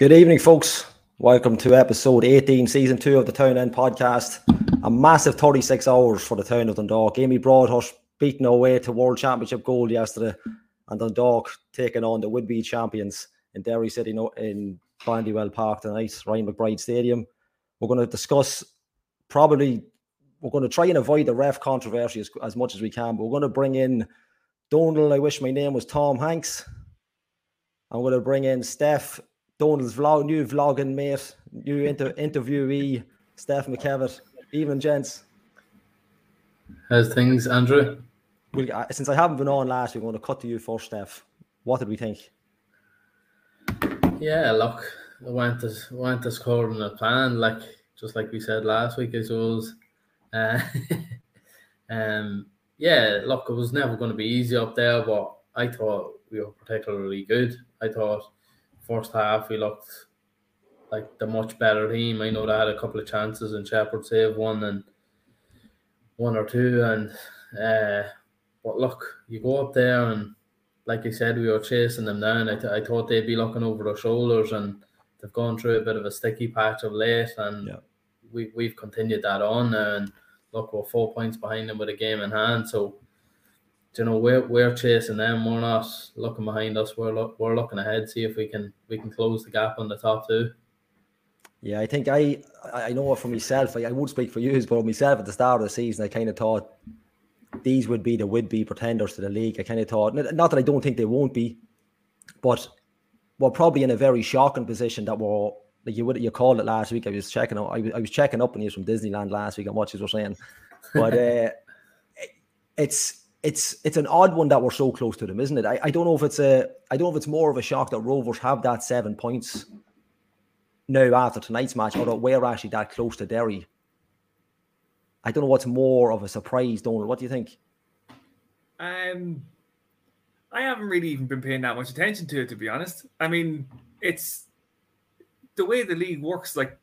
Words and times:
Good 0.00 0.12
evening, 0.12 0.38
folks. 0.38 0.86
Welcome 1.18 1.58
to 1.58 1.74
episode 1.74 2.24
18, 2.24 2.68
season 2.68 2.96
two 2.96 3.18
of 3.18 3.26
the 3.26 3.32
Town 3.32 3.58
End 3.58 3.74
podcast. 3.74 4.38
A 4.82 4.90
massive 4.90 5.34
36 5.34 5.86
hours 5.86 6.22
for 6.22 6.38
the 6.38 6.42
town 6.42 6.70
of 6.70 6.76
Dundalk. 6.76 7.18
Amy 7.18 7.36
Broadhurst 7.36 7.92
beating 8.18 8.46
away 8.46 8.78
to 8.78 8.92
World 8.92 9.18
Championship 9.18 9.62
gold 9.62 9.90
yesterday, 9.90 10.34
and 10.88 10.98
Dundalk 10.98 11.50
taking 11.74 12.02
on 12.02 12.22
the 12.22 12.30
would 12.30 12.46
be 12.46 12.62
champions 12.62 13.28
in 13.54 13.60
Derry 13.60 13.90
City 13.90 14.16
in 14.38 14.80
Brandywell 15.04 15.52
Park 15.52 15.82
tonight, 15.82 16.14
Ryan 16.26 16.46
McBride 16.46 16.80
Stadium. 16.80 17.26
We're 17.78 17.88
going 17.88 18.00
to 18.00 18.06
discuss 18.06 18.64
probably, 19.28 19.84
we're 20.40 20.50
going 20.50 20.62
to 20.62 20.70
try 20.70 20.86
and 20.86 20.96
avoid 20.96 21.26
the 21.26 21.34
ref 21.34 21.60
controversy 21.60 22.20
as, 22.20 22.30
as 22.42 22.56
much 22.56 22.74
as 22.74 22.80
we 22.80 22.88
can, 22.88 23.18
but 23.18 23.24
we're 23.24 23.38
going 23.38 23.42
to 23.42 23.50
bring 23.50 23.74
in 23.74 24.08
Donald. 24.70 25.12
I 25.12 25.18
wish 25.18 25.42
my 25.42 25.50
name 25.50 25.74
was 25.74 25.84
Tom 25.84 26.18
Hanks. 26.18 26.64
I'm 27.90 28.00
going 28.00 28.14
to 28.14 28.20
bring 28.20 28.44
in 28.44 28.62
Steph 28.62 29.20
Donald's 29.60 29.94
vlog, 29.94 30.24
new 30.24 30.46
vlogging 30.46 30.94
mate, 30.94 31.36
new 31.52 31.84
inter- 31.84 32.12
interviewee, 32.18 33.04
Steph 33.36 33.66
McKevitt. 33.66 34.22
Even 34.52 34.80
gents. 34.80 35.24
How's 36.88 37.12
things, 37.12 37.46
Andrew? 37.46 38.02
Well, 38.54 38.66
uh, 38.72 38.86
since 38.90 39.10
I 39.10 39.14
haven't 39.14 39.36
been 39.36 39.48
on 39.48 39.68
last, 39.68 39.94
we're 39.94 40.00
going 40.00 40.14
to 40.14 40.18
cut 40.18 40.40
to 40.40 40.48
you 40.48 40.58
first, 40.58 40.86
Steph. 40.86 41.26
What 41.64 41.78
did 41.78 41.88
we 41.88 41.96
think? 41.98 42.32
Yeah, 44.18 44.50
look, 44.52 44.82
it 45.24 45.30
went 45.30 45.62
as 45.62 45.90
went 45.92 46.24
as 46.24 46.38
according 46.38 46.78
to 46.78 46.90
plan. 46.96 47.38
Like 47.38 47.60
just 48.00 48.16
like 48.16 48.32
we 48.32 48.40
said 48.40 48.64
last 48.64 48.96
week, 48.96 49.14
I 49.14 49.20
suppose. 49.20 49.74
Uh, 50.32 50.58
um, 51.90 52.46
yeah, 52.78 53.20
look, 53.26 53.44
it 53.50 53.52
was 53.52 53.74
never 53.74 53.94
going 53.94 54.10
to 54.10 54.16
be 54.16 54.24
easy 54.24 54.56
up 54.56 54.74
there, 54.74 55.02
but 55.02 55.36
I 55.54 55.68
thought 55.68 56.18
we 56.30 56.40
were 56.40 56.52
particularly 56.52 57.26
good. 57.26 57.54
I 57.82 57.88
thought 57.88 58.32
first 58.90 59.12
half 59.12 59.48
we 59.48 59.56
looked 59.56 60.06
like 60.90 61.06
the 61.20 61.26
much 61.26 61.56
better 61.60 61.92
team. 61.92 62.20
I 62.20 62.30
know 62.30 62.46
they 62.46 62.58
had 62.58 62.66
a 62.66 62.78
couple 62.78 62.98
of 62.98 63.06
chances 63.06 63.52
and 63.54 63.66
Shepperd 63.66 64.04
saved 64.04 64.36
one 64.36 64.64
and 64.64 64.82
one 66.16 66.36
or 66.36 66.44
two 66.44 66.82
and 66.82 67.10
uh 67.58 68.08
but 68.64 68.76
look, 68.76 69.22
you 69.28 69.40
go 69.40 69.64
up 69.64 69.72
there 69.72 70.10
and 70.10 70.34
like 70.86 71.06
I 71.06 71.10
said, 71.10 71.38
we 71.38 71.46
were 71.46 71.60
chasing 71.60 72.04
them 72.04 72.20
down. 72.20 72.48
I, 72.48 72.56
th- 72.56 72.72
I 72.72 72.84
thought 72.84 73.08
they'd 73.08 73.26
be 73.26 73.36
looking 73.36 73.62
over 73.62 73.84
their 73.84 73.96
shoulders 73.96 74.50
and 74.52 74.82
they've 75.20 75.32
gone 75.32 75.56
through 75.56 75.78
a 75.78 75.84
bit 75.84 75.96
of 75.96 76.04
a 76.04 76.10
sticky 76.10 76.48
patch 76.48 76.82
of 76.82 76.92
late 76.92 77.30
and 77.38 77.68
yeah. 77.68 77.76
we, 78.32 78.50
we've 78.56 78.76
continued 78.76 79.22
that 79.22 79.40
on 79.40 79.70
now 79.70 79.96
and 79.96 80.12
look, 80.52 80.72
we're 80.72 80.84
four 80.84 81.14
points 81.14 81.36
behind 81.36 81.68
them 81.68 81.78
with 81.78 81.90
a 81.90 81.96
game 81.96 82.20
in 82.20 82.32
hand. 82.32 82.68
So 82.68 82.96
you 83.96 84.04
know 84.04 84.16
we're 84.16 84.46
we're 84.46 84.74
chasing 84.74 85.16
them. 85.16 85.44
We're 85.44 85.60
not 85.60 85.86
looking 86.16 86.44
behind 86.44 86.78
us. 86.78 86.96
We're 86.96 87.12
look, 87.12 87.38
we're 87.38 87.56
looking 87.56 87.78
ahead. 87.78 88.08
See 88.08 88.24
if 88.24 88.36
we 88.36 88.46
can 88.46 88.72
we 88.88 88.98
can 88.98 89.10
close 89.10 89.44
the 89.44 89.50
gap 89.50 89.76
on 89.78 89.88
the 89.88 89.96
top 89.96 90.28
two. 90.28 90.50
Yeah, 91.62 91.80
I 91.80 91.86
think 91.86 92.08
I 92.08 92.42
I 92.72 92.92
know 92.92 93.14
for 93.14 93.28
myself. 93.28 93.76
I, 93.76 93.84
I 93.84 93.92
would 93.92 94.10
speak 94.10 94.30
for 94.30 94.40
you, 94.40 94.64
but 94.66 94.84
myself 94.84 95.18
at 95.18 95.26
the 95.26 95.32
start 95.32 95.60
of 95.60 95.66
the 95.66 95.70
season, 95.70 96.04
I 96.04 96.08
kind 96.08 96.28
of 96.28 96.36
thought 96.36 96.70
these 97.62 97.88
would 97.88 98.02
be 98.02 98.16
the 98.16 98.26
would 98.26 98.48
be 98.48 98.64
pretenders 98.64 99.14
to 99.14 99.20
the 99.20 99.28
league. 99.28 99.58
I 99.58 99.64
kind 99.64 99.80
of 99.80 99.88
thought 99.88 100.14
not 100.14 100.50
that 100.50 100.58
I 100.58 100.62
don't 100.62 100.80
think 100.80 100.96
they 100.96 101.04
won't 101.04 101.34
be, 101.34 101.58
but 102.42 102.66
we're 103.38 103.50
probably 103.50 103.82
in 103.82 103.90
a 103.90 103.96
very 103.96 104.22
shocking 104.22 104.66
position 104.66 105.04
that 105.06 105.18
we're 105.18 105.50
like 105.84 105.96
you 105.96 106.04
would 106.06 106.22
you 106.22 106.30
called 106.30 106.60
it 106.60 106.64
last 106.66 106.92
week. 106.92 107.06
I 107.06 107.10
was 107.10 107.30
checking 107.30 107.58
I 107.58 107.78
was, 107.78 107.92
I 107.92 107.98
was 107.98 108.10
checking 108.10 108.40
up 108.40 108.54
on 108.54 108.62
you 108.62 108.70
from 108.70 108.84
Disneyland 108.84 109.30
last 109.30 109.58
week 109.58 109.66
and 109.66 109.74
what 109.74 109.92
you 109.92 110.00
were 110.00 110.08
saying, 110.08 110.36
but 110.94 111.12
uh, 111.18 111.50
it's 112.76 113.19
it's 113.42 113.76
it's 113.84 113.96
an 113.96 114.06
odd 114.06 114.34
one 114.34 114.48
that 114.48 114.62
we're 114.62 114.70
so 114.70 114.92
close 114.92 115.16
to 115.18 115.26
them, 115.26 115.40
isn't 115.40 115.56
it? 115.56 115.64
I, 115.64 115.78
I 115.84 115.90
don't 115.90 116.04
know 116.04 116.14
if 116.14 116.22
it's 116.22 116.38
a 116.38 116.68
I 116.90 116.96
don't 116.96 117.06
know 117.06 117.10
if 117.10 117.16
it's 117.16 117.26
more 117.26 117.50
of 117.50 117.56
a 117.56 117.62
shock 117.62 117.90
that 117.90 118.00
Rovers 118.00 118.38
have 118.38 118.62
that 118.62 118.82
seven 118.82 119.14
points 119.14 119.66
now 120.88 121.14
after 121.14 121.40
tonight's 121.40 121.76
match, 121.76 121.96
or 121.96 122.04
that 122.04 122.16
we're 122.16 122.44
actually 122.44 122.70
that 122.70 122.90
close 122.90 123.16
to 123.16 123.26
Derry. 123.26 123.66
I 125.24 125.32
don't 125.32 125.42
know 125.42 125.48
what's 125.48 125.66
more 125.66 126.12
of 126.12 126.22
a 126.22 126.28
surprise, 126.28 126.82
Donald. 126.82 127.06
What 127.06 127.18
do 127.18 127.24
you 127.24 127.28
think? 127.28 127.58
Um, 128.78 129.42
I 130.50 130.62
haven't 130.62 130.88
really 130.88 131.08
even 131.08 131.26
been 131.26 131.42
paying 131.42 131.60
that 131.60 131.76
much 131.76 131.90
attention 131.90 132.26
to 132.28 132.42
it, 132.42 132.48
to 132.48 132.56
be 132.56 132.68
honest. 132.68 133.06
I 133.20 133.28
mean, 133.28 133.68
it's 134.00 134.46
the 135.56 135.66
way 135.66 135.82
the 135.82 135.94
league 135.94 136.22
works. 136.22 136.56
Like, 136.56 136.78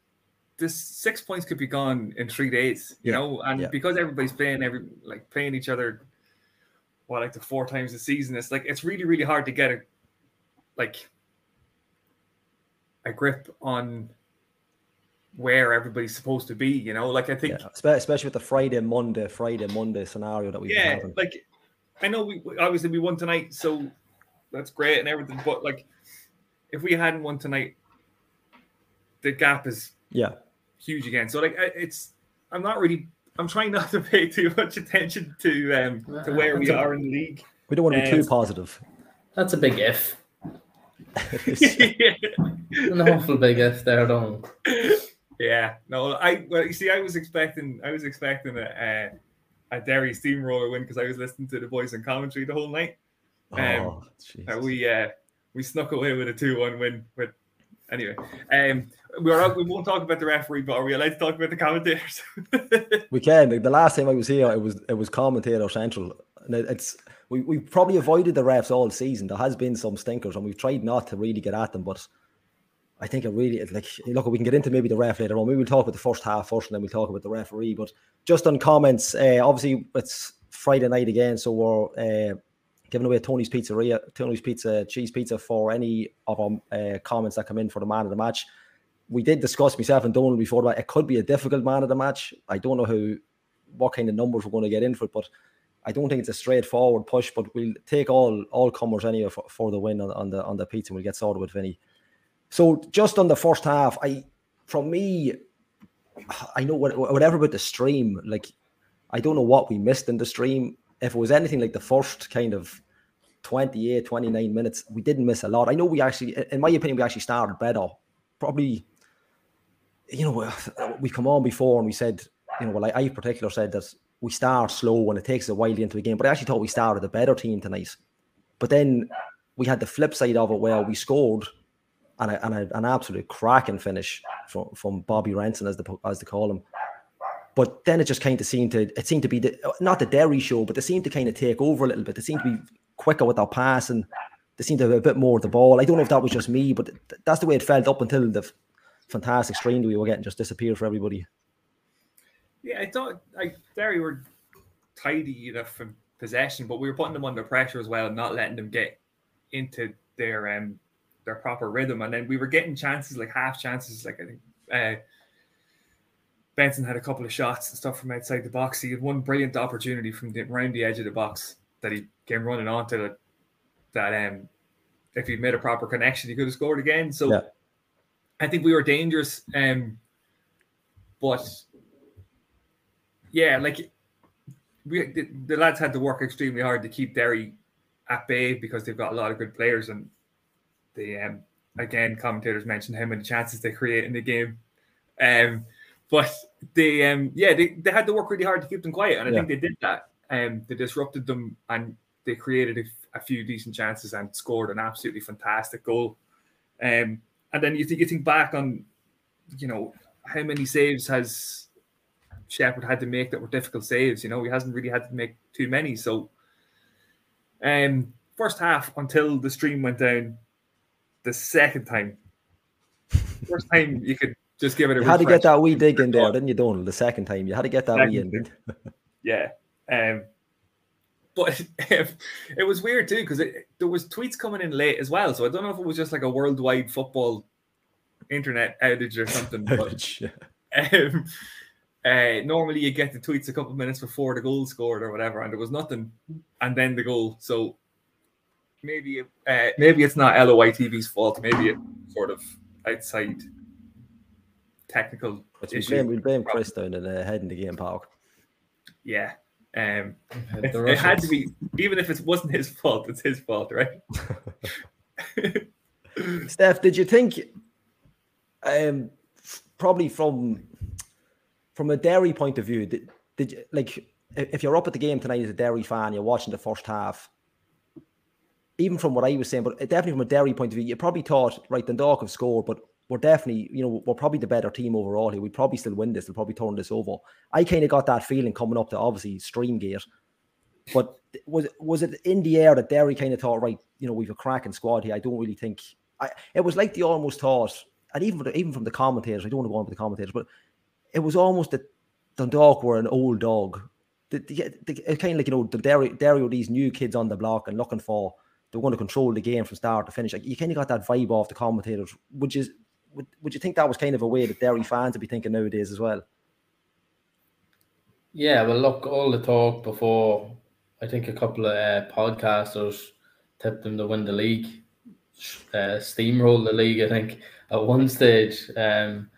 this 0.58 0.76
six 0.76 1.20
points 1.22 1.46
could 1.46 1.58
be 1.58 1.66
gone 1.66 2.14
in 2.18 2.30
three 2.30 2.52
days, 2.52 2.96
you 3.02 3.12
yeah. 3.12 3.18
know, 3.18 3.42
and 3.42 3.62
yeah. 3.62 3.68
because 3.72 3.98
everybody's 3.98 4.32
playing 4.32 4.64
every 4.64 4.86
like 5.04 5.30
playing 5.32 5.56
each 5.56 5.70
other 5.70 6.07
what 7.08 7.22
like 7.22 7.34
the 7.34 7.40
four 7.40 7.66
times 7.66 7.94
a 7.94 8.00
season. 8.00 8.36
It's 8.36 8.52
like 8.52 8.64
it's 8.66 8.84
really 8.84 9.06
really 9.06 9.24
hard 9.24 9.46
to 9.46 9.52
get 9.52 9.72
a 9.72 9.80
like 10.78 11.10
a 13.06 13.12
grip 13.12 13.54
on 13.62 14.10
where 15.36 15.72
everybody's 15.74 16.16
supposed 16.16 16.48
to 16.50 16.56
be. 16.56 16.70
You 16.70 16.94
know, 16.94 17.10
like 17.10 17.30
I 17.30 17.36
think 17.36 17.60
yeah, 17.60 17.92
especially 17.94 18.28
with 18.28 18.34
the 18.34 18.40
Friday 18.40 18.80
Monday 18.82 19.28
Friday 19.28 19.68
Monday 19.68 20.06
scenario 20.06 20.52
that 20.52 20.62
we 20.62 20.74
yeah 20.74 20.96
having. 20.96 21.14
like 21.18 21.46
I 22.02 22.08
know 22.10 22.26
we 22.26 22.42
obviously 22.60 22.90
we 22.90 23.00
won 23.00 23.18
tonight, 23.18 23.54
so 23.54 23.90
that's 24.52 24.70
great 24.70 25.00
and 25.00 25.08
everything. 25.08 25.40
But 25.46 25.64
like 25.64 25.86
if 26.72 26.84
we 26.84 26.94
hadn't 26.94 27.24
won 27.24 27.40
tonight, 27.40 27.76
the 29.22 29.32
gap 29.32 29.66
is 29.66 29.94
yeah 30.12 30.34
huge 30.80 31.08
again. 31.08 31.30
So 31.30 31.40
like 31.40 31.56
it's 31.58 32.14
I'm 32.52 32.62
not 32.62 32.80
really 32.80 33.08
I'm 33.40 33.48
trying 33.48 33.72
not 33.72 33.92
to 33.92 34.02
pay 34.02 34.28
too 34.28 34.54
much 34.58 34.78
attention 34.78 35.36
to 35.40 35.74
um 35.74 36.24
to 36.26 36.34
where 36.34 36.58
we 36.58 36.70
are 36.70 36.94
in 36.94 37.02
the 37.02 37.12
league. 37.12 37.44
We 37.70 37.76
don't 37.76 37.84
want 37.84 37.96
to 37.98 38.02
be 38.04 38.10
too 38.10 38.28
positive. 38.28 38.82
That's 39.36 39.54
a 39.54 39.58
big 39.58 39.78
if. 39.80 40.18
yeah. 41.58 42.14
An 42.72 43.02
awful 43.02 43.38
big 43.38 43.60
if 43.60 43.84
there, 43.84 44.06
don't. 44.06 44.46
Yeah, 45.40 45.76
no, 45.88 46.14
I 46.14 46.46
well, 46.50 46.66
you 46.66 46.74
see, 46.74 46.90
I 46.90 47.00
was 47.00 47.16
expecting, 47.16 47.80
I 47.84 47.92
was 47.92 48.04
expecting 48.04 48.58
a 48.58 49.12
a, 49.72 49.78
a 49.78 49.82
Derry 49.82 50.14
steamroller 50.14 50.70
win 50.70 50.82
because 50.82 50.98
I 50.98 51.04
was 51.04 51.18
listening 51.18 51.48
to 51.50 51.60
the 51.60 51.68
boys 51.68 51.94
in 51.94 52.04
commentary 52.04 52.46
the 52.46 52.54
whole 52.54 52.70
night. 52.70 52.98
Um, 53.52 54.02
oh, 54.48 54.60
we 54.60 54.90
uh, 54.90 55.10
we 55.54 55.64
snuck 55.64 55.92
away 55.92 56.14
with 56.14 56.28
a 56.28 56.34
two-one 56.34 56.80
win 56.80 57.06
with 57.16 57.32
Anyway, 57.92 58.16
um, 58.52 58.88
we're 59.20 59.54
we 59.56 59.64
won't 59.64 59.86
talk 59.86 60.04
about 60.04 60.20
the 60.20 60.26
referee, 60.26 60.62
but 60.62 60.76
are 60.76 60.84
we 60.84 60.94
allowed 60.94 61.10
to 61.10 61.16
talk 61.16 61.36
about 61.36 61.50
the 61.50 61.56
commentators? 61.56 62.22
we 63.12 63.20
can. 63.20 63.62
The 63.62 63.70
last 63.70 63.96
time 63.96 64.10
I 64.10 64.14
was 64.14 64.28
here, 64.28 64.52
it 64.52 64.62
was 64.62 64.82
it 64.90 64.94
was 64.94 65.10
commentator 65.10 65.70
central, 65.70 66.14
and 66.46 66.56
it's 66.56 66.98
we 67.30 67.42
we 67.42 67.60
probably 67.60 67.96
avoided 67.96 68.36
the 68.36 68.44
refs 68.44 68.72
all 68.72 68.90
season. 68.90 69.28
There 69.28 69.38
has 69.38 69.56
been 69.56 69.76
some 69.76 69.96
stinkers, 69.96 70.36
and 70.36 70.44
we've 70.44 70.58
tried 70.58 70.84
not 70.84 71.08
to 71.08 71.18
really 71.18 71.42
get 71.42 71.54
at 71.54 71.72
them, 71.74 71.84
but. 71.84 72.06
I 73.00 73.06
think 73.06 73.26
it 73.26 73.30
really 73.30 73.64
like 73.66 73.86
look. 74.08 74.26
We 74.26 74.40
can 74.40 74.44
get 74.44 74.56
into 74.56 74.72
maybe 74.72 74.90
the 74.90 74.98
ref 74.98 75.20
later 75.20 75.38
on. 75.38 75.46
Maybe 75.46 75.58
we'll 75.58 75.68
talk 75.68 75.84
about 75.84 75.94
the 75.94 76.00
first 76.00 76.24
half 76.24 76.50
first, 76.50 76.72
and 76.72 76.74
then 76.74 76.82
we'll 76.82 76.90
talk 76.90 77.10
about 77.10 77.22
the 77.22 77.30
referee. 77.30 77.76
But 77.76 77.92
just 78.26 78.48
on 78.48 78.58
comments, 78.58 79.14
uh, 79.14 79.40
obviously 79.44 79.86
it's 79.94 80.34
Friday 80.50 80.88
night 80.88 81.08
again, 81.08 81.38
so 81.38 81.52
we're 81.52 82.32
uh, 82.32 82.38
giving 82.90 83.06
away 83.06 83.20
Tony's 83.20 83.50
Pizzeria, 83.50 84.00
Tony's 84.14 84.42
Pizza 84.42 84.86
cheese 84.86 85.12
pizza 85.12 85.38
for 85.38 85.72
any 85.72 86.10
of 86.28 86.40
our 86.40 86.62
uh, 86.72 87.00
comments 87.00 87.36
that 87.36 87.48
come 87.48 87.58
in 87.58 87.70
for 87.70 87.80
the 87.80 87.86
man 87.86 88.06
of 88.06 88.10
the 88.10 88.16
match. 88.16 88.46
We 89.10 89.24
did 89.24 89.40
discuss 89.40 89.78
myself 89.78 90.06
and 90.06 90.14
Donald 90.14 90.38
before 90.38 90.62
about 90.62 90.78
it 90.78 90.88
could 90.88 91.08
be 91.08 91.18
a 91.18 91.24
difficult 91.24 91.64
man 91.64 91.84
of 91.84 91.90
the 91.90 91.96
match. 91.96 92.34
I 92.50 92.58
don't 92.58 92.78
know 92.78 92.86
who, 92.86 93.18
what 93.78 93.94
kind 93.94 94.10
of 94.10 94.16
numbers 94.16 94.46
we're 94.46 94.52
going 94.52 94.64
to 94.64 94.70
get 94.70 94.84
in 94.84 94.96
for 94.96 95.06
it, 95.06 95.14
but 95.14 95.30
I 95.86 95.92
don't 95.92 96.10
think 96.10 96.20
it's 96.20 96.30
a 96.30 96.34
straightforward 96.34 97.08
push. 97.08 97.32
But 97.34 97.54
we'll 97.56 97.74
take 97.86 98.10
all 98.10 98.44
all 98.52 98.70
comers 98.72 99.06
anyway 99.06 99.30
for, 99.30 99.46
for 99.50 99.72
the 99.72 99.80
win 99.80 100.02
on, 100.02 100.12
on, 100.12 100.30
the 100.30 100.44
on 100.44 100.58
the 100.58 100.66
pizza. 100.66 100.94
We'll 100.94 101.04
get 101.04 101.16
sorted 101.16 101.40
with 101.40 101.52
Vinny. 101.52 101.80
So 102.50 102.82
just 102.92 103.18
on 103.18 103.28
the 103.28 103.36
first 103.36 103.64
half, 103.64 103.98
I 104.02 104.26
from 104.66 104.90
me, 104.90 105.34
I 106.56 106.66
know 106.66 106.76
what, 106.76 106.98
whatever 106.98 107.38
about 107.38 107.52
the 107.52 107.60
stream. 107.60 108.20
Like 108.26 108.48
I 109.12 109.22
don't 109.22 109.36
know 109.36 109.42
what 109.42 109.70
we 109.70 109.78
missed 109.78 110.10
in 110.10 110.18
the 110.18 110.26
stream 110.26 110.78
if 111.02 111.16
it 111.16 111.18
was 111.18 111.32
anything 111.32 111.60
like 111.60 111.74
the 111.74 111.80
first 111.80 112.30
kind 112.30 112.54
of 112.54 112.82
28, 113.44 114.06
29 114.06 114.54
minutes, 114.54 114.84
we 114.90 115.02
didn't 115.02 115.26
miss 115.26 115.44
a 115.44 115.48
lot. 115.48 115.70
I 115.70 115.74
know 115.74 115.86
we 115.86 116.02
actually, 116.02 116.36
in 116.52 116.60
my 116.60 116.70
opinion, 116.70 116.98
we 116.98 117.04
actually 117.04 117.22
started 117.22 117.58
better. 117.60 117.88
Probably, 118.40 118.86
you 120.10 120.24
know, 120.24 120.52
we 121.00 121.10
come 121.10 121.28
on 121.28 121.44
before 121.44 121.80
and 121.80 121.86
we 121.86 121.94
said, 121.94 122.24
you 122.60 122.68
know, 122.68 122.74
well, 122.74 122.86
I, 122.86 122.90
I 122.90 123.00
in 123.02 123.14
particular 123.14 123.50
said 123.50 123.72
that 123.74 123.86
we 124.22 124.32
start 124.32 124.72
slow 124.72 125.10
and 125.10 125.20
it 125.20 125.26
takes 125.26 125.50
a 125.50 125.56
while 125.56 125.78
into 125.78 125.98
the 125.98 126.02
game, 126.02 126.18
but 126.18 126.26
I 126.26 126.32
actually 126.32 126.46
thought 126.46 126.60
we 126.60 126.68
started 126.68 127.04
a 127.04 127.10
better 127.10 127.36
team 127.36 127.62
tonight. 127.62 127.96
But 128.60 128.70
then 128.70 129.10
we 129.56 129.66
had 129.66 129.80
the 129.80 129.86
flip 129.86 130.16
side 130.16 130.38
of 130.38 130.52
it 130.52 130.60
where 130.60 130.82
we 130.82 130.96
scored 130.96 131.46
and, 132.20 132.32
a, 132.32 132.46
and 132.46 132.54
a, 132.54 132.78
an 132.78 132.86
absolute 132.86 133.28
cracking 133.28 133.80
finish 133.80 134.22
from, 134.48 134.70
from 134.76 135.02
Bobby 135.02 135.34
Benson, 135.34 135.68
as, 135.68 135.78
the, 135.78 135.98
as 136.04 136.20
they 136.20 136.26
call 136.26 136.50
him. 136.50 136.64
But 137.58 137.86
then 137.86 138.00
it 138.00 138.04
just 138.04 138.22
kind 138.22 138.40
of 138.40 138.46
seemed 138.46 138.74
to 138.74 138.82
it 138.82 139.08
seemed 139.08 139.24
to 139.24 139.28
be 139.28 139.40
the, 139.40 139.58
not 139.82 139.98
the 139.98 140.06
Derry 140.06 140.40
show, 140.40 140.64
but 140.64 140.76
they 140.76 140.82
seemed 140.82 141.04
to 141.06 141.10
kind 141.10 141.28
of 141.28 141.34
take 141.34 141.60
over 141.60 141.86
a 141.86 141.88
little 141.88 142.04
bit. 142.04 142.14
They 142.14 142.22
seemed 142.22 142.44
to 142.44 142.52
be 142.52 142.58
quicker 142.98 143.26
with 143.26 143.40
our 143.40 143.48
pass 143.48 143.90
and 143.90 144.06
they 144.58 144.64
seemed 144.64 144.78
to 144.78 144.84
have 144.84 144.94
a 144.94 145.02
bit 145.02 145.18
more 145.18 145.40
of 145.40 145.42
the 145.42 145.48
ball. 145.48 145.82
I 145.82 145.86
don't 145.86 145.98
know 145.98 146.04
if 146.04 146.10
that 146.10 146.22
was 146.22 146.32
just 146.32 146.50
me, 146.50 146.72
but 146.72 146.92
that's 147.26 147.40
the 147.40 147.48
way 147.48 147.56
it 147.56 147.64
felt 147.64 147.88
up 147.88 148.00
until 148.00 148.30
the 148.30 148.48
fantastic 149.08 149.56
stream 149.56 149.82
we 149.82 149.98
were 149.98 150.06
getting 150.06 150.24
just 150.24 150.38
disappeared 150.38 150.78
for 150.78 150.86
everybody. 150.86 151.26
Yeah, 152.62 152.80
I 152.80 152.92
thought 152.92 153.24
like 153.36 153.56
Derry 153.76 154.00
were 154.00 154.22
tidy 154.96 155.50
enough 155.50 155.82
in 155.82 155.96
possession, 156.20 156.68
but 156.68 156.80
we 156.80 156.88
were 156.88 156.96
putting 156.96 157.14
them 157.14 157.26
under 157.26 157.42
pressure 157.42 157.80
as 157.80 157.88
well, 157.88 158.12
not 158.12 158.36
letting 158.36 158.56
them 158.56 158.70
get 158.70 159.00
into 159.52 159.94
their 160.20 160.56
um 160.56 160.80
their 161.26 161.36
proper 161.36 161.72
rhythm. 161.72 162.04
And 162.04 162.14
then 162.14 162.28
we 162.28 162.38
were 162.38 162.46
getting 162.46 162.76
chances, 162.76 163.18
like 163.18 163.34
half 163.34 163.60
chances. 163.60 164.06
Like 164.06 164.20
I 164.22 164.26
think 164.26 164.40
uh, 164.72 165.02
Benson 166.58 166.84
had 166.84 166.98
a 166.98 167.02
couple 167.02 167.24
of 167.24 167.32
shots 167.32 167.70
and 167.70 167.78
stuff 167.78 168.00
from 168.00 168.12
outside 168.12 168.44
the 168.44 168.50
box. 168.50 168.82
He 168.82 168.92
had 168.92 169.02
one 169.02 169.22
brilliant 169.22 169.56
opportunity 169.56 170.12
from 170.12 170.32
the, 170.32 170.42
around 170.42 170.74
the 170.74 170.84
edge 170.84 171.00
of 171.00 171.06
the 171.06 171.12
box 171.12 171.56
that 171.82 171.92
he 171.92 172.08
came 172.26 172.44
running 172.44 172.68
onto 172.68 173.06
it. 173.06 173.18
That 173.94 174.14
um, 174.28 174.50
if 175.16 175.28
he'd 175.28 175.40
made 175.40 175.54
a 175.54 175.60
proper 175.60 175.88
connection, 175.88 176.30
he 176.30 176.36
could 176.36 176.46
have 176.46 176.54
scored 176.54 176.80
again. 176.80 177.14
So 177.14 177.32
Yeah. 177.32 177.42
I 178.40 178.48
think 178.48 178.66
we 178.66 178.74
were 178.74 178.84
dangerous. 178.84 179.44
Um, 179.56 180.00
but 181.22 181.48
yeah, 183.32 183.58
like 183.58 183.92
we 184.86 185.12
the, 185.14 185.30
the 185.46 185.58
lads 185.58 185.80
had 185.80 185.94
to 185.94 186.00
work 186.00 186.22
extremely 186.22 186.62
hard 186.62 186.82
to 186.82 186.90
keep 186.90 187.14
Derry 187.14 187.54
at 188.10 188.28
bay 188.28 188.54
because 188.56 188.84
they've 188.84 188.98
got 188.98 189.12
a 189.12 189.16
lot 189.16 189.32
of 189.32 189.38
good 189.38 189.54
players 189.54 189.90
and 189.90 190.10
they 190.96 191.22
um 191.22 191.40
again 191.78 192.16
commentators 192.16 192.66
mentioned 192.66 192.98
how 192.98 193.06
many 193.06 193.22
chances 193.24 193.60
they 193.60 193.72
create 193.72 194.06
in 194.06 194.14
the 194.14 194.22
game. 194.22 194.58
Um 195.20 195.66
but 196.10 196.34
they 196.74 197.12
um 197.12 197.32
yeah 197.36 197.54
they, 197.54 197.70
they 197.70 197.92
had 197.92 198.08
to 198.08 198.14
work 198.14 198.30
really 198.30 198.44
hard 198.44 198.62
to 198.62 198.68
keep 198.68 198.82
them 198.82 198.92
quiet 198.92 199.20
and 199.20 199.30
I 199.30 199.32
think 199.32 199.48
they 199.48 199.56
did 199.56 199.78
that. 199.82 200.10
Um 200.30 200.64
they 200.68 200.76
disrupted 200.76 201.26
them 201.26 201.56
and 201.70 201.96
they 202.26 202.36
created 202.36 202.78
a, 202.78 203.18
a 203.18 203.22
few 203.22 203.44
decent 203.44 203.76
chances 203.76 204.14
and 204.14 204.36
scored 204.36 204.70
an 204.70 204.80
absolutely 204.80 205.22
fantastic 205.22 205.84
goal. 205.84 206.18
Um 206.82 207.22
and 207.54 207.64
then 207.64 207.76
you 207.76 207.86
think 207.86 208.00
you 208.00 208.06
think 208.06 208.24
back 208.24 208.54
on 208.54 208.86
you 209.58 209.68
know 209.68 209.94
how 210.26 210.44
many 210.44 210.66
saves 210.66 211.08
has 211.08 211.68
Shepperd 212.48 212.84
had 212.84 213.00
to 213.02 213.06
make 213.06 213.32
that 213.32 213.42
were 213.42 213.48
difficult 213.48 213.84
saves. 213.84 214.24
You 214.24 214.30
know, 214.30 214.44
he 214.44 214.50
hasn't 214.50 214.74
really 214.74 214.90
had 214.90 215.08
to 215.10 215.14
make 215.14 215.36
too 215.54 215.68
many. 215.68 215.96
So, 215.96 216.30
um, 217.64 218.14
first 218.36 218.60
half 218.60 218.96
until 218.98 219.38
the 219.38 219.50
stream 219.50 219.82
went 219.82 220.00
down, 220.00 220.38
the 221.24 221.34
second 221.34 221.86
time, 221.86 222.18
first 223.50 223.68
time 223.72 224.02
you 224.04 224.18
could 224.18 224.36
just 224.60 224.78
give 224.78 224.90
it 224.90 224.98
a. 224.98 225.02
You 225.02 225.06
had 225.06 225.20
to 225.20 225.26
get 225.26 225.44
that 225.44 225.62
wee 225.62 225.76
dig 225.76 226.00
in 226.00 226.12
there, 226.12 226.32
didn't 226.32 226.48
you, 226.48 226.54
Donald? 226.54 226.86
The 226.86 226.92
second 226.92 227.26
time, 227.26 227.48
you 227.48 227.54
had 227.54 227.64
to 227.64 227.70
get 227.70 227.86
that 227.86 228.08
wee 228.08 228.18
in. 228.18 228.48
Yeah. 229.24 229.50
Um, 229.92 230.24
but 231.36 231.62
it 231.78 232.66
was 232.66 232.82
weird 232.82 233.10
too 233.10 233.18
because 233.18 233.38
there 233.38 233.88
was 233.88 234.08
tweets 234.08 234.38
coming 234.38 234.62
in 234.62 234.72
late 234.72 235.00
as 235.00 235.10
well. 235.10 235.34
So 235.34 235.46
I 235.46 235.50
don't 235.50 235.64
know 235.64 235.70
if 235.70 235.80
it 235.80 235.86
was 235.86 235.98
just 235.98 236.14
like 236.14 236.22
a 236.22 236.30
worldwide 236.30 236.90
football 236.90 237.46
internet 238.30 238.82
outage 238.82 239.18
or 239.18 239.28
something. 239.28 239.68
you? 239.68 239.78
But 239.78 240.94
um, 240.94 241.26
uh, 242.06 242.46
normally 242.46 242.80
you 242.80 242.92
get 242.92 243.14
the 243.14 243.20
tweets 243.20 243.50
a 243.50 243.54
couple 243.54 243.72
of 243.72 243.78
minutes 243.78 244.00
before 244.00 244.34
the 244.34 244.42
goal 244.42 244.66
scored 244.66 245.04
or 245.04 245.12
whatever, 245.12 245.42
and 245.42 245.52
there 245.52 245.60
was 245.60 245.72
nothing, 245.72 246.12
and 246.62 246.76
then 246.76 246.96
the 246.96 247.04
goal. 247.04 247.38
So 247.40 247.76
maybe 248.82 249.22
uh, 249.22 249.68
maybe 249.78 250.04
it's 250.04 250.16
not 250.16 250.38
LOI 250.38 250.72
TV's 250.72 251.08
fault. 251.08 251.42
Maybe 251.42 251.70
it's 251.70 251.82
sort 252.14 252.32
of 252.32 252.42
outside 252.88 253.42
technical 254.90 255.44
But 255.60 255.72
we 255.72 255.78
issue. 255.80 255.90
blame, 255.96 256.08
we 256.08 256.18
blame 256.18 256.44
Chris 256.44 256.72
down 256.72 256.94
in 256.94 257.04
the 257.04 257.24
head 257.24 257.42
in 257.42 257.48
the 257.48 257.56
game 257.56 257.76
park. 257.76 258.10
Yeah. 259.04 259.34
Um, 259.76 260.16
it, 260.56 260.76
it 260.76 260.98
had 260.98 261.20
to 261.20 261.28
be, 261.28 261.50
even 261.78 262.00
if 262.00 262.10
it 262.10 262.22
wasn't 262.22 262.54
his 262.54 262.70
fault, 262.70 263.10
it's 263.10 263.22
his 263.22 263.40
fault, 263.40 263.72
right? 263.72 264.02
Steph, 266.48 266.82
did 266.82 266.98
you 266.98 267.06
think, 267.06 267.40
um, 268.64 269.10
probably 269.78 270.10
from 270.10 270.64
from 271.74 271.92
a 271.92 271.98
Derry 271.98 272.34
point 272.34 272.58
of 272.58 272.66
view, 272.66 272.88
did, 272.88 273.10
did 273.36 273.52
you 273.52 273.64
like 273.72 273.98
if 274.36 274.54
if 274.54 274.64
you're 274.64 274.76
up 274.76 274.88
at 274.88 274.94
the 274.94 275.00
game 275.00 275.20
tonight 275.20 275.42
as 275.42 275.50
a 275.50 275.54
Derry 275.54 275.84
fan, 275.84 276.14
you're 276.14 276.24
watching 276.24 276.52
the 276.52 276.58
first 276.58 276.86
half. 276.86 277.30
Even 278.80 278.98
from 278.98 279.16
what 279.16 279.26
I 279.26 279.36
was 279.36 279.50
saying, 279.50 279.64
but 279.64 279.80
definitely 279.80 280.12
from 280.12 280.22
a 280.22 280.26
Derry 280.26 280.54
point 280.54 280.72
of 280.72 280.76
view, 280.76 280.86
you 280.86 280.96
probably 280.96 281.24
thought, 281.24 281.66
right, 281.70 281.86
Dundalk 281.86 282.22
have 282.22 282.30
scored, 282.30 282.68
but 282.68 282.80
we're 283.10 283.18
definitely, 283.18 283.70
you 283.72 283.82
know, 283.82 284.04
we're 284.06 284.14
probably 284.14 284.40
the 284.40 284.48
better 284.48 284.70
team 284.70 284.96
overall 284.96 285.30
here. 285.30 285.42
We'd 285.42 285.54
probably 285.54 285.78
still 285.78 285.96
win 285.96 286.14
this. 286.14 286.26
They'll 286.26 286.34
probably 286.34 286.54
turn 286.54 286.76
this 286.76 286.92
over. 286.92 287.18
I 287.54 287.64
kind 287.64 287.84
of 287.84 287.90
got 287.90 288.06
that 288.08 288.26
feeling 288.26 288.54
coming 288.54 288.78
up 288.78 288.90
to 288.90 288.98
obviously 288.98 289.38
Streamgate. 289.40 290.04
But 290.94 291.16
was 291.46 291.68
was 291.80 292.04
it 292.04 292.20
in 292.24 292.44
the 292.44 292.58
air 292.58 292.76
that 292.76 292.90
Derry 292.90 293.16
kind 293.16 293.34
of 293.34 293.42
thought, 293.42 293.62
right, 293.62 293.78
you 294.00 294.08
know, 294.08 294.14
we've 294.14 294.30
a 294.30 294.36
cracking 294.36 294.72
squad 294.72 295.04
here. 295.04 295.16
I 295.16 295.20
don't 295.20 295.38
really 295.38 295.56
think 295.56 295.82
I, 296.20 296.30
it 296.54 296.62
was 296.62 296.76
like 296.76 296.94
they 296.94 297.02
almost 297.02 297.42
thought, 297.42 297.74
and 298.14 298.24
even 298.24 298.40
from 298.40 298.52
the, 298.52 298.58
even 298.58 298.72
from 298.72 298.84
the 298.84 298.92
commentators, 298.92 299.46
I 299.46 299.50
don't 299.50 299.58
want 299.58 299.68
to 299.68 299.72
go 299.72 299.76
on 299.76 299.86
with 299.86 299.92
the 299.92 299.98
commentators, 299.98 300.32
but 300.32 300.48
it 301.14 301.20
was 301.20 301.36
almost 301.36 301.72
that 301.72 301.90
Dundalk 302.36 302.84
were 302.84 302.98
an 302.98 303.08
old 303.08 303.40
dog. 303.40 303.82
The, 304.30 304.40
the, 304.40 304.74
the, 304.86 305.18
kind 305.18 305.34
of 305.34 305.38
like 305.38 305.48
you 305.48 305.52
know 305.52 305.64
the 305.64 305.78
Derry, 305.78 306.10
Derry 306.10 306.42
were 306.42 306.50
these 306.50 306.70
new 306.70 306.92
kids 306.92 307.16
on 307.16 307.30
the 307.30 307.38
block 307.38 307.68
and 307.68 307.78
looking 307.78 308.00
for 308.00 308.36
they're 308.72 308.82
going 308.82 308.92
to 308.92 308.98
control 308.98 309.34
the 309.34 309.42
game 309.42 309.64
from 309.64 309.78
start 309.78 310.06
to 310.06 310.12
finish. 310.12 310.34
Like 310.34 310.46
you 310.46 310.58
kind 310.58 310.72
of 310.72 310.76
got 310.76 310.90
that 310.90 311.08
vibe 311.08 311.30
off 311.30 311.48
the 311.48 311.56
commentators. 311.56 312.14
which 312.32 312.56
you 312.56 312.66
would, 313.18 313.28
would 313.42 313.54
you 313.54 313.60
think 313.60 313.76
that 313.76 313.88
was 313.88 313.98
kind 313.98 314.16
of 314.16 314.22
a 314.22 314.28
way 314.28 314.46
that 314.46 314.60
Derry 314.60 314.84
fans 314.84 315.14
would 315.14 315.22
be 315.22 315.28
thinking 315.28 315.52
nowadays 315.52 315.92
as 315.92 316.00
well? 316.00 316.22
Yeah, 318.34 318.62
well, 318.62 318.78
look, 318.78 319.06
all 319.06 319.32
the 319.32 319.42
talk 319.42 319.84
before, 319.84 320.52
I 321.02 321.08
think 321.08 321.28
a 321.28 321.34
couple 321.34 321.66
of 321.66 321.76
uh, 321.76 322.08
podcasters 322.16 323.02
tipped 323.60 323.84
them 323.84 323.98
to 323.98 324.08
win 324.08 324.26
the 324.26 324.32
league, 324.32 324.68
uh, 325.74 325.98
steamroll 326.00 326.64
the 326.64 326.74
league. 326.74 327.02
I 327.02 327.10
think 327.10 327.40
at 327.72 327.84
one 327.84 328.08
stage. 328.08 328.70
Um, 328.78 329.30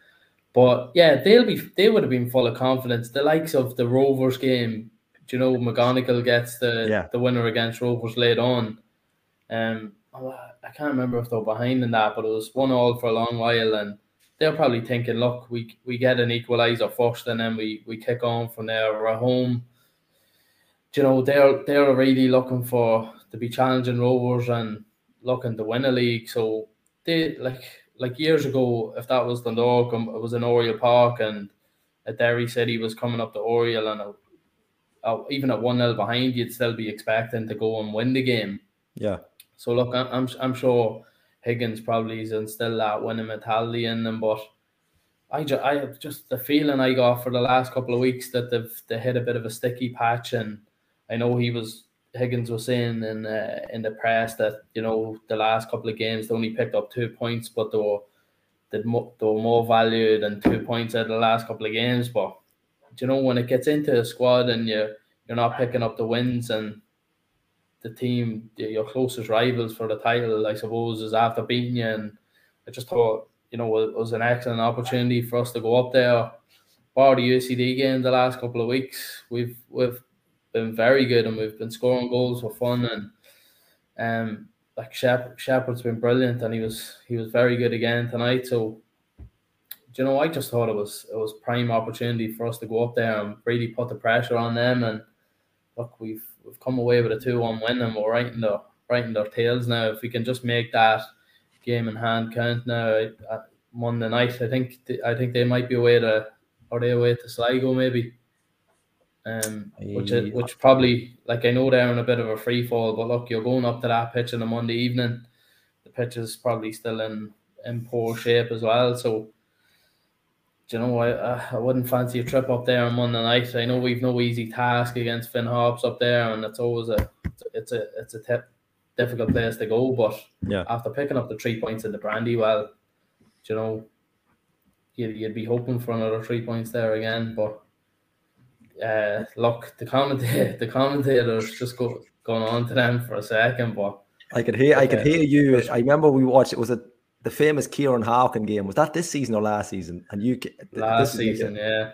but 0.54 0.92
yeah, 0.96 1.16
they'll 1.16 1.46
be 1.46 1.62
they 1.78 1.90
would 1.90 2.04
have 2.04 2.10
been 2.10 2.30
full 2.30 2.48
of 2.48 2.58
confidence. 2.58 3.10
The 3.10 3.24
likes 3.24 3.54
of 3.54 3.78
the 3.78 3.88
Rovers 3.88 4.38
game, 4.38 4.92
do 5.28 5.38
you 5.38 5.40
know, 5.40 5.56
McGonigle 5.56 6.24
gets 6.24 6.58
the 6.58 6.88
Yeah. 6.90 7.08
the 7.12 7.20
winner 7.20 7.48
against 7.48 7.82
Rovers 7.82 8.18
late 8.18 8.40
on. 8.40 8.80
Um, 9.50 9.94
I 10.14 10.70
can't 10.76 10.92
remember 10.92 11.20
if 11.20 11.30
they 11.30 11.36
were 11.36 11.46
behind 11.46 11.84
in 11.84 11.92
that, 11.92 12.16
but 12.16 12.26
it 12.26 12.30
was 12.30 12.52
one 12.54 12.72
all 12.72 12.96
for 12.96 13.08
a 13.08 13.14
long 13.14 13.38
while, 13.38 13.76
and 13.76 13.98
they're 14.40 14.56
probably 14.56 14.82
thinking, 14.82 15.18
look, 15.18 15.50
we 15.50 15.78
we 15.86 15.98
get 15.98 16.20
an 16.20 16.30
equaliser 16.30 16.92
first, 16.92 17.28
and 17.28 17.40
then 17.40 17.56
we 17.56 17.84
we 17.86 17.98
kick 17.98 18.24
on 18.24 18.50
from 18.50 18.66
there. 18.66 18.94
We're 18.94 19.08
at 19.08 19.20
home. 19.20 19.64
You 20.96 21.04
know, 21.04 21.22
they're 21.22 21.64
they're 21.66 21.96
really 21.96 22.28
looking 22.28 22.64
for 22.64 23.14
to 23.32 23.38
be 23.38 23.50
challenging 23.50 24.00
Rovers 24.00 24.50
and 24.50 24.84
looking 25.22 25.56
to 25.58 25.64
win 25.64 25.86
a 25.86 25.92
league. 25.92 26.30
So 26.30 26.70
they 27.04 27.38
like 27.38 27.64
like 28.00 28.18
years 28.18 28.46
ago, 28.46 28.94
if 28.98 29.08
that 29.08 29.26
was 29.26 29.42
Dundalk, 29.42 29.94
um, 29.94 30.10
it 30.10 30.22
was 30.22 30.34
in 30.34 30.44
Oriel 30.44 30.80
Park, 30.80 31.20
and 31.20 31.50
a 32.06 32.14
Derry 32.14 32.48
City 32.48 32.78
was 32.78 32.96
coming 32.96 33.22
up 33.22 33.34
to 33.34 33.40
Oriel, 33.40 33.92
and 33.92 34.16
uh, 35.04 35.18
even 35.30 35.52
at 35.52 35.62
one 35.62 35.78
0 35.78 35.94
behind, 35.94 36.34
you'd 36.36 36.54
still 36.54 36.74
be 36.74 36.90
expecting 36.90 37.48
to 37.48 37.56
go 37.56 37.82
and 37.82 37.94
win 37.94 38.14
the 38.14 38.24
game. 38.24 38.60
Yeah, 38.96 39.18
So 39.60 39.74
look, 39.74 39.94
I'm 39.94 40.30
I'm, 40.40 40.54
sure 40.54 41.04
Higgins 41.42 41.82
probably 41.82 42.22
is 42.22 42.32
instilled 42.32 42.80
that 42.80 43.04
winning 43.04 43.26
mentality 43.26 43.88
in 43.88 44.06
them, 44.06 44.22
but 44.22 44.40
I 45.30 45.44
just 45.44 45.62
I 45.62 45.76
have 45.80 46.00
just 46.00 46.30
the 46.30 46.38
feeling 46.38 46.80
I 46.80 46.94
got 46.94 47.22
for 47.22 47.30
the 47.30 47.42
last 47.42 47.74
couple 47.74 47.94
of 47.94 48.00
weeks 48.00 48.32
that 48.32 48.50
they've 48.50 48.72
they 48.88 48.98
hit 48.98 49.18
a 49.18 49.20
bit 49.20 49.36
of 49.36 49.44
a 49.44 49.50
sticky 49.50 49.90
patch, 49.90 50.32
and 50.32 50.60
I 51.10 51.18
know 51.18 51.36
he 51.36 51.52
was 51.52 51.84
Higgins 52.14 52.50
was 52.50 52.64
saying 52.68 53.04
in 53.04 53.26
uh, 53.26 53.60
in 53.74 53.82
the 53.82 53.92
press 53.92 54.36
that 54.36 54.62
you 54.76 54.82
know 54.82 55.18
the 55.28 55.36
last 55.36 55.70
couple 55.70 55.90
of 55.90 55.98
games 55.98 56.30
they 56.30 56.36
only 56.36 56.52
picked 56.52 56.74
up 56.74 56.90
two 56.90 57.10
points, 57.10 57.50
but 57.50 57.70
they 57.74 57.78
were 57.80 58.00
they 58.72 58.80
were 58.80 59.42
more 59.42 59.66
value 59.66 60.22
than 60.22 60.40
two 60.40 60.60
points 60.60 60.94
of 60.94 61.10
the 61.10 61.18
last 61.18 61.48
couple 61.48 61.66
of 61.66 61.74
games. 61.74 62.08
But 62.08 62.34
you 62.98 63.08
know 63.08 63.18
when 63.18 63.38
it 63.38 63.48
gets 63.48 63.68
into 63.68 64.00
a 64.00 64.06
squad 64.06 64.48
and 64.48 64.70
you 64.70 64.96
you're 65.28 65.36
not 65.36 65.58
picking 65.58 65.84
up 65.84 65.98
the 65.98 66.08
wins 66.08 66.50
and 66.50 66.82
the 67.82 67.90
team, 67.90 68.50
your 68.58 68.86
closest 68.86 69.30
rivals 69.30 69.76
for 69.76 69.88
the 69.88 69.98
title, 70.00 70.46
I 70.46 70.56
suppose, 70.56 71.02
is 71.02 71.14
after 71.14 71.44
beating 71.44 71.78
you. 71.78 71.88
And 71.88 72.18
I 72.68 72.72
just 72.72 72.88
thought, 72.88 73.30
you 73.52 73.58
know, 73.58 73.78
it 73.78 73.96
was 73.96 74.12
an 74.14 74.22
excellent 74.22 74.60
opportunity 74.60 75.22
for 75.22 75.40
us 75.40 75.52
to 75.54 75.62
go 75.62 75.76
up 75.76 75.94
there. 75.94 76.32
Bar 76.96 77.16
the 77.16 77.22
UCD 77.22 77.78
game 77.78 78.02
the 78.02 78.12
last 78.12 78.40
couple 78.40 78.62
of 78.62 78.68
weeks, 78.68 79.24
we've 79.30 79.58
we've 79.70 80.02
been 80.52 80.76
very 80.76 81.06
good 81.06 81.26
and 81.28 81.38
we've 81.38 81.58
been 81.58 81.72
scoring 81.72 82.10
goals 82.10 82.42
for 82.42 82.52
fun 82.52 82.86
and 82.86 83.12
um 84.00 84.50
like 84.76 84.94
Shep, 84.94 85.38
Shepperd's 85.38 85.82
been 85.84 86.00
brilliant 86.00 86.42
and 86.42 86.54
he 86.54 86.60
was 86.60 86.98
he 87.08 87.16
was 87.16 87.32
very 87.32 87.58
good 87.58 87.74
again 87.74 88.10
tonight. 88.10 88.48
So 88.48 88.82
you 89.96 90.06
know, 90.06 90.20
I 90.20 90.28
just 90.30 90.50
thought 90.50 90.70
it 90.70 90.76
was 90.76 91.06
it 91.12 91.16
was 91.16 91.34
prime 91.44 91.72
opportunity 91.72 92.34
for 92.34 92.48
us 92.48 92.58
to 92.60 92.66
go 92.66 92.84
up 92.84 92.96
there 92.96 93.22
and 93.22 93.36
really 93.46 93.68
put 93.68 93.90
the 93.90 93.96
pressure 93.96 94.38
on 94.38 94.56
them 94.56 94.84
and 94.84 95.02
look, 95.78 96.00
we've 96.00 96.26
we've 96.50 96.60
come 96.60 96.80
away 96.80 97.02
with 97.02 97.12
a 97.12 97.20
two-one 97.20 97.62
win, 97.62 97.82
and 97.82 97.96
we're 97.96 98.12
right 98.12 98.28
in 98.28 98.42
the 98.42 98.62
right 98.90 99.06
in 99.06 99.14
their 99.14 99.28
tails 99.28 99.68
now. 99.68 99.90
If 99.92 100.02
we 100.02 100.10
can 100.10 100.26
just 100.26 100.44
make 100.44 100.72
that 100.72 101.02
game 101.64 101.88
in 101.88 101.96
hand 101.96 102.34
count 102.34 102.66
now 102.66 103.10
Monday 103.72 104.10
night, 104.10 104.42
I 104.42 104.48
think 104.48 104.84
th- 104.86 105.02
I 105.06 105.14
think 105.16 105.34
they 105.34 105.44
might 105.44 105.70
be 105.70 105.76
away 105.76 106.00
to 106.00 106.28
are 106.72 106.80
they 106.80 106.92
away 106.92 107.16
to 107.16 107.30
Sligo 107.30 107.74
maybe, 107.74 108.14
um, 109.26 109.72
which 109.80 110.12
is, 110.12 110.34
which 110.34 110.58
probably 110.60 111.18
like 111.26 111.46
I 111.46 111.52
know 111.52 111.70
they're 111.70 111.92
in 111.92 112.00
a 112.00 112.04
bit 112.04 112.20
of 112.20 112.30
a 112.30 112.38
free 112.38 112.66
fall, 112.66 112.96
but 112.96 113.08
look, 113.08 113.30
you're 113.30 113.44
going 113.44 113.66
up 113.66 113.82
to 113.82 113.88
that 113.88 114.14
pitch 114.14 114.34
on 114.34 114.42
a 114.42 114.46
Monday 114.46 114.76
evening. 114.76 115.22
The 115.84 115.92
pitch 115.92 116.18
is 116.18 116.36
probably 116.36 116.74
still 116.74 117.02
in 117.02 117.34
in 117.66 117.86
poor 117.86 118.16
shape 118.16 118.52
as 118.52 118.62
well, 118.62 118.96
so 118.96 119.30
you 120.72 120.80
know, 120.80 120.98
I, 121.00 121.12
I 121.12 121.48
I 121.54 121.58
wouldn't 121.58 121.90
fancy 121.90 122.20
a 122.20 122.24
trip 122.24 122.50
up 122.50 122.66
there 122.66 122.86
on 122.86 122.94
Monday 122.94 123.22
night. 123.22 123.56
I 123.56 123.66
know 123.66 123.80
we've 123.80 124.02
no 124.02 124.22
easy 124.22 124.52
task 124.52 124.98
against 124.98 125.32
Finn 125.32 125.46
Harps 125.46 125.84
up 125.84 126.00
there, 126.00 126.32
and 126.34 126.44
it's 126.44 126.60
always 126.60 126.90
a 126.90 127.10
it's 127.54 127.72
a 127.72 127.88
it's 128.00 128.14
a 128.14 128.20
tip, 128.22 128.50
difficult 128.98 129.32
place 129.32 129.58
to 129.58 129.66
go. 129.66 129.92
But 129.94 130.20
Yeah. 130.48 130.66
after 130.70 130.90
picking 130.92 131.18
up 131.18 131.30
the 131.30 131.38
three 131.38 131.60
points 131.60 131.86
in 131.86 131.92
the 131.92 131.98
Brandywell, 131.98 132.70
you 133.46 133.56
know, 133.56 133.86
you'd, 134.96 135.16
you'd 135.16 135.34
be 135.34 135.46
hoping 135.46 135.80
for 135.80 135.94
another 135.94 136.24
three 136.24 136.46
points 136.46 136.72
there 136.72 136.94
again. 136.94 137.36
But 137.36 137.62
uh, 138.84 139.26
look, 139.38 139.76
the 139.80 139.86
commentator, 139.86 140.58
the 140.60 140.68
commentators 140.68 141.58
just 141.58 141.78
go 141.78 142.04
going 142.24 142.44
on 142.44 142.68
to 142.68 142.76
them 142.76 143.02
for 143.02 143.16
a 143.16 143.24
second, 143.24 143.76
but 143.76 144.02
I 144.34 144.44
could 144.44 144.56
hear 144.56 144.78
I 144.78 144.86
could 144.86 145.06
hear 145.06 145.24
you. 145.24 145.64
I 145.72 145.78
remember 145.78 146.12
we 146.12 146.26
watched 146.26 146.54
it 146.54 146.60
was 146.60 146.70
it 146.70 146.82
the 147.24 147.30
famous 147.32 147.68
Kieran 147.68 148.04
Hawken 148.04 148.46
game. 148.48 148.66
Was 148.66 148.76
that 148.76 148.94
this 148.94 149.10
season 149.10 149.36
or 149.36 149.42
last 149.42 149.70
season? 149.70 150.06
And 150.12 150.24
you 150.24 150.40
last 150.74 151.14
this 151.14 151.22
is 151.22 151.28
like 151.28 151.36
season, 151.38 151.56
yeah. 151.56 151.92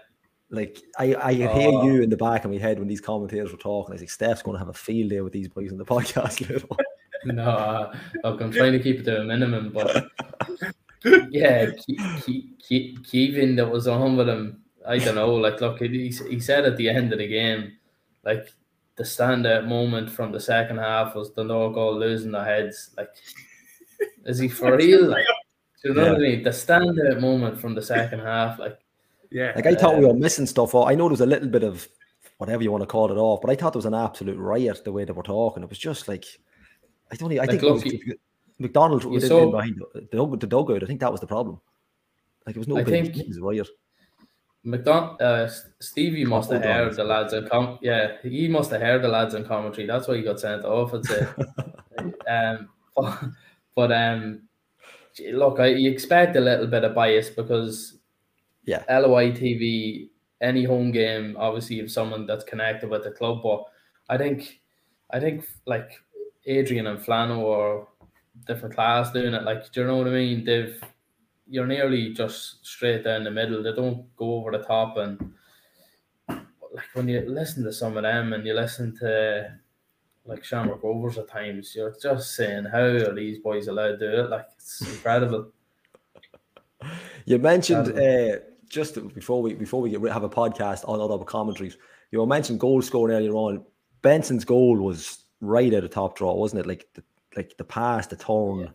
Like 0.52 0.80
I, 1.00 1.16
I 1.16 1.32
could 1.36 1.52
hear 1.52 1.70
Oh. 1.74 1.86
you 1.88 2.02
in 2.04 2.10
the 2.10 2.18
back 2.18 2.46
of 2.46 2.52
my 2.52 2.58
head 2.58 2.78
when 2.80 2.88
these 2.88 3.02
commentators 3.02 3.52
were 3.52 3.58
talking. 3.58 3.92
I 3.92 3.96
was 3.96 4.02
like, 4.02 4.12
Steph's 4.12 4.44
going 4.44 4.54
to 4.56 4.60
have 4.60 4.70
a 4.70 4.74
field 4.74 5.10
day 5.10 5.22
with 5.22 5.34
these 5.34 5.48
boys 5.48 5.72
in 5.72 5.78
the 5.78 5.86
podcast. 5.96 6.64
No, 7.26 7.92
look, 8.24 8.42
I'm 8.42 8.52
trying 8.52 8.74
to 8.74 8.80
keep 8.80 9.00
it 9.00 9.04
to 9.06 9.22
a 9.22 9.24
minimum, 9.24 9.72
but 9.74 10.06
yeah, 11.32 11.66
Ke- 11.72 12.22
Ke- 12.22 12.60
Ke- 12.62 13.04
Kevin 13.12 13.56
that 13.56 13.70
was 13.70 13.88
on 13.88 14.16
with 14.18 14.30
him, 14.30 14.62
I 14.88 15.00
don't 15.00 15.16
know. 15.16 15.34
Like, 15.34 15.60
look, 15.62 15.80
he, 15.80 16.10
he 16.30 16.40
said 16.40 16.66
at 16.66 16.78
the 16.78 16.88
end 16.90 17.12
of 17.14 17.18
the 17.20 17.28
game, 17.28 17.74
like 18.24 18.54
the 18.96 19.04
standout 19.04 19.68
moment 19.68 20.12
from 20.12 20.32
the 20.32 20.40
second 20.40 20.78
half 20.78 21.16
was 21.16 21.34
the 21.34 21.44
no 21.44 21.70
goal 21.72 21.98
losing 22.00 22.32
their 22.32 22.46
heads. 22.46 22.92
Like, 22.96 23.10
is 24.26 24.40
he 24.40 24.48
for 24.60 24.76
real? 24.78 25.06
Like, 25.08 25.26
do 25.84 25.90
you 25.90 25.96
know 25.96 26.08
what 26.14 26.16
I 26.16 26.20
mean? 26.20 26.44
The 26.44 26.50
standout 26.50 27.20
moment 27.22 27.60
from 27.60 27.76
the 27.76 27.82
second 27.82 28.20
half, 28.20 28.58
like, 28.60 28.78
Yeah. 29.32 29.52
Like 29.56 29.66
I 29.68 29.76
thought 29.76 29.98
we 29.98 30.06
were 30.06 30.12
Um, 30.12 30.20
missing 30.20 30.46
stuff. 30.46 30.74
off. 30.76 30.88
I 30.88 30.96
know 30.96 31.06
there 31.06 31.12
was 31.12 31.22
a 31.22 31.26
little 31.26 31.50
bit 31.50 31.64
of 31.64 31.88
whatever 32.38 32.64
you 32.64 32.72
want 32.72 32.82
to 32.82 32.88
call 32.88 33.12
it 33.12 33.18
off, 33.18 33.42
but 33.42 33.50
I 33.52 33.56
thought 33.56 33.74
there 33.74 33.78
was 33.80 33.86
an 33.86 33.94
absolute 33.94 34.38
riot 34.38 34.84
the 34.84 34.92
way 34.92 35.04
they 35.06 35.14
were 35.14 35.24
talking. 35.24 35.64
It 35.64 35.70
was 35.70 35.78
just 35.80 36.08
like 36.08 36.26
I 37.12 37.16
don't. 37.16 37.32
Even, 37.32 37.42
I 37.42 37.44
Like, 37.44 37.50
think 37.52 37.64
it 37.64 37.72
was 37.72 37.86
look, 37.86 37.94
just- 38.04 38.20
McDonald 38.58 39.04
was 39.06 39.24
in 39.24 39.30
saw- 39.30 39.52
behind 39.52 39.82
the, 39.94 40.02
dug- 40.12 40.40
the 40.40 40.48
dugout. 40.48 40.82
I 40.84 40.86
think 40.86 41.02
that 41.02 41.12
was 41.12 41.22
the 41.22 41.28
problem. 41.28 41.60
Like 42.48 42.56
it 42.56 42.60
was 42.60 42.68
no 42.68 42.78
I 42.78 42.84
big 42.84 43.14
think- 43.14 43.18
it 43.18 43.28
was 43.28 43.38
a 43.38 43.42
riot. 43.42 43.68
McDonald, 44.64 45.22
uh, 45.22 45.48
Stevie 45.80 46.26
must 46.26 46.50
have 46.52 46.62
O'Donnell. 46.62 46.86
heard 46.86 46.96
the 46.96 47.04
lads 47.04 47.34
in 47.34 47.48
com- 47.48 47.78
yeah, 47.84 48.14
he 48.24 48.48
must 48.48 48.72
have 48.72 48.82
heard 48.82 49.04
the 49.04 49.08
lads 49.08 49.36
in 49.36 49.46
commentary. 49.46 49.86
That's 49.86 50.08
why 50.08 50.16
he 50.18 50.24
got 50.24 50.40
sent 50.40 50.66
off. 50.66 50.94
I'd 50.94 51.06
say. 51.06 51.28
um, 52.28 52.70
but, 53.76 53.92
um, 53.92 54.44
look, 55.32 55.60
I 55.60 55.68
you 55.68 55.92
expect 55.92 56.36
a 56.36 56.42
little 56.42 56.68
bit 56.68 56.84
of 56.84 56.96
bias 56.96 57.30
because 57.30 58.00
Yeah. 58.66 58.84
LOI 58.90 59.32
TV, 59.32 60.10
any 60.42 60.64
home 60.66 60.92
game, 60.92 61.36
obviously, 61.40 61.78
you 61.78 61.84
have 61.84 61.92
someone 61.92 62.26
that's 62.28 62.44
connected 62.46 62.90
with 62.90 63.04
the 63.04 63.12
club. 63.12 63.42
But 63.44 63.66
I 64.10 64.18
think, 64.18 64.62
I 65.12 65.20
think 65.20 65.46
like 65.68 65.92
Adrian 66.46 66.88
and 66.88 67.00
Flano 67.00 67.38
are 67.50 67.88
different 68.48 68.76
class 68.76 69.12
doing 69.12 69.34
it. 69.34 69.44
Like, 69.44 69.72
do 69.72 69.82
you 69.82 69.88
know 69.88 69.98
what 69.98 70.08
I 70.08 70.12
mean? 70.12 70.44
They've 70.46 70.82
you're 71.48 71.68
nearly 71.68 72.14
just 72.14 72.66
straight 72.66 73.04
down 73.04 73.24
the 73.24 73.32
middle. 73.32 73.62
They 73.64 73.74
don't 73.74 74.14
go 74.16 74.36
over 74.36 74.52
the 74.52 74.64
top 74.64 74.98
and 74.98 75.34
like 76.74 76.94
when 76.94 77.08
you 77.08 77.22
listen 77.28 77.64
to 77.64 77.74
some 77.74 77.98
of 77.98 78.04
them 78.04 78.34
and 78.34 78.46
you 78.46 78.54
listen 78.54 78.96
to 78.98 79.58
like 80.26 80.44
Shamrock 80.44 80.84
Rovers 80.84 81.18
at 81.18 81.28
times, 81.28 81.74
you're 81.76 81.96
just 82.02 82.36
saying, 82.36 82.66
How 82.66 82.84
are 82.84 83.14
these 83.14 83.40
boys 83.40 83.68
allowed 83.68 84.00
to 84.00 84.12
do 84.12 84.24
it? 84.24 84.30
Like 84.30 84.48
it's 84.56 84.82
incredible. 84.94 85.52
You 87.26 87.40
mentioned 87.40 87.98
uh, 87.98 88.40
just 88.68 88.96
before 89.14 89.42
we 89.42 89.54
before 89.54 89.82
we 89.82 89.92
get, 89.92 90.02
have 90.12 90.24
a 90.24 90.30
podcast 90.30 90.88
on 90.88 91.00
other 91.00 91.24
commentaries. 91.24 91.78
You 92.12 92.26
mentioned 92.26 92.60
goal 92.60 92.82
scoring 92.82 93.16
earlier 93.16 93.34
on. 93.34 93.64
Benson's 94.02 94.46
goal 94.46 94.78
was 94.78 95.24
right 95.42 95.74
at 95.74 95.84
the 95.84 95.90
top 95.90 96.18
draw, 96.18 96.34
wasn't 96.34 96.62
it? 96.62 96.68
Like 96.68 96.88
the 96.94 97.04
like 97.36 97.58
the 97.58 97.64
pass, 97.64 98.08
the 98.08 98.16
turn, 98.16 98.74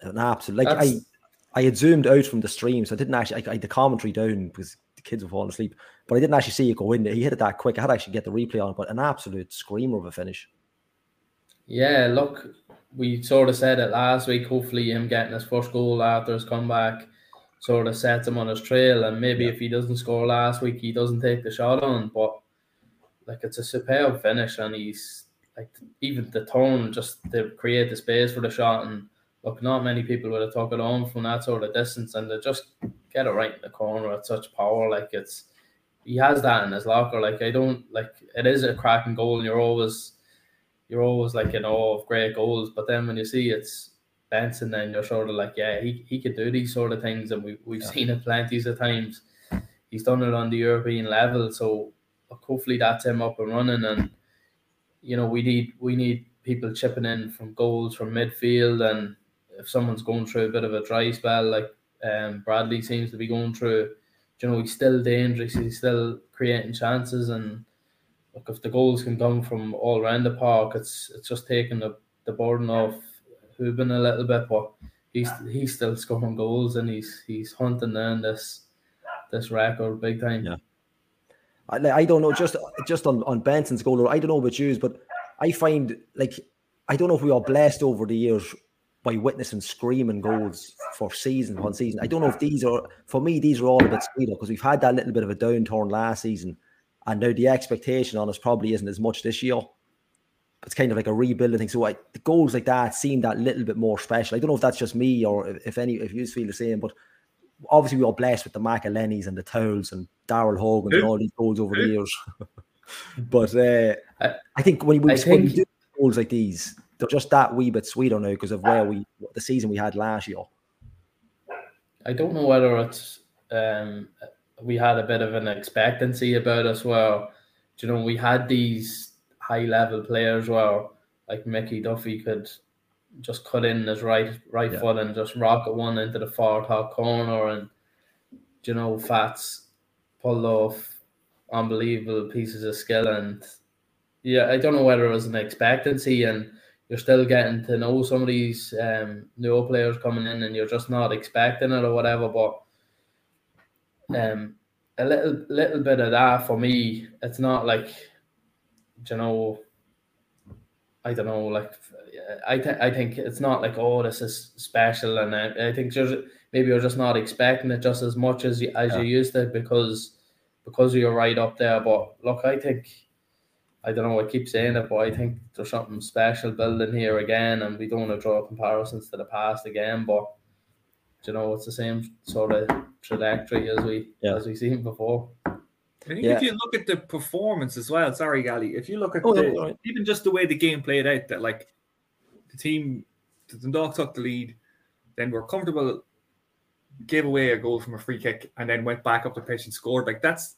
an 0.00 0.18
absolute. 0.18 0.58
Like 0.58 0.68
I, 0.68 0.74
That's- 0.86 1.06
I 1.54 1.62
had 1.62 1.76
zoomed 1.76 2.06
out 2.06 2.24
from 2.24 2.40
the 2.40 2.48
stream, 2.48 2.84
so 2.84 2.94
I 2.94 2.98
didn't 2.98 3.14
actually. 3.14 3.46
I, 3.46 3.50
I 3.50 3.52
had 3.54 3.62
the 3.62 3.68
commentary 3.68 4.12
down 4.12 4.48
because 4.48 4.76
the 4.96 5.02
kids 5.02 5.22
were 5.22 5.30
falling 5.30 5.50
asleep, 5.50 5.74
but 6.06 6.16
I 6.16 6.20
didn't 6.20 6.34
actually 6.34 6.52
see 6.52 6.70
it 6.70 6.76
go 6.76 6.92
in. 6.92 7.04
He 7.04 7.22
hit 7.22 7.32
it 7.32 7.38
that 7.40 7.58
quick. 7.58 7.78
I 7.78 7.82
had 7.82 7.88
to 7.88 7.92
actually 7.94 8.14
get 8.14 8.24
the 8.24 8.32
replay 8.32 8.64
on, 8.64 8.74
but 8.74 8.90
an 8.90 8.98
absolute 8.98 9.52
screamer 9.52 9.98
of 9.98 10.06
a 10.06 10.12
finish. 10.12 10.48
Yeah, 11.66 12.08
look, 12.12 12.46
we 12.96 13.22
sort 13.22 13.48
of 13.48 13.56
said 13.56 13.78
it 13.78 13.90
last 13.90 14.28
week. 14.28 14.46
Hopefully, 14.46 14.90
him 14.90 15.08
getting 15.08 15.32
his 15.32 15.44
first 15.44 15.72
goal 15.72 16.02
after 16.02 16.32
his 16.34 16.44
comeback 16.44 17.06
sort 17.60 17.86
of 17.86 17.96
sets 17.96 18.26
him 18.28 18.38
on 18.38 18.48
his 18.48 18.60
trail. 18.60 19.04
And 19.04 19.20
maybe 19.20 19.44
Yeah. 19.44 19.50
if 19.52 19.58
he 19.58 19.68
doesn't 19.68 19.96
score 19.96 20.26
last 20.26 20.62
week, 20.62 20.80
he 20.80 20.92
doesn't 20.92 21.20
take 21.20 21.42
the 21.44 21.50
shot 21.50 21.82
on. 21.82 22.08
But 22.08 22.38
like, 23.26 23.38
it's 23.42 23.58
a 23.58 23.64
superb 23.64 24.20
finish, 24.20 24.58
and 24.58 24.74
he's 24.74 25.24
like 25.56 25.70
even 26.00 26.30
the 26.30 26.44
turn 26.46 26.92
just 26.92 27.30
to 27.30 27.50
create 27.50 27.90
the 27.90 27.96
space 27.96 28.32
for 28.34 28.40
the 28.40 28.50
shot. 28.50 28.86
And 28.86 29.08
look, 29.44 29.62
not 29.62 29.84
many 29.84 30.02
people 30.02 30.30
would 30.30 30.42
have 30.42 30.52
took 30.52 30.72
it 30.72 30.80
on 30.80 31.08
from 31.10 31.22
that 31.24 31.44
sort 31.44 31.62
of 31.62 31.72
distance, 31.74 32.14
and 32.14 32.30
they 32.30 32.38
just 32.40 32.64
get 33.12 33.26
it 33.26 33.30
right 33.30 33.54
in 33.54 33.60
the 33.62 33.70
corner 33.70 34.12
at 34.12 34.26
such 34.26 34.52
power. 34.54 34.90
Like 34.90 35.10
it's 35.12 35.44
he 36.04 36.16
has 36.16 36.42
that 36.42 36.64
in 36.64 36.72
his 36.72 36.86
locker. 36.86 37.20
Like 37.20 37.40
I 37.42 37.50
don't 37.52 37.84
like 37.92 38.10
it 38.34 38.46
is 38.46 38.64
a 38.64 38.74
cracking 38.74 39.14
goal, 39.14 39.36
and 39.36 39.44
you're 39.44 39.60
always 39.60 40.12
you're 40.92 41.02
always 41.02 41.34
like 41.34 41.54
in 41.54 41.64
awe 41.64 41.98
of 41.98 42.06
great 42.06 42.36
goals. 42.36 42.70
But 42.76 42.86
then 42.88 43.08
when 43.08 43.16
you 43.18 43.24
see 43.24 43.50
it's 43.50 43.92
Benson, 44.30 44.70
then 44.70 44.92
you're 44.92 45.04
sort 45.04 45.30
of 45.30 45.36
like, 45.36 45.54
yeah, 45.56 45.80
he, 45.80 46.04
he 46.08 46.20
could 46.22 46.36
do 46.36 46.50
these 46.52 46.74
sort 46.74 46.92
of 46.92 47.02
things, 47.02 47.32
and 47.32 47.42
we 47.44 47.58
we've 47.64 47.82
Yeah. 47.82 47.90
seen 47.90 48.10
it 48.10 48.24
plenty 48.24 48.58
of 48.58 48.78
times. 48.78 49.22
He's 49.90 50.04
done 50.04 50.22
it 50.22 50.34
on 50.34 50.50
the 50.50 50.58
European 50.58 51.06
level, 51.06 51.52
so 51.52 51.92
hopefully 52.30 52.78
that's 52.78 53.06
him 53.06 53.22
up 53.22 53.40
and 53.40 53.50
running. 53.50 53.84
And 53.84 54.10
you 55.02 55.16
know, 55.16 55.26
we 55.26 55.42
need 55.42 55.72
we 55.80 55.96
need 55.96 56.26
people 56.44 56.72
chipping 56.74 57.04
in 57.04 57.30
from 57.30 57.54
goals 57.54 57.96
from 57.96 58.12
midfield, 58.12 58.88
and 58.88 59.16
if 59.58 59.68
someone's 59.68 60.02
going 60.02 60.26
through 60.26 60.46
a 60.46 60.52
bit 60.52 60.64
of 60.64 60.74
a 60.74 60.84
dry 60.84 61.10
spell, 61.12 61.44
like 61.44 61.74
um, 62.04 62.40
Bradley 62.40 62.82
seems 62.82 63.10
to 63.12 63.16
be 63.16 63.26
going 63.26 63.54
through, 63.54 63.94
you 64.40 64.48
know, 64.48 64.60
he's 64.60 64.74
still 64.74 65.02
dangerous. 65.02 65.54
He's 65.54 65.78
still 65.78 66.20
creating 66.32 66.74
chances, 66.74 67.28
and 67.28 67.64
look, 68.34 68.48
if 68.48 68.62
the 68.62 68.68
goals 68.68 69.02
can 69.04 69.18
come 69.18 69.42
from 69.42 69.74
all 69.74 70.00
around 70.00 70.24
the 70.24 70.32
park, 70.32 70.74
it's 70.74 71.10
it's 71.14 71.28
just 71.28 71.46
taking 71.46 71.80
the, 71.80 71.96
the 72.24 72.32
burden 72.32 72.70
off 72.70 72.94
Hoban 73.58 73.94
a 73.94 73.98
little 73.98 74.26
bit, 74.26 74.48
but 74.48 74.72
he's 75.12 75.30
he's 75.50 75.74
still 75.74 75.96
scoring 75.96 76.36
goals 76.36 76.76
and 76.76 76.88
he's 76.88 77.22
he's 77.26 77.52
hunting 77.52 77.94
down 77.94 78.22
this 78.22 78.62
this 79.30 79.50
record 79.50 80.00
big 80.00 80.20
time. 80.20 80.44
Yeah. 80.44 80.56
I, 81.68 81.90
I 81.90 82.04
don't 82.04 82.22
know, 82.22 82.32
just 82.32 82.56
just 82.86 83.06
on, 83.06 83.22
on 83.24 83.40
Benson's 83.40 83.82
goal, 83.82 84.08
I 84.08 84.18
don't 84.18 84.28
know 84.28 84.38
about 84.38 84.58
you, 84.58 84.78
but 84.78 85.00
I 85.40 85.52
find 85.52 85.96
like 86.16 86.34
I 86.88 86.96
don't 86.96 87.08
know 87.08 87.16
if 87.16 87.22
we 87.22 87.30
are 87.30 87.40
blessed 87.40 87.82
over 87.82 88.06
the 88.06 88.16
years 88.16 88.54
by 89.02 89.16
witnessing 89.16 89.60
screaming 89.60 90.20
goals 90.20 90.74
for 90.96 91.12
season 91.12 91.58
on 91.58 91.74
season. 91.74 92.00
I 92.00 92.06
don't 92.06 92.20
know 92.20 92.28
if 92.28 92.38
these 92.38 92.64
are 92.64 92.82
for 93.06 93.20
me, 93.20 93.40
these 93.40 93.60
are 93.60 93.66
all 93.66 93.84
a 93.84 93.88
bit 93.88 94.02
sweeter 94.14 94.32
because 94.32 94.48
we've 94.48 94.60
had 94.60 94.80
that 94.82 94.94
little 94.94 95.12
bit 95.12 95.22
of 95.22 95.30
a 95.30 95.34
downturn 95.34 95.90
last 95.90 96.22
season, 96.22 96.56
and 97.06 97.20
now 97.20 97.32
the 97.32 97.48
expectation 97.48 98.18
on 98.18 98.28
us 98.28 98.38
probably 98.38 98.74
isn't 98.74 98.88
as 98.88 99.00
much 99.00 99.22
this 99.22 99.42
year. 99.42 99.60
It's 100.64 100.74
kind 100.74 100.92
of 100.92 100.96
like 100.96 101.08
a 101.08 101.12
rebuilding 101.12 101.58
thing. 101.58 101.68
So 101.68 101.84
I, 101.84 101.96
the 102.12 102.20
goals 102.20 102.54
like 102.54 102.66
that 102.66 102.94
seem 102.94 103.20
that 103.22 103.38
little 103.38 103.64
bit 103.64 103.76
more 103.76 103.98
special. 103.98 104.36
I 104.36 104.38
don't 104.38 104.48
know 104.48 104.54
if 104.54 104.60
that's 104.60 104.78
just 104.78 104.94
me 104.94 105.24
or 105.24 105.48
if, 105.48 105.76
any 105.76 105.94
if 105.96 106.12
you 106.12 106.24
feel 106.26 106.46
the 106.46 106.52
same, 106.52 106.78
but 106.78 106.92
obviously 107.68 107.98
we 107.98 108.04
are 108.04 108.12
blessed 108.12 108.44
with 108.44 108.52
the 108.52 108.60
McEleneys 108.60 109.26
and 109.26 109.36
the 109.36 109.42
Towells 109.42 109.90
and 109.90 110.06
Daryl 110.28 110.58
Horgan 110.58 110.92
and 110.94 111.02
all 111.08 111.18
these 111.18 111.32
goals 111.32 111.58
over 111.58 111.74
the 111.74 111.82
years. 111.88 112.16
but 113.18 113.54
uh, 113.56 113.96
I- 114.20 114.36
I 114.56 114.62
think 114.62 114.84
when 114.84 115.02
we, 115.02 115.10
when 115.32 115.42
we 115.42 115.52
do 115.52 115.64
goals 115.98 116.16
like 116.16 116.28
these, 116.28 116.78
they're 116.98 117.08
just 117.08 117.30
that 117.30 117.54
wee 117.56 117.70
bit 117.70 117.84
sweeter 117.86 118.20
now 118.20 118.28
because 118.30 118.52
of 118.52 118.62
where 118.62 118.84
we 118.84 119.04
the 119.34 119.40
season 119.40 119.68
we 119.70 119.76
had 119.76 119.96
last 119.96 120.28
year. 120.28 120.44
I 122.06 122.12
don't 122.12 122.34
know 122.34 122.46
whether 122.46 122.76
it's 122.78 123.20
um 123.50 124.08
we 124.62 124.76
had 124.76 124.98
a 124.98 125.06
bit 125.06 125.22
of 125.22 125.34
an 125.34 125.48
expectancy 125.48 126.34
about 126.34 126.66
us 126.66 126.84
where 126.84 127.28
you 127.78 127.88
know 127.88 128.02
we 128.02 128.16
had 128.16 128.48
these 128.48 129.14
high 129.40 129.64
level 129.66 130.02
players 130.04 130.48
where 130.48 130.86
like 131.28 131.46
Mickey 131.46 131.80
Duffy 131.82 132.20
could 132.20 132.48
just 133.20 133.44
cut 133.44 133.64
in 133.64 133.86
his 133.86 134.02
right 134.02 134.38
right 134.50 134.72
Yeah. 134.72 134.80
foot 134.80 134.98
and 134.98 135.14
just 135.14 135.36
rocket 135.36 135.74
one 135.74 135.98
into 135.98 136.18
the 136.18 136.28
far 136.28 136.66
top 136.66 136.92
corner 136.94 137.48
and 137.48 137.68
you 138.64 138.74
know 138.74 138.98
Fats 138.98 139.68
pulled 140.22 140.44
off 140.46 140.88
unbelievable 141.52 142.30
pieces 142.32 142.64
of 142.64 142.76
skill 142.76 143.08
and 143.08 143.44
yeah 144.22 144.48
I 144.50 144.58
don't 144.58 144.74
know 144.74 144.84
whether 144.84 145.06
it 145.06 145.10
was 145.12 145.26
an 145.26 145.36
expectancy 145.36 146.24
and 146.24 146.50
you're 146.88 146.98
still 146.98 147.24
getting 147.24 147.64
to 147.66 147.78
know 147.78 148.02
some 148.02 148.22
of 148.22 148.28
these 148.28 148.74
um, 148.80 149.26
new 149.38 149.66
players 149.66 149.98
coming 149.98 150.26
in, 150.26 150.44
and 150.44 150.54
you're 150.54 150.68
just 150.68 150.90
not 150.90 151.12
expecting 151.12 151.72
it 151.72 151.84
or 151.84 151.94
whatever. 151.94 152.28
But 152.28 152.61
um, 154.16 154.54
a 154.98 155.04
little 155.04 155.44
little 155.48 155.80
bit 155.82 156.00
of 156.00 156.10
that 156.12 156.46
for 156.46 156.58
me, 156.58 157.08
it's 157.22 157.38
not 157.38 157.66
like 157.66 157.88
you 159.08 159.16
know. 159.16 159.58
I 161.04 161.14
don't 161.14 161.26
know, 161.26 161.46
like 161.46 161.72
I 162.46 162.58
th- 162.58 162.76
I 162.80 162.88
think 162.88 163.18
it's 163.18 163.40
not 163.40 163.60
like 163.60 163.76
oh 163.76 164.04
this 164.04 164.20
is 164.20 164.52
special, 164.56 165.18
and 165.18 165.34
I, 165.34 165.68
I 165.68 165.72
think 165.72 165.92
just 165.92 166.14
maybe 166.52 166.68
you're 166.68 166.78
just 166.78 166.96
not 166.96 167.16
expecting 167.16 167.72
it 167.72 167.78
just 167.78 168.02
as 168.02 168.14
much 168.14 168.44
as 168.44 168.62
you 168.62 168.70
as 168.76 168.92
Yeah. 168.92 168.98
you 169.00 169.04
used 169.18 169.32
to 169.32 169.46
because 169.46 170.16
because 170.64 170.94
you're 170.94 171.12
right 171.14 171.36
up 171.38 171.58
there. 171.58 171.80
But 171.80 172.14
look, 172.22 172.44
I 172.44 172.56
think 172.56 172.86
I 173.82 173.90
don't 173.90 174.04
know. 174.08 174.20
I 174.20 174.30
keep 174.30 174.48
saying 174.48 174.76
it, 174.76 174.88
but 174.88 174.98
I 174.98 175.10
think 175.10 175.38
there's 175.56 175.70
something 175.70 176.00
special 176.00 176.52
building 176.52 176.92
here 176.94 177.18
again, 177.18 177.62
and 177.62 177.76
we 177.78 177.88
don't 177.88 178.06
want 178.06 178.12
to 178.12 178.20
draw 178.22 178.46
comparisons 178.46 179.10
to 179.10 179.16
the 179.16 179.24
past 179.24 179.66
again. 179.66 180.04
But 180.06 180.24
you 181.26 181.32
know, 181.32 181.52
it's 181.54 181.66
the 181.66 181.72
same 181.72 182.14
sort 182.22 182.52
of 182.52 182.68
trajectory 183.02 183.68
as 183.70 183.84
we 183.84 184.10
Yeah. 184.20 184.36
as 184.36 184.46
we've 184.46 184.56
seen 184.56 184.82
before. 184.82 185.28
I 185.44 185.50
think 186.06 186.22
Yeah. 186.24 186.36
if 186.36 186.42
you 186.42 186.52
look 186.52 186.74
at 186.74 186.86
the 186.86 186.96
performance 186.96 187.76
as 187.76 187.90
well, 187.90 188.12
sorry, 188.14 188.42
Gally, 188.42 188.74
if 188.76 188.88
you 188.88 188.98
look 188.98 189.14
at 189.14 189.24
Oh, 189.24 189.32
no, 189.32 189.42
the, 189.42 189.50
all 189.50 189.66
right. 189.66 189.76
even 189.84 190.04
just 190.04 190.24
the 190.24 190.30
way 190.30 190.46
the 190.46 190.54
game 190.54 190.82
played 190.82 191.06
out, 191.06 191.28
that 191.28 191.40
like 191.42 191.68
the 192.50 192.56
team, 192.56 193.04
the 193.48 193.58
Dundalk 193.58 193.94
took 193.94 194.14
the 194.14 194.20
lead, 194.20 194.56
then 195.16 195.30
were 195.30 195.42
comfortable, 195.46 196.04
gave 197.06 197.24
away 197.24 197.52
a 197.52 197.56
goal 197.58 197.78
from 197.80 197.94
a 197.94 197.98
free 197.98 198.18
kick, 198.18 198.50
and 198.56 198.68
then 198.68 198.84
went 198.84 199.04
back 199.04 199.26
up 199.26 199.34
the 199.34 199.40
pitch 199.40 199.64
and 199.64 199.74
scored. 199.74 200.06
Like 200.06 200.22
that's 200.22 200.56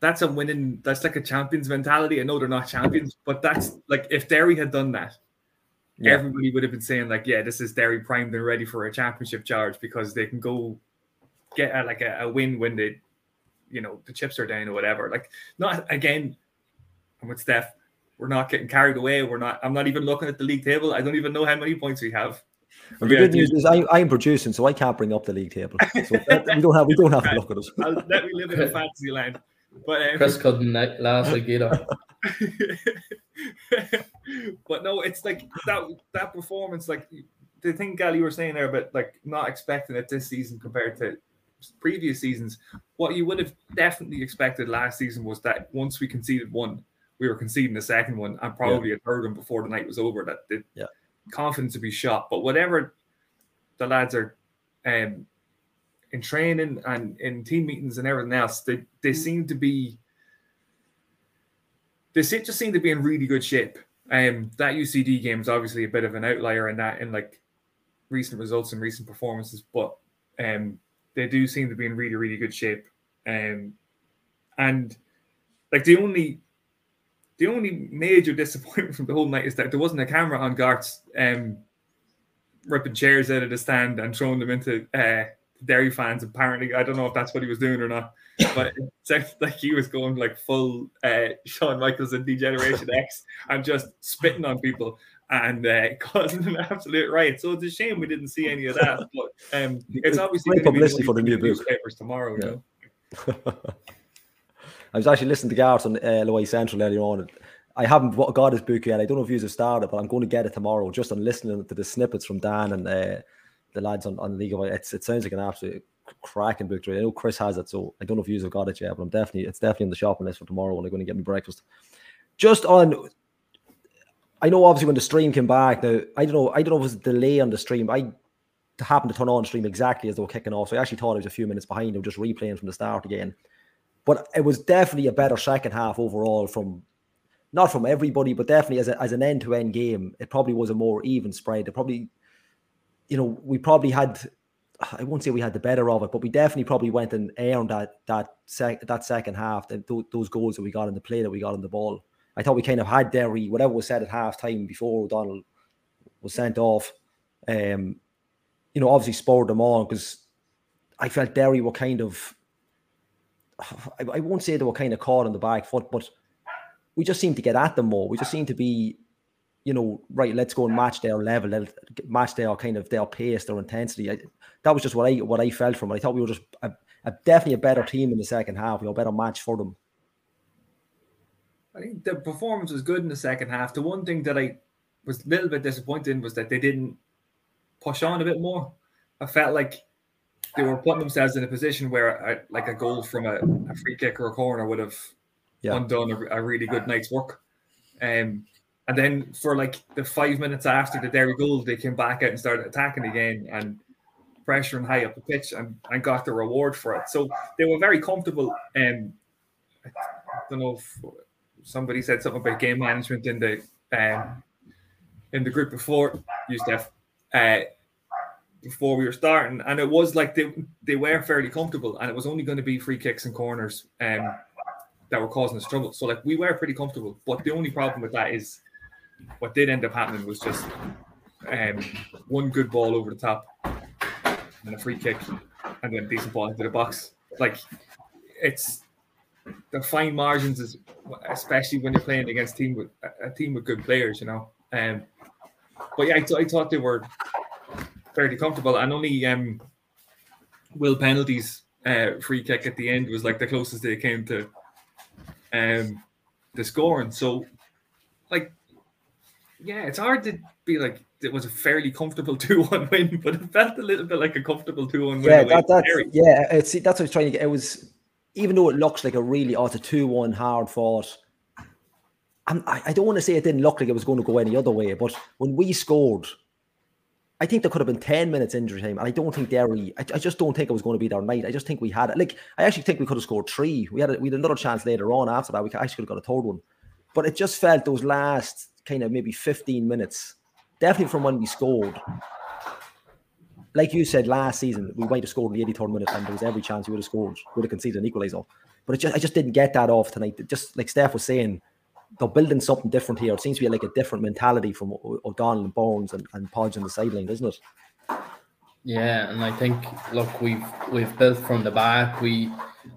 that's 0.00 0.22
a 0.22 0.26
winning. 0.26 0.80
That's 0.82 1.04
like 1.04 1.14
a 1.16 1.20
champions 1.20 1.68
mentality. 1.68 2.20
I 2.20 2.24
know 2.24 2.38
they're 2.38 2.48
not 2.48 2.66
champions, 2.66 3.16
but 3.24 3.40
that's 3.40 3.76
like 3.88 4.06
if 4.10 4.26
Derry 4.26 4.56
had 4.56 4.72
done 4.72 4.90
that, 4.92 5.16
Yeah. 6.02 6.14
everybody 6.14 6.50
would 6.50 6.62
have 6.62 6.72
been 6.72 6.80
saying 6.80 7.08
like, 7.08 7.26
yeah, 7.26 7.42
this 7.42 7.60
is 7.60 7.72
Derry 7.72 8.00
primed 8.00 8.34
and 8.34 8.44
ready 8.44 8.64
for 8.64 8.86
a 8.86 8.92
championship 8.92 9.44
charge 9.44 9.78
because 9.80 10.14
they 10.14 10.26
can 10.26 10.40
go 10.40 10.78
get 11.56 11.74
a, 11.74 11.84
like 11.84 12.00
a, 12.00 12.18
a 12.22 12.28
win 12.28 12.58
when 12.58 12.76
they, 12.76 13.00
you 13.70 13.80
know, 13.80 14.00
the 14.04 14.12
chips 14.12 14.38
are 14.38 14.46
down 14.46 14.68
or 14.68 14.72
whatever. 14.72 15.08
Like, 15.10 15.30
not 15.58 15.86
again. 15.90 16.36
I'm 17.22 17.28
with 17.28 17.40
Steph. 17.40 17.70
We're 18.18 18.28
not 18.28 18.48
getting 18.48 18.68
carried 18.68 18.96
away. 18.96 19.22
We're 19.22 19.38
not. 19.38 19.60
I'm 19.62 19.72
not 19.72 19.86
even 19.86 20.04
looking 20.04 20.28
at 20.28 20.38
the 20.38 20.44
league 20.44 20.64
table. 20.64 20.92
I 20.92 21.00
don't 21.00 21.14
even 21.16 21.32
know 21.32 21.44
how 21.44 21.54
many 21.56 21.74
points 21.74 22.02
we 22.02 22.10
have. 22.10 22.42
And 23.00 23.10
the 23.10 23.16
good 23.16 23.32
news 23.32 23.50
is 23.52 23.64
I, 23.64 23.84
I'm 23.90 24.08
producing, 24.08 24.52
so 24.52 24.66
I 24.66 24.72
can't 24.72 24.96
bring 24.98 25.12
up 25.12 25.24
the 25.24 25.32
league 25.32 25.52
table. 25.52 25.78
So 26.06 26.16
that- 26.28 26.44
we 26.56 26.60
don't 26.60 26.74
have 26.74 26.86
we 26.86 26.94
don't 26.94 27.12
have 27.12 27.24
to 27.24 27.34
look 27.34 27.50
at 27.50 27.56
it. 27.58 27.66
I'll 27.82 27.92
let 28.08 28.24
me 28.24 28.30
live 28.34 28.50
in 28.50 28.60
a 28.60 28.68
fantasy 28.68 29.10
land. 29.10 29.40
But 29.86 30.02
um, 30.02 30.16
Chris 30.18 30.36
couldn't 30.36 30.72
like 30.72 30.98
last 30.98 31.32
week 31.32 31.48
either. 31.48 31.86
but 34.68 34.82
no, 34.82 35.00
it's 35.00 35.24
like 35.24 35.48
that 35.66 35.82
that 36.12 36.32
performance, 36.32 36.88
like 36.88 37.08
the 37.62 37.72
thing 37.72 37.96
Gal 37.96 38.14
you 38.14 38.22
were 38.22 38.30
saying 38.30 38.54
there 38.54 38.68
about 38.68 38.94
like 38.94 39.14
not 39.24 39.48
expecting 39.48 39.96
it 39.96 40.08
this 40.08 40.26
season 40.26 40.58
compared 40.58 40.96
to 40.98 41.16
previous 41.80 42.20
seasons. 42.20 42.58
What 42.96 43.14
you 43.14 43.24
would 43.26 43.38
have 43.38 43.54
definitely 43.74 44.22
expected 44.22 44.68
last 44.68 44.98
season 44.98 45.24
was 45.24 45.40
that 45.42 45.68
once 45.72 46.00
we 46.00 46.08
conceded 46.08 46.52
one, 46.52 46.84
we 47.18 47.28
were 47.28 47.36
conceding 47.36 47.76
a 47.76 47.82
second 47.82 48.16
one 48.16 48.38
and 48.42 48.56
probably 48.56 48.92
a 48.92 48.98
third 48.98 49.24
one 49.24 49.34
before 49.34 49.62
the 49.62 49.68
night 49.68 49.86
was 49.86 49.98
over. 49.98 50.24
That 50.24 50.48
the 50.48 50.64
Yeah. 50.74 50.86
confidence 51.30 51.74
would 51.74 51.82
be 51.82 51.90
shot. 51.90 52.28
But 52.30 52.40
whatever 52.40 52.94
the 53.78 53.86
lads 53.86 54.14
are 54.14 54.36
um 54.84 55.26
in 56.12 56.20
training 56.20 56.82
and 56.86 57.18
in 57.20 57.42
team 57.42 57.66
meetings 57.66 57.98
and 57.98 58.06
everything 58.06 58.32
else, 58.34 58.60
they, 58.60 58.84
they 59.02 59.12
seem 59.14 59.46
to 59.46 59.54
be 59.54 59.98
they 62.14 62.22
se- 62.22 62.42
just 62.42 62.58
seem 62.58 62.72
to 62.72 62.80
be 62.80 62.90
in 62.90 63.02
really 63.02 63.26
good 63.26 63.44
shape. 63.44 63.78
Um, 64.10 64.50
that 64.58 64.74
UCD 64.74 65.22
game 65.22 65.40
is 65.40 65.48
obviously 65.48 65.84
a 65.84 65.88
bit 65.88 66.04
of 66.04 66.14
an 66.14 66.24
outlier 66.24 66.68
in 66.68 66.76
that 66.76 67.00
in 67.00 67.12
like 67.12 67.40
recent 68.10 68.40
results 68.40 68.72
and 68.72 68.80
recent 68.82 69.08
performances, 69.08 69.64
but 69.72 69.96
um, 70.42 70.78
they 71.14 71.26
do 71.26 71.46
seem 71.46 71.68
to 71.68 71.74
be 71.74 71.86
in 71.86 71.96
really 71.96 72.14
really 72.14 72.36
good 72.36 72.52
shape. 72.52 72.84
Um, 73.26 73.74
and 74.58 74.96
like 75.72 75.84
the 75.84 75.96
only 75.96 76.40
the 77.38 77.46
only 77.46 77.88
major 77.90 78.32
disappointment 78.34 78.94
from 78.94 79.06
the 79.06 79.14
whole 79.14 79.28
night 79.28 79.46
is 79.46 79.54
that 79.56 79.70
there 79.70 79.80
wasn't 79.80 80.00
a 80.00 80.06
camera 80.06 80.38
on 80.38 80.54
Garts 80.54 81.02
um, 81.18 81.56
ripping 82.66 82.94
chairs 82.94 83.30
out 83.30 83.42
of 83.42 83.50
the 83.50 83.58
stand 83.58 83.98
and 83.98 84.14
throwing 84.14 84.38
them 84.38 84.50
into 84.50 84.86
uh, 84.94 85.24
Derry 85.64 85.90
fans. 85.90 86.22
Apparently, 86.22 86.74
I 86.74 86.82
don't 86.82 86.96
know 86.96 87.06
if 87.06 87.14
that's 87.14 87.32
what 87.34 87.42
he 87.42 87.48
was 87.48 87.58
doing 87.58 87.80
or 87.80 87.88
not, 87.88 88.12
but 88.54 88.68
it 88.68 88.74
sounds 89.04 89.34
like 89.40 89.54
he 89.56 89.74
was 89.74 89.88
going 89.88 90.16
like 90.16 90.38
full 90.38 90.90
uh, 91.04 91.28
Shawn 91.46 91.78
Michaels 91.80 92.12
and 92.12 92.24
D-Generation 92.26 92.88
X 92.96 93.24
and 93.50 93.64
just 93.64 93.88
spitting 94.00 94.44
on 94.44 94.58
people 94.60 94.98
and 95.30 95.66
uh, 95.66 95.94
causing 96.00 96.46
an 96.46 96.56
absolute 96.58 97.10
riot. 97.10 97.40
So 97.40 97.52
it's 97.52 97.64
a 97.64 97.70
shame 97.70 98.00
we 98.00 98.06
didn't 98.06 98.28
see 98.28 98.48
any 98.48 98.66
of 98.66 98.74
that. 98.76 99.08
But 99.14 99.58
um, 99.64 99.80
it's 99.90 100.18
obviously 100.18 100.56
Great 100.56 100.64
publicity 100.64 101.02
for 101.04 101.14
the 101.14 101.22
new 101.22 101.36
book. 101.36 101.44
newspapers 101.44 101.94
tomorrow. 101.94 102.36
You 102.36 102.62
Yeah. 103.26 103.34
know? 103.44 103.52
I 104.94 104.98
was 104.98 105.06
actually 105.06 105.28
listening 105.28 105.50
to 105.50 105.56
Gareth 105.56 105.86
on 105.86 105.96
uh, 106.04 106.24
Loy 106.26 106.44
Central 106.44 106.82
earlier 106.82 107.00
on. 107.00 107.26
I 107.76 107.86
haven't 107.86 108.14
got 108.34 108.52
his 108.52 108.60
book 108.60 108.84
yet. 108.84 109.00
I 109.00 109.06
don't 109.06 109.16
know 109.16 109.24
if 109.24 109.30
you 109.30 109.40
have 109.40 109.50
started, 109.50 109.88
but 109.88 109.96
I'm 109.96 110.06
going 110.06 110.20
to 110.20 110.26
get 110.26 110.44
it 110.44 110.52
tomorrow. 110.52 110.90
Just 110.90 111.12
on 111.12 111.24
listening 111.24 111.64
to 111.64 111.74
the 111.74 111.82
snippets 111.84 112.26
from 112.26 112.38
Dan 112.38 112.72
and 112.72 112.86
uh, 112.86 113.16
the 113.72 113.80
lads 113.80 114.06
on, 114.06 114.18
on 114.18 114.38
League 114.38 114.52
of 114.52 114.62
it's, 114.64 114.92
it 114.92 115.04
sounds 115.04 115.24
like 115.24 115.32
an 115.32 115.40
absolute 115.40 115.84
cracking 116.22 116.68
book. 116.68 116.82
I 116.88 116.92
know 116.92 117.12
Chris 117.12 117.38
has 117.38 117.58
it, 117.58 117.68
so 117.68 117.94
I 118.00 118.04
don't 118.04 118.16
know 118.16 118.22
if 118.22 118.28
you 118.28 118.40
have 118.40 118.50
got 118.50 118.68
it 118.68 118.80
yet, 118.80 118.96
but 118.96 119.02
I'm 119.02 119.08
definitely 119.08 119.44
it's 119.44 119.58
definitely 119.58 119.84
on 119.84 119.90
the 119.90 119.96
shopping 119.96 120.26
list 120.26 120.38
for 120.38 120.46
tomorrow 120.46 120.74
when 120.74 120.84
I'm 120.84 120.90
going 120.90 121.00
to 121.00 121.06
get 121.06 121.16
me 121.16 121.22
breakfast. 121.22 121.62
Just 122.36 122.64
on, 122.64 123.08
I 124.40 124.48
know 124.48 124.64
obviously 124.64 124.86
when 124.86 124.94
the 124.94 125.00
stream 125.00 125.32
came 125.32 125.46
back. 125.46 125.82
Now 125.82 126.00
I 126.16 126.24
don't 126.24 126.34
know. 126.34 126.50
I 126.50 126.62
don't 126.62 126.70
know 126.70 126.76
if 126.76 126.80
it 126.80 126.82
was 126.82 126.94
a 126.94 126.98
delay 126.98 127.40
on 127.40 127.50
the 127.50 127.58
stream. 127.58 127.90
I 127.90 128.10
happened 128.80 129.12
to 129.12 129.18
turn 129.18 129.28
on 129.28 129.42
the 129.42 129.46
stream 129.46 129.66
exactly 129.66 130.08
as 130.08 130.16
they 130.16 130.22
were 130.22 130.28
kicking 130.28 130.52
off, 130.52 130.70
so 130.70 130.76
I 130.76 130.80
actually 130.80 130.98
thought 130.98 131.12
I 131.12 131.16
was 131.16 131.26
a 131.26 131.30
few 131.30 131.46
minutes 131.46 131.66
behind. 131.66 131.94
Were 131.94 132.02
just 132.02 132.18
replaying 132.18 132.58
from 132.58 132.66
the 132.66 132.72
start 132.72 133.04
again 133.04 133.34
but 134.04 134.28
it 134.34 134.44
was 134.44 134.58
definitely 134.58 135.08
a 135.08 135.12
better 135.12 135.36
second 135.36 135.72
half 135.72 135.98
overall 135.98 136.46
from 136.46 136.82
not 137.52 137.70
from 137.70 137.86
everybody, 137.86 138.32
but 138.32 138.46
definitely 138.46 138.78
as, 138.78 138.88
a, 138.88 139.00
as 139.00 139.12
an 139.12 139.22
end 139.22 139.42
to 139.42 139.54
end 139.54 139.72
game. 139.74 140.14
It 140.18 140.30
probably 140.30 140.54
was 140.54 140.70
a 140.70 140.74
more 140.74 141.02
even 141.04 141.32
spread. 141.32 141.68
It 141.68 141.72
probably, 141.72 142.08
you 143.12 143.18
know, 143.18 143.38
we 143.44 143.58
probably 143.58 143.90
had. 143.90 144.18
I 144.98 145.04
won't 145.04 145.22
say 145.22 145.30
we 145.30 145.42
had 145.42 145.52
the 145.52 145.60
better 145.60 145.90
of 145.90 146.02
it, 146.02 146.10
but 146.10 146.22
we 146.22 146.30
definitely 146.30 146.64
probably 146.64 146.90
went 146.90 147.12
and 147.12 147.30
earned 147.38 147.68
that 147.68 147.90
that 148.06 148.28
sec, 148.46 148.80
that 148.86 149.04
second 149.04 149.34
half, 149.34 149.68
those, 149.68 150.28
goals 150.30 150.56
that 150.56 150.62
we 150.62 150.72
got 150.72 150.88
in 150.88 150.94
the 150.94 151.00
play 151.00 151.20
that 151.20 151.30
we 151.30 151.38
got 151.38 151.52
on 151.52 151.60
the 151.60 151.68
ball. 151.68 152.04
I 152.38 152.42
thought 152.42 152.56
we 152.56 152.62
kind 152.62 152.80
of 152.80 152.86
had 152.86 153.10
Derry, 153.10 153.50
whatever 153.50 153.74
was 153.74 153.86
said 153.86 154.02
at 154.02 154.08
half 154.08 154.40
time 154.40 154.66
before 154.66 155.04
O'Donnell 155.04 155.42
was 156.22 156.32
sent 156.32 156.56
off. 156.56 156.90
Um, 157.46 157.96
you 158.74 158.80
know, 158.80 158.88
obviously 158.88 159.12
spurred 159.12 159.48
them 159.48 159.60
on 159.60 159.86
because 159.86 160.16
I 160.98 161.10
felt 161.10 161.34
Derry 161.34 161.60
were 161.60 161.70
kind 161.70 162.00
of 162.00 162.34
I, 164.00 164.04
I 164.14 164.20
won't 164.20 164.42
say 164.42 164.56
they 164.56 164.64
were 164.64 164.72
kind 164.72 164.94
of 164.94 165.00
caught 165.00 165.26
on 165.26 165.32
the 165.32 165.38
back 165.38 165.66
foot, 165.66 165.90
but 165.92 166.08
we 166.96 167.04
just 167.04 167.20
seemed 167.20 167.36
to 167.36 167.42
get 167.42 167.56
at 167.56 167.76
them 167.76 167.86
more. 167.86 168.08
We 168.08 168.16
just 168.16 168.30
seemed 168.30 168.48
to 168.48 168.54
be, 168.54 168.98
you 169.64 169.74
know, 169.74 170.00
right. 170.12 170.34
Let's 170.34 170.54
go 170.54 170.66
and 170.66 170.74
match 170.74 171.00
their 171.00 171.16
level, 171.16 171.66
match 172.06 172.34
their 172.34 172.54
kind 172.56 172.76
of 172.76 172.88
their 172.88 173.06
pace, 173.06 173.44
their 173.44 173.58
intensity. 173.58 174.10
I, 174.10 174.18
that 174.62 174.72
was 174.72 174.82
just 174.82 174.94
what 174.94 175.12
I 175.12 175.16
what 175.18 175.40
I 175.40 175.50
felt 175.50 175.76
from 175.76 175.92
it. 175.92 175.96
I 175.96 175.98
thought 175.98 176.14
we 176.14 176.20
were 176.20 176.26
just 176.26 176.42
a, 176.62 176.72
a, 177.04 177.12
definitely 177.24 177.54
a 177.54 177.58
better 177.58 177.84
team 177.84 178.12
in 178.12 178.18
the 178.18 178.24
second 178.24 178.56
half. 178.56 178.80
You 178.80 178.86
know, 178.86 178.94
better 178.94 179.12
match 179.12 179.42
for 179.42 179.56
them. 179.56 179.76
I 181.74 181.80
think 181.80 182.04
the 182.04 182.16
performance 182.16 182.70
was 182.72 182.82
good 182.82 182.98
in 182.98 183.08
the 183.08 183.16
second 183.16 183.48
half. 183.48 183.72
The 183.72 183.82
one 183.82 184.04
thing 184.04 184.22
that 184.24 184.36
I 184.36 184.58
was 185.04 185.24
a 185.24 185.28
little 185.28 185.48
bit 185.48 185.62
disappointed 185.62 186.08
in 186.08 186.20
was 186.20 186.34
that 186.34 186.48
they 186.48 186.58
didn't 186.58 186.96
push 187.80 188.02
on 188.02 188.20
a 188.20 188.24
bit 188.24 188.40
more. 188.40 188.72
I 189.20 189.26
felt 189.26 189.54
like 189.54 189.80
they 190.56 190.64
were 190.64 190.76
putting 190.76 190.98
themselves 190.98 191.36
in 191.36 191.44
a 191.44 191.46
position 191.46 191.88
where, 191.88 192.08
a, 192.16 192.42
like 192.50 192.68
a 192.68 192.74
goal 192.74 193.02
from 193.02 193.24
a, 193.24 193.36
a 193.36 193.74
free 193.76 193.96
kick 193.96 194.20
or 194.20 194.26
a 194.26 194.32
corner 194.32 194.66
would 194.66 194.78
have 194.78 194.94
Yeah. 195.62 195.76
undone 195.76 196.12
a, 196.12 196.36
a 196.36 196.42
really 196.42 196.66
good 196.66 196.86
night's 196.86 197.10
work. 197.10 197.40
Um, 198.02 198.44
and 198.88 198.98
then 198.98 199.32
for 199.32 199.56
like 199.56 199.76
the 199.94 200.04
five 200.04 200.38
minutes 200.38 200.66
after 200.66 201.00
the 201.00 201.08
Derry 201.08 201.34
goal, 201.36 201.62
they 201.62 201.76
came 201.76 201.94
back 201.94 202.22
out 202.22 202.30
and 202.30 202.38
started 202.38 202.66
attacking 202.66 203.04
again 203.04 203.46
and 203.50 203.78
pressuring 204.46 204.86
high 204.86 205.04
up 205.04 205.14
the 205.14 205.20
pitch 205.20 205.52
and, 205.52 205.76
and 205.90 206.02
got 206.02 206.24
the 206.24 206.32
reward 206.32 206.74
for 206.74 206.94
it. 206.96 207.08
So 207.08 207.28
they 207.58 207.64
were 207.64 207.78
very 207.78 208.00
comfortable. 208.00 208.54
Um, 208.76 209.12
I 209.84 209.90
don't 210.50 210.58
know 210.58 210.76
if 210.76 210.98
somebody 211.62 212.02
said 212.02 212.22
something 212.22 212.40
about 212.40 212.58
game 212.58 212.80
management 212.80 213.26
in 213.26 213.38
the 213.38 213.62
um, 213.96 214.42
in 215.32 215.44
the 215.44 215.50
group 215.50 215.70
before 215.70 216.22
you, 216.48 216.58
Steph, 216.58 216.90
uh, 217.34 217.60
before 218.62 218.96
we 218.96 219.04
were 219.04 219.12
starting, 219.12 219.60
and 219.66 219.78
it 219.78 219.88
was 219.88 220.14
like 220.14 220.34
they 220.34 220.52
they 220.82 220.96
were 220.96 221.22
fairly 221.22 221.48
comfortable, 221.48 221.98
and 221.98 222.10
it 222.10 222.14
was 222.14 222.26
only 222.26 222.42
going 222.42 222.56
to 222.56 222.62
be 222.62 222.78
free 222.78 222.98
kicks 222.98 223.26
and 223.26 223.34
corners 223.34 223.86
um, 224.00 224.34
that 225.10 225.20
were 225.20 225.28
causing 225.28 225.56
us 225.56 225.66
trouble. 225.66 225.92
So 225.92 226.06
like 226.06 226.24
we 226.24 226.36
were 226.36 226.54
pretty 226.54 226.74
comfortable, 226.74 227.18
but 227.26 227.44
the 227.44 227.52
only 227.52 227.70
problem 227.70 228.02
with 228.02 228.12
that 228.12 228.34
is 228.34 228.60
what 229.38 229.54
did 229.54 229.68
end 229.68 229.84
up 229.84 229.94
happening 229.94 230.26
was 230.26 230.38
just 230.40 230.64
um, 231.48 231.80
one 232.28 232.48
good 232.48 232.70
ball 232.70 232.94
over 232.94 233.10
the 233.10 233.16
top 233.16 233.46
and 233.64 234.74
a 234.74 234.78
free 234.78 234.96
kick, 234.96 235.16
and 235.82 235.94
then 235.94 236.04
a 236.04 236.08
decent 236.08 236.32
ball 236.32 236.48
into 236.48 236.62
the 236.62 236.70
box. 236.70 237.12
Like 237.38 237.58
it's 238.40 238.84
the 239.70 239.82
fine 239.82 240.14
margins 240.14 240.60
is 240.60 240.78
especially 241.28 241.78
when 241.78 241.92
you're 241.92 242.02
playing 242.02 242.28
against 242.28 242.56
team 242.56 242.74
with 242.74 242.88
a 243.22 243.30
team 243.30 243.54
with 243.54 243.64
good 243.64 243.84
players, 243.84 244.20
you 244.20 244.26
know. 244.26 244.48
Um, 244.72 245.02
but 245.96 246.06
yeah, 246.06 246.16
I, 246.16 246.20
th- 246.20 246.40
I 246.40 246.44
thought 246.44 246.70
they 246.70 246.78
were 246.78 247.02
fairly 248.14 248.36
comfortable, 248.36 248.76
and 248.76 248.92
only 248.92 249.26
um, 249.26 249.60
will 250.76 250.96
penalties 250.96 251.62
uh, 251.84 252.12
free 252.20 252.42
kick 252.42 252.66
at 252.66 252.76
the 252.76 252.88
end 252.88 253.08
was 253.08 253.24
like 253.24 253.38
the 253.38 253.46
closest 253.46 253.82
they 253.82 253.96
came 253.96 254.24
to 254.26 254.48
um 255.52 256.02
the 256.54 256.64
scoring. 256.64 257.10
So, 257.10 257.44
like, 258.30 258.52
yeah, 259.64 259.86
it's 259.86 259.98
hard 259.98 260.22
to 260.24 260.38
be 260.64 260.78
like 260.78 261.04
it 261.22 261.32
was 261.32 261.44
a 261.44 261.48
fairly 261.48 261.90
comfortable 261.90 262.36
two-one 262.46 262.88
win, 262.90 263.20
but 263.22 263.34
it 263.34 263.52
felt 263.52 263.78
a 263.78 263.82
little 263.82 264.04
bit 264.04 264.18
like 264.18 264.36
a 264.36 264.42
comfortable 264.42 264.86
two-one 264.86 265.22
win. 265.22 265.30
Yeah, 265.30 265.44
that, 265.44 265.64
that's 265.68 265.88
yeah. 266.12 266.46
It's 266.50 266.72
that's 266.72 266.84
what 266.84 267.00
I 267.00 267.02
was 267.04 267.10
trying 267.10 267.26
to 267.26 267.30
get. 267.32 267.42
It 267.42 267.50
was 267.50 267.92
even 268.34 268.56
though 268.56 268.68
it 268.70 268.76
looks 268.76 269.04
like 269.04 269.14
a 269.14 269.22
really 269.22 269.56
oh, 269.56 269.66
it's 269.66 269.74
a 269.74 269.78
two-one 269.78 270.32
hard 270.32 270.68
fought. 270.68 271.18
I, 272.44 272.82
I 272.86 272.92
don't 272.92 273.06
want 273.06 273.16
to 273.16 273.22
say 273.22 273.36
it 273.36 273.44
didn't 273.44 273.62
look 273.62 273.80
like 273.80 273.88
it 273.88 273.92
was 273.92 274.04
going 274.04 274.18
to 274.18 274.24
go 274.24 274.38
any 274.38 274.56
other 274.56 274.72
way, 274.72 274.94
but 274.94 275.14
when 275.38 275.54
we 275.54 275.72
scored, 275.72 276.26
I 277.42 277.46
think 277.46 277.62
there 277.62 277.70
could 277.70 277.80
have 277.80 277.86
been 277.86 278.00
10 278.00 278.30
minutes 278.30 278.54
injury 278.54 278.80
time. 278.80 278.98
And 278.98 279.06
I 279.06 279.10
don't 279.10 279.34
think 279.34 279.48
Derry, 279.48 279.92
I, 279.96 280.04
I, 280.14 280.18
just 280.18 280.38
don't 280.38 280.54
think 280.54 280.68
it 280.68 280.72
was 280.72 280.82
going 280.82 280.94
to 280.96 281.00
be 281.00 281.08
their 281.08 281.22
night. 281.22 281.44
I 281.44 281.50
just 281.50 281.66
think 281.66 281.80
we 281.80 281.90
had 281.90 282.10
it. 282.10 282.18
Like, 282.18 282.36
I 282.58 282.64
actually 282.64 282.82
think 282.82 282.98
we 282.98 283.06
could 283.06 283.16
have 283.16 283.22
scored 283.22 283.48
three. 283.48 283.88
We 283.92 284.00
had, 284.00 284.10
a, 284.10 284.18
we 284.18 284.28
had 284.28 284.38
another 284.38 284.54
chance 284.56 284.84
later 284.84 285.12
on 285.12 285.28
after 285.28 285.52
that. 285.52 285.62
We 285.62 285.70
actually 285.70 285.94
could 285.96 286.02
have 286.02 286.08
got 286.08 286.18
a 286.18 286.20
third 286.34 286.44
one. 286.44 286.60
But 287.14 287.26
it 287.26 287.36
just 287.36 287.60
felt 287.60 287.84
those 287.84 288.04
last 288.04 288.68
kind 288.84 289.02
of 289.02 289.12
maybe 289.12 289.32
15 289.32 289.86
minutes, 289.86 290.34
definitely 290.80 291.10
from 291.10 291.22
when 291.22 291.38
we 291.38 291.46
scored. 291.46 292.00
Like 293.74 293.94
you 293.94 294.04
said 294.04 294.26
last 294.26 294.60
season, 294.60 294.92
we 294.96 295.06
might 295.06 295.22
have 295.22 295.30
scored 295.30 295.54
in 295.56 295.66
the 295.66 295.72
83rd 295.72 295.92
minute 295.92 296.10
and 296.12 296.26
there 296.26 296.32
was 296.32 296.42
every 296.42 296.60
chance 296.60 296.86
we 296.86 296.92
would 296.92 296.98
have 296.98 297.04
scored, 297.04 297.38
would 297.56 297.64
have 297.64 297.70
conceded 297.70 298.02
an 298.02 298.10
equaliser. 298.10 298.44
But 298.84 298.94
it 298.94 298.98
just, 298.98 299.14
I 299.14 299.18
just 299.18 299.34
didn't 299.34 299.52
get 299.52 299.72
that 299.72 299.90
off 299.90 300.10
tonight. 300.10 300.38
Just 300.48 300.76
like 300.76 300.88
Steph 300.88 301.14
was 301.14 301.24
saying, 301.24 301.62
they're 302.18 302.28
building 302.28 302.60
something 302.60 302.90
different 302.90 303.20
here. 303.20 303.34
It 303.34 303.40
seems 303.40 303.56
to 303.58 303.64
be 303.64 303.68
like 303.68 303.82
a 303.82 303.90
different 303.94 304.22
mentality 304.22 304.72
from 304.72 304.92
O'Donnell 305.24 305.64
and 305.64 305.74
Bones 305.74 306.12
and, 306.12 306.26
and 306.34 306.50
Podge 306.52 306.76
on 306.76 306.82
the 306.82 306.90
sideline, 306.90 307.26
doesn't 307.26 307.46
it? 307.46 307.58
Yeah, 308.84 309.30
and 309.30 309.44
I 309.44 309.52
think 309.56 309.76
look, 310.12 310.40
we've 310.40 310.64
we've 310.90 311.16
built 311.16 311.38
from 311.38 311.62
the 311.62 311.70
back. 311.70 312.20
We 312.20 312.50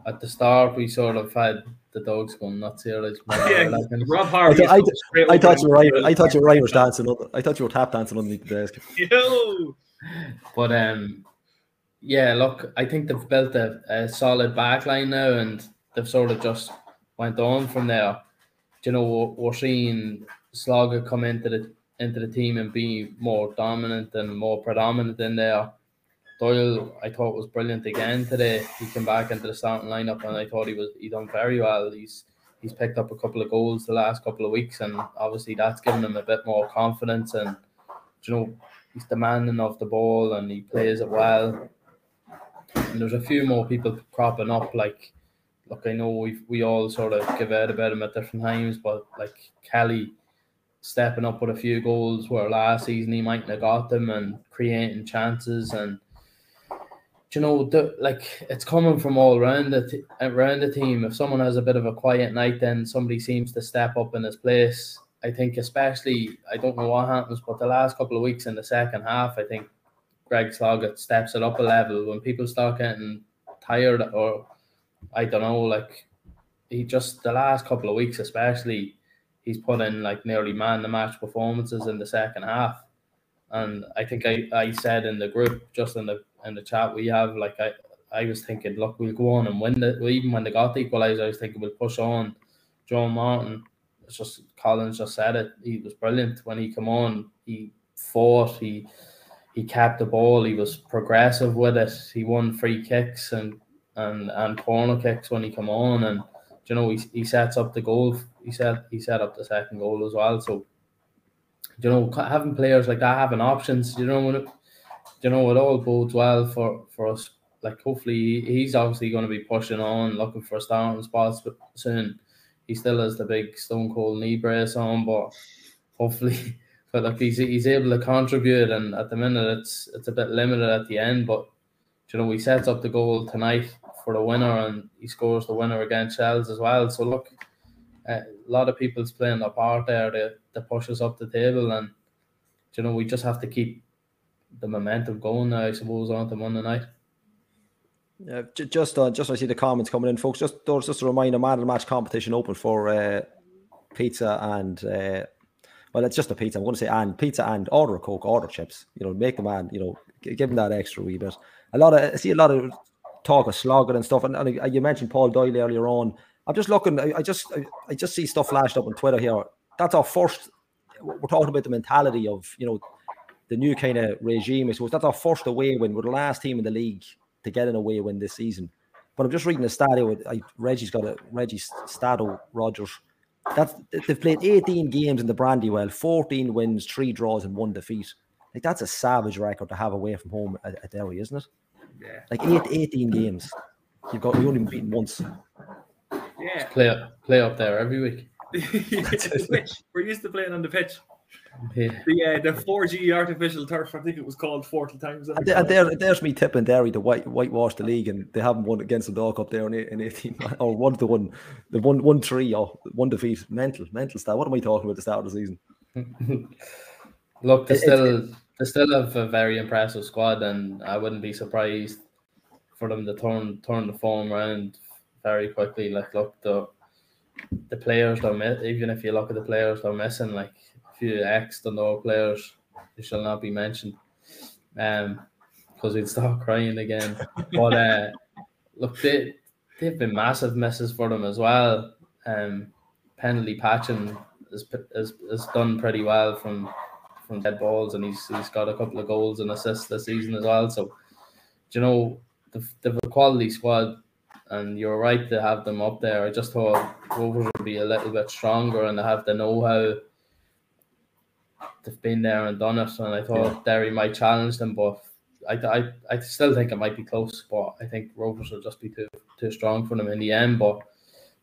at 0.08 0.20
the 0.20 0.28
start 0.28 0.76
we 0.76 0.88
sort 0.88 1.16
of 1.16 1.32
had 1.34 1.64
the 1.96 2.02
dogs 2.02 2.36
going 2.36 2.60
nuts 2.60 2.84
here. 2.84 3.02
Like, 3.02 3.16
yeah, 3.50 3.72
Rob 4.08 4.28
Harvey. 4.28 4.66
I, 4.66 4.76
I, 4.76 4.82
I 5.30 5.38
thought 5.40 5.62
you 5.62 5.70
were 5.70 5.76
right. 5.76 5.94
I 6.04 6.14
thought 6.14 6.34
you 6.34 6.42
were 6.42 6.50
Irish 6.50 6.72
dancing. 6.72 7.08
I 7.34 7.42
thought 7.42 7.58
you 7.58 7.66
were 7.66 7.72
tap 7.72 7.92
dancing 7.92 8.18
underneath 8.20 8.46
the 8.46 8.56
desk. 8.56 8.76
Yo. 8.98 9.76
But 10.56 10.72
um, 10.72 11.26
yeah, 12.02 12.34
look, 12.36 12.72
I 12.78 12.86
think 12.86 13.08
they've 13.08 13.30
built 13.30 13.56
a, 13.56 13.82
a 13.90 14.08
solid 14.08 14.56
backline 14.56 15.08
now, 15.08 15.40
and 15.40 15.68
they've 15.96 16.08
sort 16.08 16.30
of 16.30 16.42
just 16.42 16.72
went 17.18 17.40
on 17.40 17.68
from 17.68 17.88
there 17.88 18.20
you 18.86 18.92
know, 18.92 19.34
we're 19.38 19.54
seeing 19.54 20.26
Sláinte 20.54 21.08
come 21.08 21.24
into 21.24 21.50
the 21.50 21.72
into 22.00 22.20
the 22.20 22.28
team 22.28 22.58
and 22.58 22.74
be 22.74 23.14
more 23.20 23.54
dominant 23.56 24.14
and 24.16 24.38
more 24.38 24.62
predominant 24.62 25.20
in 25.20 25.36
there. 25.36 25.72
Doyle, 26.40 26.98
I 27.02 27.10
thought 27.10 27.36
was 27.36 27.48
brilliant 27.48 27.86
again 27.86 28.26
today. 28.26 28.66
He 28.80 28.88
came 28.88 29.06
back 29.06 29.32
into 29.32 29.48
the 29.48 29.54
starting 29.54 29.90
lineup, 29.90 30.26
and 30.26 30.36
I 30.36 30.48
thought 30.48 30.68
he 30.68 30.74
was 30.74 30.90
he 31.00 31.10
done 31.10 31.30
very 31.32 31.62
well. 31.62 31.92
He's 31.92 32.26
he's 32.62 32.74
picked 32.74 32.98
up 32.98 33.12
a 33.12 33.16
couple 33.16 33.42
of 33.42 33.50
goals 33.50 33.86
the 33.86 33.94
last 33.94 34.24
couple 34.24 34.46
of 34.46 34.52
weeks, 34.52 34.82
and 34.82 35.00
obviously 35.18 35.56
that's 35.56 35.82
given 35.82 36.04
him 36.04 36.18
a 36.18 36.24
bit 36.24 36.42
more 36.46 36.68
confidence. 36.68 37.34
And 37.36 37.56
you 38.24 38.34
know, 38.34 38.58
he's 38.94 39.06
demanding 39.06 39.60
of 39.60 39.80
the 39.80 39.86
ball, 39.86 40.34
and 40.34 40.52
he 40.52 40.62
plays 40.62 41.00
it 41.00 41.10
well. 41.10 41.70
And 42.76 43.00
there's 43.00 43.14
a 43.14 43.22
few 43.22 43.46
more 43.46 43.66
people 43.66 43.98
cropping 44.12 44.52
up, 44.52 44.74
like 44.74 45.14
look, 45.70 45.86
I 45.86 45.94
know 45.94 46.10
we 46.10 46.40
we 46.48 46.64
all 46.64 46.90
sort 46.90 47.14
of 47.14 47.40
give 47.40 47.52
out 47.52 47.72
about 47.72 47.92
him 47.92 48.04
at 48.04 48.14
different 48.14 48.44
times, 48.44 48.78
but 48.78 49.06
like 49.18 49.36
Kelly 49.64 50.14
stepping 50.82 51.26
up 51.26 51.42
with 51.42 51.50
a 51.50 51.60
few 51.60 51.82
goals 51.82 52.30
where 52.30 52.50
last 52.50 52.86
season 52.86 53.12
he 53.12 53.22
mightn't 53.22 53.50
have 53.50 53.62
got 53.62 53.90
them 53.90 54.10
and 54.12 54.38
creating 54.52 55.06
chances 55.06 55.72
and 55.72 56.00
you 57.36 57.42
know 57.42 57.66
the, 57.66 57.96
like 58.00 58.46
it's 58.50 58.66
coming 58.66 59.00
from 59.00 59.18
all 59.18 59.38
around 59.38 59.72
the 59.72 59.88
t- 59.88 60.04
around 60.22 60.62
the 60.62 60.72
team. 60.72 61.04
If 61.04 61.16
someone 61.16 61.40
has 61.40 61.58
a 61.58 61.62
bit 61.62 61.76
of 61.76 61.86
a 61.86 61.94
quiet 61.94 62.34
night, 62.34 62.60
then 62.60 62.86
somebody 62.86 63.20
seems 63.20 63.52
to 63.54 63.62
step 63.62 63.98
up 63.98 64.16
in 64.16 64.24
his 64.24 64.38
place. 64.38 65.00
I 65.24 65.32
think 65.32 65.58
especially 65.58 66.38
I 66.52 66.58
don't 66.58 66.78
know 66.78 66.88
what 66.88 67.08
happens, 67.08 67.42
but 67.46 67.60
the 67.60 67.68
last 67.68 67.98
couple 67.98 68.18
of 68.18 68.24
weeks 68.24 68.46
in 68.46 68.56
the 68.56 68.64
second 68.64 69.04
half, 69.04 69.38
I 69.38 69.44
think 69.44 69.68
Greg 70.28 70.54
Sloggett 70.54 71.00
steps 71.00 71.36
it 71.36 71.44
up 71.44 71.60
a 71.60 71.64
level 71.64 72.06
when 72.06 72.22
people 72.22 72.48
start 72.48 72.78
getting 72.78 73.22
tired 73.62 74.02
or 74.14 74.46
I 75.14 75.26
don't 75.26 75.42
know, 75.42 75.62
like 75.62 76.08
he 76.70 76.84
just 76.84 77.24
the 77.24 77.32
last 77.32 77.66
couple 77.66 77.90
of 77.90 77.96
weeks, 77.96 78.20
especially, 78.20 78.96
he's 79.44 79.58
put 79.58 79.82
in 79.82 80.04
like 80.04 80.26
nearly 80.26 80.54
man 80.54 80.82
the 80.82 80.88
match 80.88 81.20
performances 81.20 81.88
in 81.88 82.00
the 82.00 82.06
second 82.06 82.44
half. 82.44 82.84
And 83.52 83.86
I 83.96 84.04
think 84.04 84.26
I, 84.26 84.44
I 84.54 84.72
said 84.72 85.06
in 85.06 85.20
the 85.20 85.28
group, 85.28 85.72
just 85.74 85.96
in 85.96 86.06
the 86.08 86.24
in 86.46 86.56
the 86.56 86.62
chat 86.62 86.94
we 86.94 87.08
have, 87.08 87.36
like 87.36 87.56
I, 87.60 87.72
I 88.12 88.26
was 88.26 88.44
thinking, 88.44 88.76
look, 88.76 89.00
we'll 89.00 89.14
go 89.14 89.30
on 89.36 89.48
and 89.48 89.60
win 89.60 89.80
the 89.80 90.06
even 90.08 90.32
when 90.32 90.44
they 90.44 90.52
got 90.52 90.74
the 90.74 90.82
equalizer, 90.82 91.24
I 91.24 91.28
was 91.28 91.38
thinking 91.38 91.62
we'll 91.62 91.72
push 91.72 92.00
on. 92.00 92.36
Joe 92.88 93.10
Martin, 93.10 93.64
it's 94.04 94.18
just 94.18 94.44
Collins 94.58 95.00
just 95.00 95.16
said 95.16 95.36
it. 95.36 95.52
He 95.64 95.78
was 95.80 95.94
brilliant 95.94 96.42
when 96.44 96.58
he 96.58 96.74
come 96.74 96.88
on. 96.88 97.30
He 97.46 97.72
fought. 97.96 98.58
He 98.58 98.88
he 99.56 99.64
kept 99.64 100.00
the 100.00 100.06
ball. 100.06 100.44
He 100.44 100.54
was 100.54 100.76
progressive 100.76 101.56
with 101.56 101.78
it. 101.78 101.92
He 102.14 102.24
won 102.24 102.54
free 102.54 102.86
kicks 102.86 103.32
and 103.32 103.60
and 103.96 104.30
and 104.32 104.62
corner 104.62 105.02
kicks 105.02 105.32
when 105.32 105.44
he 105.44 105.50
come 105.50 105.70
on, 105.70 106.04
and 106.04 106.22
you 106.66 106.76
know 106.76 106.90
he, 106.90 106.98
he 107.14 107.24
sets 107.24 107.58
up 107.58 107.74
the 107.74 107.82
goal. 107.82 108.18
He 108.44 108.52
set 108.52 108.86
he 108.92 109.00
set 109.00 109.22
up 109.22 109.36
the 109.36 109.46
second 109.46 109.80
goal 109.80 110.06
as 110.06 110.14
well. 110.14 110.40
So 110.42 110.66
you 111.80 111.90
know 111.90 112.12
having 112.12 112.56
players 112.56 112.88
like 112.88 113.00
that 113.00 113.18
having 113.18 113.42
options, 113.42 113.98
you 113.98 114.06
know 114.06 114.22
when 114.22 114.36
it, 114.36 114.48
you 115.22 115.30
know 115.30 115.50
it 115.52 115.58
all 115.58 115.78
bodes 115.78 116.14
well 116.14 116.48
for 116.48 116.86
for 116.90 117.08
us. 117.08 117.32
Like 117.62 117.82
hopefully 117.82 118.42
he's 118.42 118.76
obviously 118.76 119.10
going 119.10 119.24
to 119.24 119.30
be 119.30 119.40
pushing 119.40 119.80
on, 119.80 120.18
looking 120.18 120.44
for 120.44 120.60
starting 120.60 121.02
spots, 121.02 121.42
soon 121.74 122.20
he 122.68 122.76
still 122.76 123.00
has 123.00 123.18
the 123.18 123.26
big 123.26 123.58
stone 123.58 123.94
cold 123.94 124.20
knee 124.20 124.38
brace 124.38 124.76
on, 124.76 125.06
but 125.06 125.34
hopefully. 126.00 126.58
But 126.92 127.04
like 127.04 127.20
he's, 127.20 127.40
he's 127.40 127.68
able 127.68 127.90
to 127.90 128.00
contribute, 128.00 128.72
and 128.72 128.96
at 128.96 129.10
the 129.10 129.18
minute 129.18 129.58
it's 129.58 129.90
it's 129.94 130.08
a 130.08 130.14
bit 130.14 130.30
limited 130.30 130.70
at 130.70 130.88
the 130.88 130.98
end. 130.98 131.28
But 131.28 131.46
you 132.14 132.18
know 132.18 132.32
he 132.32 132.40
sets 132.40 132.70
up 132.70 132.82
the 132.82 132.88
goal 132.88 133.28
tonight 133.28 133.76
for 134.06 134.14
the 134.14 134.22
winner, 134.22 134.60
and 134.60 134.90
he 134.98 135.06
scores 135.06 135.46
the 135.46 135.54
winner 135.54 135.82
against 135.82 136.16
Shells 136.16 136.50
as 136.50 136.58
well. 136.58 136.90
So 136.90 137.04
look, 137.04 137.28
a 138.08 138.22
lot 138.48 138.70
of 138.70 138.78
people's 138.80 139.12
playing 139.12 139.40
their 139.40 139.50
part 139.50 139.88
there 139.88 140.10
to, 140.10 140.36
to 140.54 140.62
push 140.62 140.90
us 140.90 141.02
up 141.02 141.18
the 141.18 141.30
table, 141.30 141.74
and 141.74 141.90
you 142.76 142.84
know 142.84 142.94
we 142.94 143.04
just 143.04 143.26
have 143.26 143.42
to 143.42 143.48
keep 143.48 143.84
the 144.60 144.68
momentum 144.68 145.20
going. 145.20 145.54
I 145.54 145.72
suppose 145.72 146.10
on 146.10 146.30
to 146.30 146.36
Monday 146.36 146.62
night. 146.62 146.84
Yeah, 148.20 148.44
just 148.54 148.98
uh, 148.98 149.10
just 149.10 149.30
I 149.30 149.36
see 149.36 149.46
the 149.46 149.56
comments 149.56 149.90
coming 149.90 150.10
in, 150.10 150.18
folks. 150.18 150.40
Just 150.40 150.66
just 150.66 151.02
a 151.02 151.06
reminder, 151.06 151.40
man 151.40 151.54
of 151.54 151.60
the 151.60 151.66
match 151.66 151.86
competition 151.86 152.34
open 152.34 152.54
for 152.54 152.88
uh, 152.90 153.22
pizza 153.94 154.40
and 154.42 154.84
uh, 154.86 155.26
well, 155.96 156.04
it's 156.04 156.16
just 156.16 156.32
a 156.32 156.36
pizza. 156.36 156.60
I'm 156.60 156.66
going 156.66 156.76
to 156.76 156.80
say 156.80 156.88
and 156.88 157.18
pizza 157.18 157.46
and 157.48 157.70
order 157.72 157.96
a 157.96 158.00
coke, 158.00 158.26
order 158.26 158.48
chips. 158.48 158.86
You 158.96 159.06
know, 159.06 159.14
make 159.14 159.38
the 159.38 159.44
man. 159.44 159.70
You 159.72 159.80
know, 159.80 160.00
give 160.22 160.50
him 160.50 160.56
that 160.58 160.72
extra 160.72 161.04
wee 161.04 161.18
bit. 161.18 161.36
A 161.74 161.78
lot 161.78 161.94
of 161.94 162.14
I 162.14 162.16
see 162.18 162.32
a 162.32 162.36
lot 162.36 162.52
of 162.52 162.72
talk 163.24 163.48
of 163.48 163.54
Sláinte 163.54 163.96
and 163.96 164.06
stuff. 164.06 164.24
And, 164.24 164.36
and, 164.36 164.74
you 164.74 164.82
mentioned 164.82 165.10
Paul 165.10 165.30
Doyle 165.30 165.58
earlier 165.58 165.88
on. 165.88 166.14
I'm 166.48 166.56
just 166.56 166.70
looking. 166.70 167.00
I, 167.00 167.14
I 167.18 167.22
just 167.22 167.52
I, 167.56 167.66
I, 167.90 167.96
just 167.96 168.14
see 168.14 168.26
stuff 168.26 168.50
flashed 168.50 168.78
up 168.78 168.86
on 168.86 168.94
Twitter 168.94 169.20
here. 169.20 169.44
That's 169.80 169.96
our 169.96 170.04
first. 170.04 170.50
We're 171.02 171.18
talking 171.30 171.50
about 171.50 171.64
the 171.64 171.70
mentality 171.70 172.28
of 172.28 172.56
you 172.58 172.66
know 172.66 172.80
the 173.50 173.58
new 173.58 173.76
kind 173.76 173.98
of 173.98 174.18
regime. 174.22 174.70
I 174.70 174.74
suppose 174.74 174.92
that's 174.92 175.04
our 175.04 175.14
first 175.14 175.48
away 175.48 175.76
win. 175.78 175.94
We're 175.94 176.04
the 176.04 176.10
last 176.10 176.42
team 176.42 176.58
in 176.58 176.64
the 176.64 176.72
league 176.72 177.04
to 177.44 177.52
get 177.52 177.68
an 177.68 177.76
away 177.76 178.00
win 178.02 178.20
this 178.20 178.34
season. 178.34 178.70
But 179.16 179.26
I'm 179.26 179.32
just 179.32 179.46
reading 179.46 179.62
the 179.62 179.70
stat 179.70 180.06
with 180.06 180.28
I, 180.28 180.42
Reggie's 180.58 180.92
got 180.92 181.06
a 181.06 181.16
Reggie 181.32 181.62
Stato 181.86 182.40
Rogers. 182.54 182.92
That's 183.56 183.76
they've 184.08 184.20
played 184.20 184.44
18 184.44 184.90
games 184.90 185.22
in 185.22 185.28
the 185.28 185.34
Brandywell, 185.34 185.90
14 185.90 186.54
wins, 186.54 186.86
three 186.86 187.14
draws, 187.14 187.46
and 187.46 187.56
one 187.56 187.72
defeat. 187.72 188.14
Like 188.54 188.64
that's 188.64 188.82
a 188.82 188.88
savage 188.88 189.38
record 189.38 189.70
to 189.70 189.76
have 189.76 189.94
away 189.94 190.16
from 190.16 190.32
home 190.32 190.58
at, 190.66 190.84
at 190.84 190.92
Derry, 190.92 191.20
isn't 191.20 191.38
it? 191.38 191.46
Yeah. 192.02 192.22
Like 192.32 192.44
eight, 192.72 192.90
18 192.90 193.10
games. 193.12 193.50
You've 194.12 194.22
got 194.22 194.36
you 194.36 194.48
only 194.48 194.60
been 194.60 194.70
beaten 194.70 194.92
once. 194.92 195.22
Yeah. 196.40 196.66
Play 196.72 196.90
up 196.90 197.22
play 197.22 197.42
up 197.42 197.58
there 197.58 197.80
every 197.80 198.02
week. 198.02 198.28
We're 199.94 200.02
used 200.02 200.22
to 200.22 200.30
playing 200.30 200.54
on 200.54 200.62
the 200.62 200.70
pitch. 200.70 200.94
Yeah. 201.76 201.88
The 202.06 202.26
uh, 202.26 202.40
the 202.40 202.62
4G 202.62 203.14
artificial 203.14 203.66
turf, 203.66 203.96
I 203.96 204.00
think 204.00 204.18
it 204.18 204.26
was 204.26 204.36
called 204.36 204.66
40 204.66 204.98
times. 204.98 205.30
And, 205.30 205.48
and 205.48 205.68
there, 205.68 205.96
there's 205.96 206.22
me 206.22 206.34
tipping 206.34 206.64
Derry 206.64 206.92
to 206.92 207.00
white 207.00 207.28
whitewash 207.28 207.76
the 207.76 207.84
league, 207.84 208.08
and 208.08 208.28
they 208.34 208.42
haven't 208.42 208.64
won 208.64 208.82
against 208.82 209.08
the 209.08 209.14
dog 209.14 209.40
up 209.40 209.50
there 209.50 209.68
in, 209.68 209.74
in 209.74 210.02
18 210.02 210.38
or 210.60 210.76
one 210.76 210.96
to 210.98 211.06
one, 211.06 211.32
the 211.72 211.80
one 211.80 212.04
one 212.04 212.22
three 212.22 212.54
or 212.54 212.78
one 212.94 213.10
defeat. 213.10 213.46
Mental, 213.50 213.86
mental 213.92 214.20
style. 214.20 214.38
What 214.38 214.48
am 214.48 214.54
I 214.54 214.60
talking 214.60 214.86
about 214.86 214.92
at 214.92 214.96
the 214.98 215.02
start 215.02 215.26
of 215.26 215.32
the 215.32 215.40
season? 215.40 215.60
Look, 217.44 217.68
they 217.68 217.78
still 217.78 218.28
they 218.60 218.66
still 218.66 218.92
have 218.94 219.16
a 219.16 219.28
very 219.28 219.58
impressive 219.58 220.06
squad, 220.06 220.42
and 220.44 220.84
I 220.84 220.98
wouldn't 220.98 221.22
be 221.22 221.34
surprised 221.34 222.00
for 222.78 222.90
them 222.90 223.06
to 223.06 223.16
turn 223.16 223.62
turn 223.66 223.88
the 223.88 223.94
form 223.94 224.32
around 224.32 224.80
very 225.24 225.50
quickly. 225.50 225.90
Like, 225.90 226.14
look, 226.14 226.36
the 226.42 226.68
the 227.70 227.78
players 227.78 228.22
they're 228.22 228.34
miss, 228.34 228.64
even 228.64 228.90
if 228.90 229.04
you 229.04 229.12
look 229.12 229.30
at 229.30 229.36
the 229.36 229.42
players 229.42 229.82
they're 229.82 229.94
missing, 229.94 230.32
like 230.32 230.54
few 231.06 231.24
ex 231.24 231.62
players, 231.62 232.56
they 232.96 233.04
shall 233.04 233.22
not 233.22 233.42
be 233.42 233.52
mentioned, 233.52 233.94
um, 234.78 235.22
because 235.74 235.94
we'd 235.94 236.10
start 236.10 236.42
crying 236.46 236.78
again. 236.78 237.16
But 237.52 237.74
uh, 237.74 238.08
look, 238.76 239.00
they 239.02 239.36
they've 239.80 240.00
been 240.00 240.14
massive 240.14 240.56
misses 240.56 240.92
for 240.92 241.10
them 241.10 241.24
as 241.24 241.38
well. 241.38 241.94
Um, 242.26 242.68
penalty 243.18 243.56
patching 243.56 244.18
has, 244.52 244.66
has, 244.96 245.14
has 245.30 245.48
done 245.54 245.80
pretty 245.80 246.02
well 246.02 246.36
from 246.36 246.70
from 247.28 247.42
dead 247.42 247.60
balls, 247.60 247.94
and 247.94 248.04
he's 248.04 248.26
he's 248.28 248.50
got 248.50 248.70
a 248.70 248.78
couple 248.78 249.00
of 249.00 249.08
goals 249.08 249.40
and 249.40 249.52
assists 249.52 249.88
this 249.88 250.06
season 250.06 250.36
as 250.36 250.44
well. 250.44 250.70
So, 250.70 250.96
you 251.72 251.82
know, 251.82 252.20
they've, 252.52 252.74
they've 252.82 253.00
a 253.04 253.08
quality 253.08 253.50
squad. 253.50 253.98
and 254.50 254.78
you're 254.80 255.00
right 255.00 255.28
to 255.30 255.42
have 255.42 255.66
them 255.66 255.82
up 255.82 256.02
there. 256.02 256.24
I 256.26 256.32
just 256.32 256.54
thought 256.54 256.96
Rovers 257.18 257.50
would 257.58 257.66
be 257.66 257.78
a 257.78 257.86
little 257.86 258.12
bit 258.12 258.30
stronger 258.30 258.84
and 258.84 258.98
they 258.98 259.04
have 259.04 259.26
the 259.26 259.34
know-how. 259.34 259.96
They've 261.84 262.02
been 262.02 262.22
there 262.22 262.48
and 262.48 262.60
done 262.60 262.80
it, 262.80 263.00
and 263.00 263.14
I 263.14 263.22
thought 263.22 263.54
yeah. 263.54 263.60
Derry 263.66 263.92
might 263.92 264.14
challenge 264.16 264.58
them, 264.58 264.74
but 264.74 265.04
I, 265.48 265.54
I, 265.54 265.90
I 266.10 266.20
still 266.20 266.54
think 266.54 266.72
it 266.72 266.78
might 266.78 266.98
be 266.98 267.04
close. 267.04 267.46
But 267.50 267.76
I 267.80 267.86
think 267.86 268.12
Rovers 268.16 268.52
will 268.52 268.62
just 268.62 268.82
be 268.82 268.90
too 268.90 269.08
too 269.40 269.52
strong 269.52 269.88
for 269.88 269.96
them 269.96 270.08
in 270.08 270.20
the 270.20 270.32
end. 270.32 270.60
But 270.60 270.82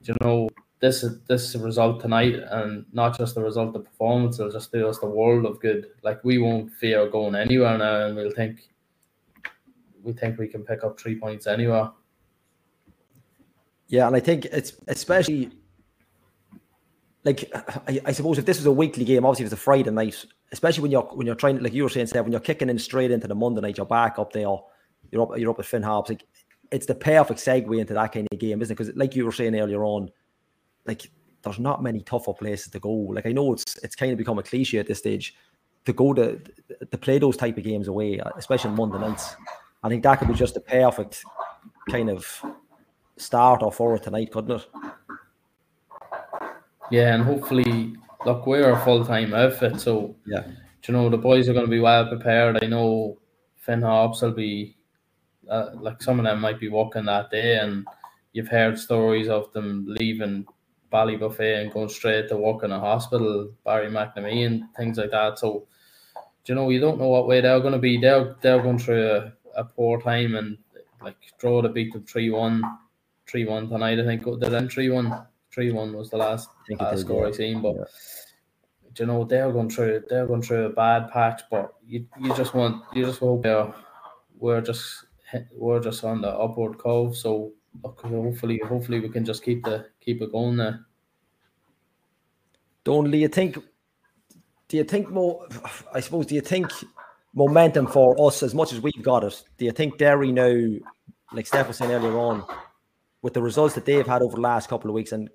you 0.02 0.14
know, 0.20 0.48
this 0.80 1.04
is 1.04 1.20
this 1.28 1.54
result 1.54 2.00
tonight, 2.00 2.34
and 2.50 2.84
not 2.92 3.16
just 3.16 3.34
the 3.34 3.42
result, 3.42 3.72
the 3.72 3.80
performance 3.80 4.38
It'll 4.38 4.50
just 4.50 4.72
do 4.72 4.88
us 4.88 4.98
the 4.98 5.06
world 5.06 5.46
of 5.46 5.60
good. 5.60 5.90
Like 6.02 6.22
we 6.24 6.38
won't 6.38 6.72
fear 6.72 7.08
going 7.08 7.36
anywhere 7.36 7.78
now, 7.78 8.06
and 8.06 8.16
we'll 8.16 8.32
think 8.32 8.68
we 10.02 10.12
think 10.12 10.38
we 10.38 10.48
can 10.48 10.64
pick 10.64 10.82
up 10.82 10.98
three 10.98 11.18
points 11.18 11.46
anywhere. 11.46 11.90
Yeah, 13.88 14.06
and 14.06 14.16
I 14.16 14.20
think 14.20 14.46
it's 14.46 14.72
especially 14.88 15.50
like 17.24 17.50
I, 17.88 18.00
I, 18.06 18.12
suppose 18.12 18.38
if 18.38 18.46
this 18.46 18.58
was 18.58 18.66
a 18.66 18.72
weekly 18.72 19.04
game, 19.04 19.24
obviously 19.24 19.44
it's 19.44 19.54
a 19.54 19.56
Friday 19.56 19.90
night, 19.90 20.24
especially 20.52 20.82
when 20.82 20.90
you're 20.90 21.02
when 21.02 21.26
you're 21.26 21.36
trying 21.36 21.62
like 21.62 21.72
you 21.72 21.82
were 21.82 21.88
saying, 21.88 22.06
Steph, 22.06 22.24
when 22.24 22.32
you're 22.32 22.40
kicking 22.40 22.68
in 22.68 22.78
straight 22.78 23.10
into 23.10 23.28
the 23.28 23.34
Monday 23.34 23.60
night, 23.60 23.76
you're 23.76 23.86
back 23.86 24.18
up 24.18 24.32
there, 24.32 24.42
you're 25.10 25.22
up 25.22 25.38
you're 25.38 25.50
up 25.50 25.58
at 25.58 25.66
Finn 25.66 25.82
Harps. 25.82 26.10
Like 26.10 26.24
it's 26.70 26.86
the 26.86 26.94
perfect 26.94 27.40
segue 27.40 27.78
into 27.78 27.94
that 27.94 28.12
kind 28.12 28.26
of 28.30 28.38
game, 28.38 28.62
isn't 28.62 28.72
it? 28.72 28.76
Because 28.76 28.96
like 28.96 29.14
you 29.14 29.24
were 29.24 29.32
saying 29.32 29.58
earlier 29.58 29.84
on, 29.84 30.10
like 30.86 31.10
there's 31.42 31.58
not 31.58 31.82
many 31.82 32.00
tougher 32.00 32.32
places 32.32 32.70
to 32.72 32.80
go. 32.80 32.90
Like 32.90 33.26
I 33.26 33.32
know 33.32 33.52
it's 33.52 33.76
it's 33.82 33.96
kind 33.96 34.12
of 34.12 34.18
become 34.18 34.38
a 34.38 34.42
cliche 34.42 34.78
at 34.78 34.86
this 34.86 34.98
stage 34.98 35.34
to 35.84 35.92
go 35.92 36.14
to 36.14 36.38
to 36.90 36.98
play 36.98 37.18
those 37.18 37.36
type 37.36 37.58
of 37.58 37.64
games 37.64 37.88
away, 37.88 38.20
uh, 38.20 38.30
especially 38.36 38.70
on 38.70 38.76
Monday 38.76 38.98
nights. 38.98 39.36
I 39.82 39.88
think 39.88 40.02
that 40.04 40.18
could 40.18 40.28
be 40.28 40.34
just 40.34 40.54
the 40.54 40.60
perfect 40.60 41.24
kind 41.90 42.08
of 42.08 42.42
start 43.16 43.62
or 43.62 43.72
for 43.72 43.96
it 43.96 44.04
tonight, 44.04 44.30
couldn't 44.30 44.60
it? 44.60 44.66
Yeah, 46.92 47.14
and 47.14 47.24
hopefully, 47.24 47.96
look, 48.26 48.46
we're 48.46 48.70
a 48.70 48.84
full 48.84 49.02
time 49.02 49.32
outfit, 49.32 49.80
so 49.80 50.14
yeah, 50.26 50.46
you 50.86 50.92
know 50.92 51.08
the 51.08 51.16
boys 51.16 51.48
are 51.48 51.54
going 51.54 51.64
to 51.64 51.70
be 51.70 51.80
well 51.80 52.06
prepared. 52.06 52.62
I 52.62 52.66
know 52.66 53.18
Finn 53.56 53.80
Harps 53.80 54.20
will 54.20 54.32
be 54.32 54.76
uh, 55.48 55.70
like 55.80 56.02
some 56.02 56.18
of 56.18 56.26
them 56.26 56.38
might 56.38 56.60
be 56.60 56.68
walking 56.68 57.06
that 57.06 57.30
day, 57.30 57.56
and 57.56 57.86
you've 58.34 58.48
heard 58.48 58.78
stories 58.78 59.28
of 59.30 59.50
them 59.54 59.86
leaving 59.88 60.44
Ballybofey 60.92 61.62
and 61.62 61.72
going 61.72 61.88
straight 61.88 62.28
to 62.28 62.36
work 62.36 62.62
in 62.62 62.72
a 62.72 62.78
hospital, 62.78 63.50
Barry 63.64 63.88
McNamee 63.90 64.44
and 64.44 64.64
things 64.76 64.98
like 64.98 65.12
that. 65.12 65.38
So, 65.38 65.66
you 66.44 66.54
know, 66.54 66.68
you 66.68 66.78
don't 66.78 66.98
know 66.98 67.08
what 67.08 67.26
way 67.26 67.40
they're 67.40 67.60
going 67.60 67.72
to 67.72 67.78
be. 67.78 67.98
They're 67.98 68.36
they're 68.42 68.62
going 68.62 68.78
through 68.78 69.10
a 69.10 69.32
a 69.56 69.64
poor 69.64 69.98
time 70.00 70.34
and 70.34 70.58
like 71.02 71.16
draw 71.38 71.62
to 71.62 71.70
beat 71.70 71.92
them 71.94 72.04
3 72.04 72.30
1 72.30 72.62
3 73.26 73.44
1 73.46 73.68
tonight. 73.70 73.98
I 73.98 74.04
think 74.04 74.24
they 74.24 74.48
then 74.50 74.68
3 74.68 74.90
1 74.90 75.26
3 75.52 75.72
1 75.72 75.92
was 75.92 76.10
the 76.10 76.16
last, 76.16 76.48
last 76.78 77.00
score 77.00 77.26
I 77.26 77.30
seen. 77.30 77.62
But 77.62 77.76
yeah. 77.76 77.84
you 78.98 79.06
know, 79.06 79.24
they're 79.24 79.52
going 79.52 79.70
through 79.70 80.04
they're 80.08 80.26
going 80.26 80.42
through 80.42 80.66
a 80.66 80.70
bad 80.70 81.10
patch, 81.10 81.42
but 81.50 81.74
you, 81.86 82.06
you 82.20 82.34
just 82.34 82.54
want 82.54 82.82
you 82.94 83.04
just 83.04 83.20
hope 83.20 83.42
they're 83.42 83.72
we're 84.38 84.60
just 84.60 85.04
we're 85.52 85.80
just 85.80 86.04
on 86.04 86.20
the 86.20 86.28
upward 86.28 86.78
curve. 86.78 87.16
So 87.16 87.52
hopefully 87.84 88.60
hopefully 88.66 89.00
we 89.00 89.08
can 89.08 89.24
just 89.24 89.44
keep 89.44 89.64
the 89.64 89.86
keep 90.00 90.22
it 90.22 90.32
going 90.32 90.56
there. 90.56 90.86
Don't 92.84 93.12
you 93.12 93.28
think 93.28 93.58
do 94.68 94.76
you 94.76 94.84
think 94.84 95.10
more 95.10 95.46
I 95.92 96.00
suppose 96.00 96.26
do 96.26 96.34
you 96.34 96.40
think 96.40 96.70
momentum 97.34 97.86
for 97.86 98.14
us 98.26 98.42
as 98.42 98.54
much 98.54 98.72
as 98.72 98.80
we've 98.80 99.02
got 99.02 99.24
it. 99.24 99.42
Do 99.58 99.64
you 99.64 99.72
think 99.72 99.98
Derry 99.98 100.32
now, 100.32 100.54
like 101.32 101.46
Steph 101.46 101.68
was 101.68 101.78
saying 101.78 101.90
earlier 101.90 102.16
on, 102.18 102.44
with 103.22 103.34
the 103.34 103.42
results 103.42 103.74
that 103.74 103.84
they've 103.84 104.06
had 104.06 104.22
over 104.22 104.34
the 104.34 104.40
last 104.40 104.68
couple 104.68 104.90
of 104.90 104.94
weeks 104.94 105.12
and 105.12 105.30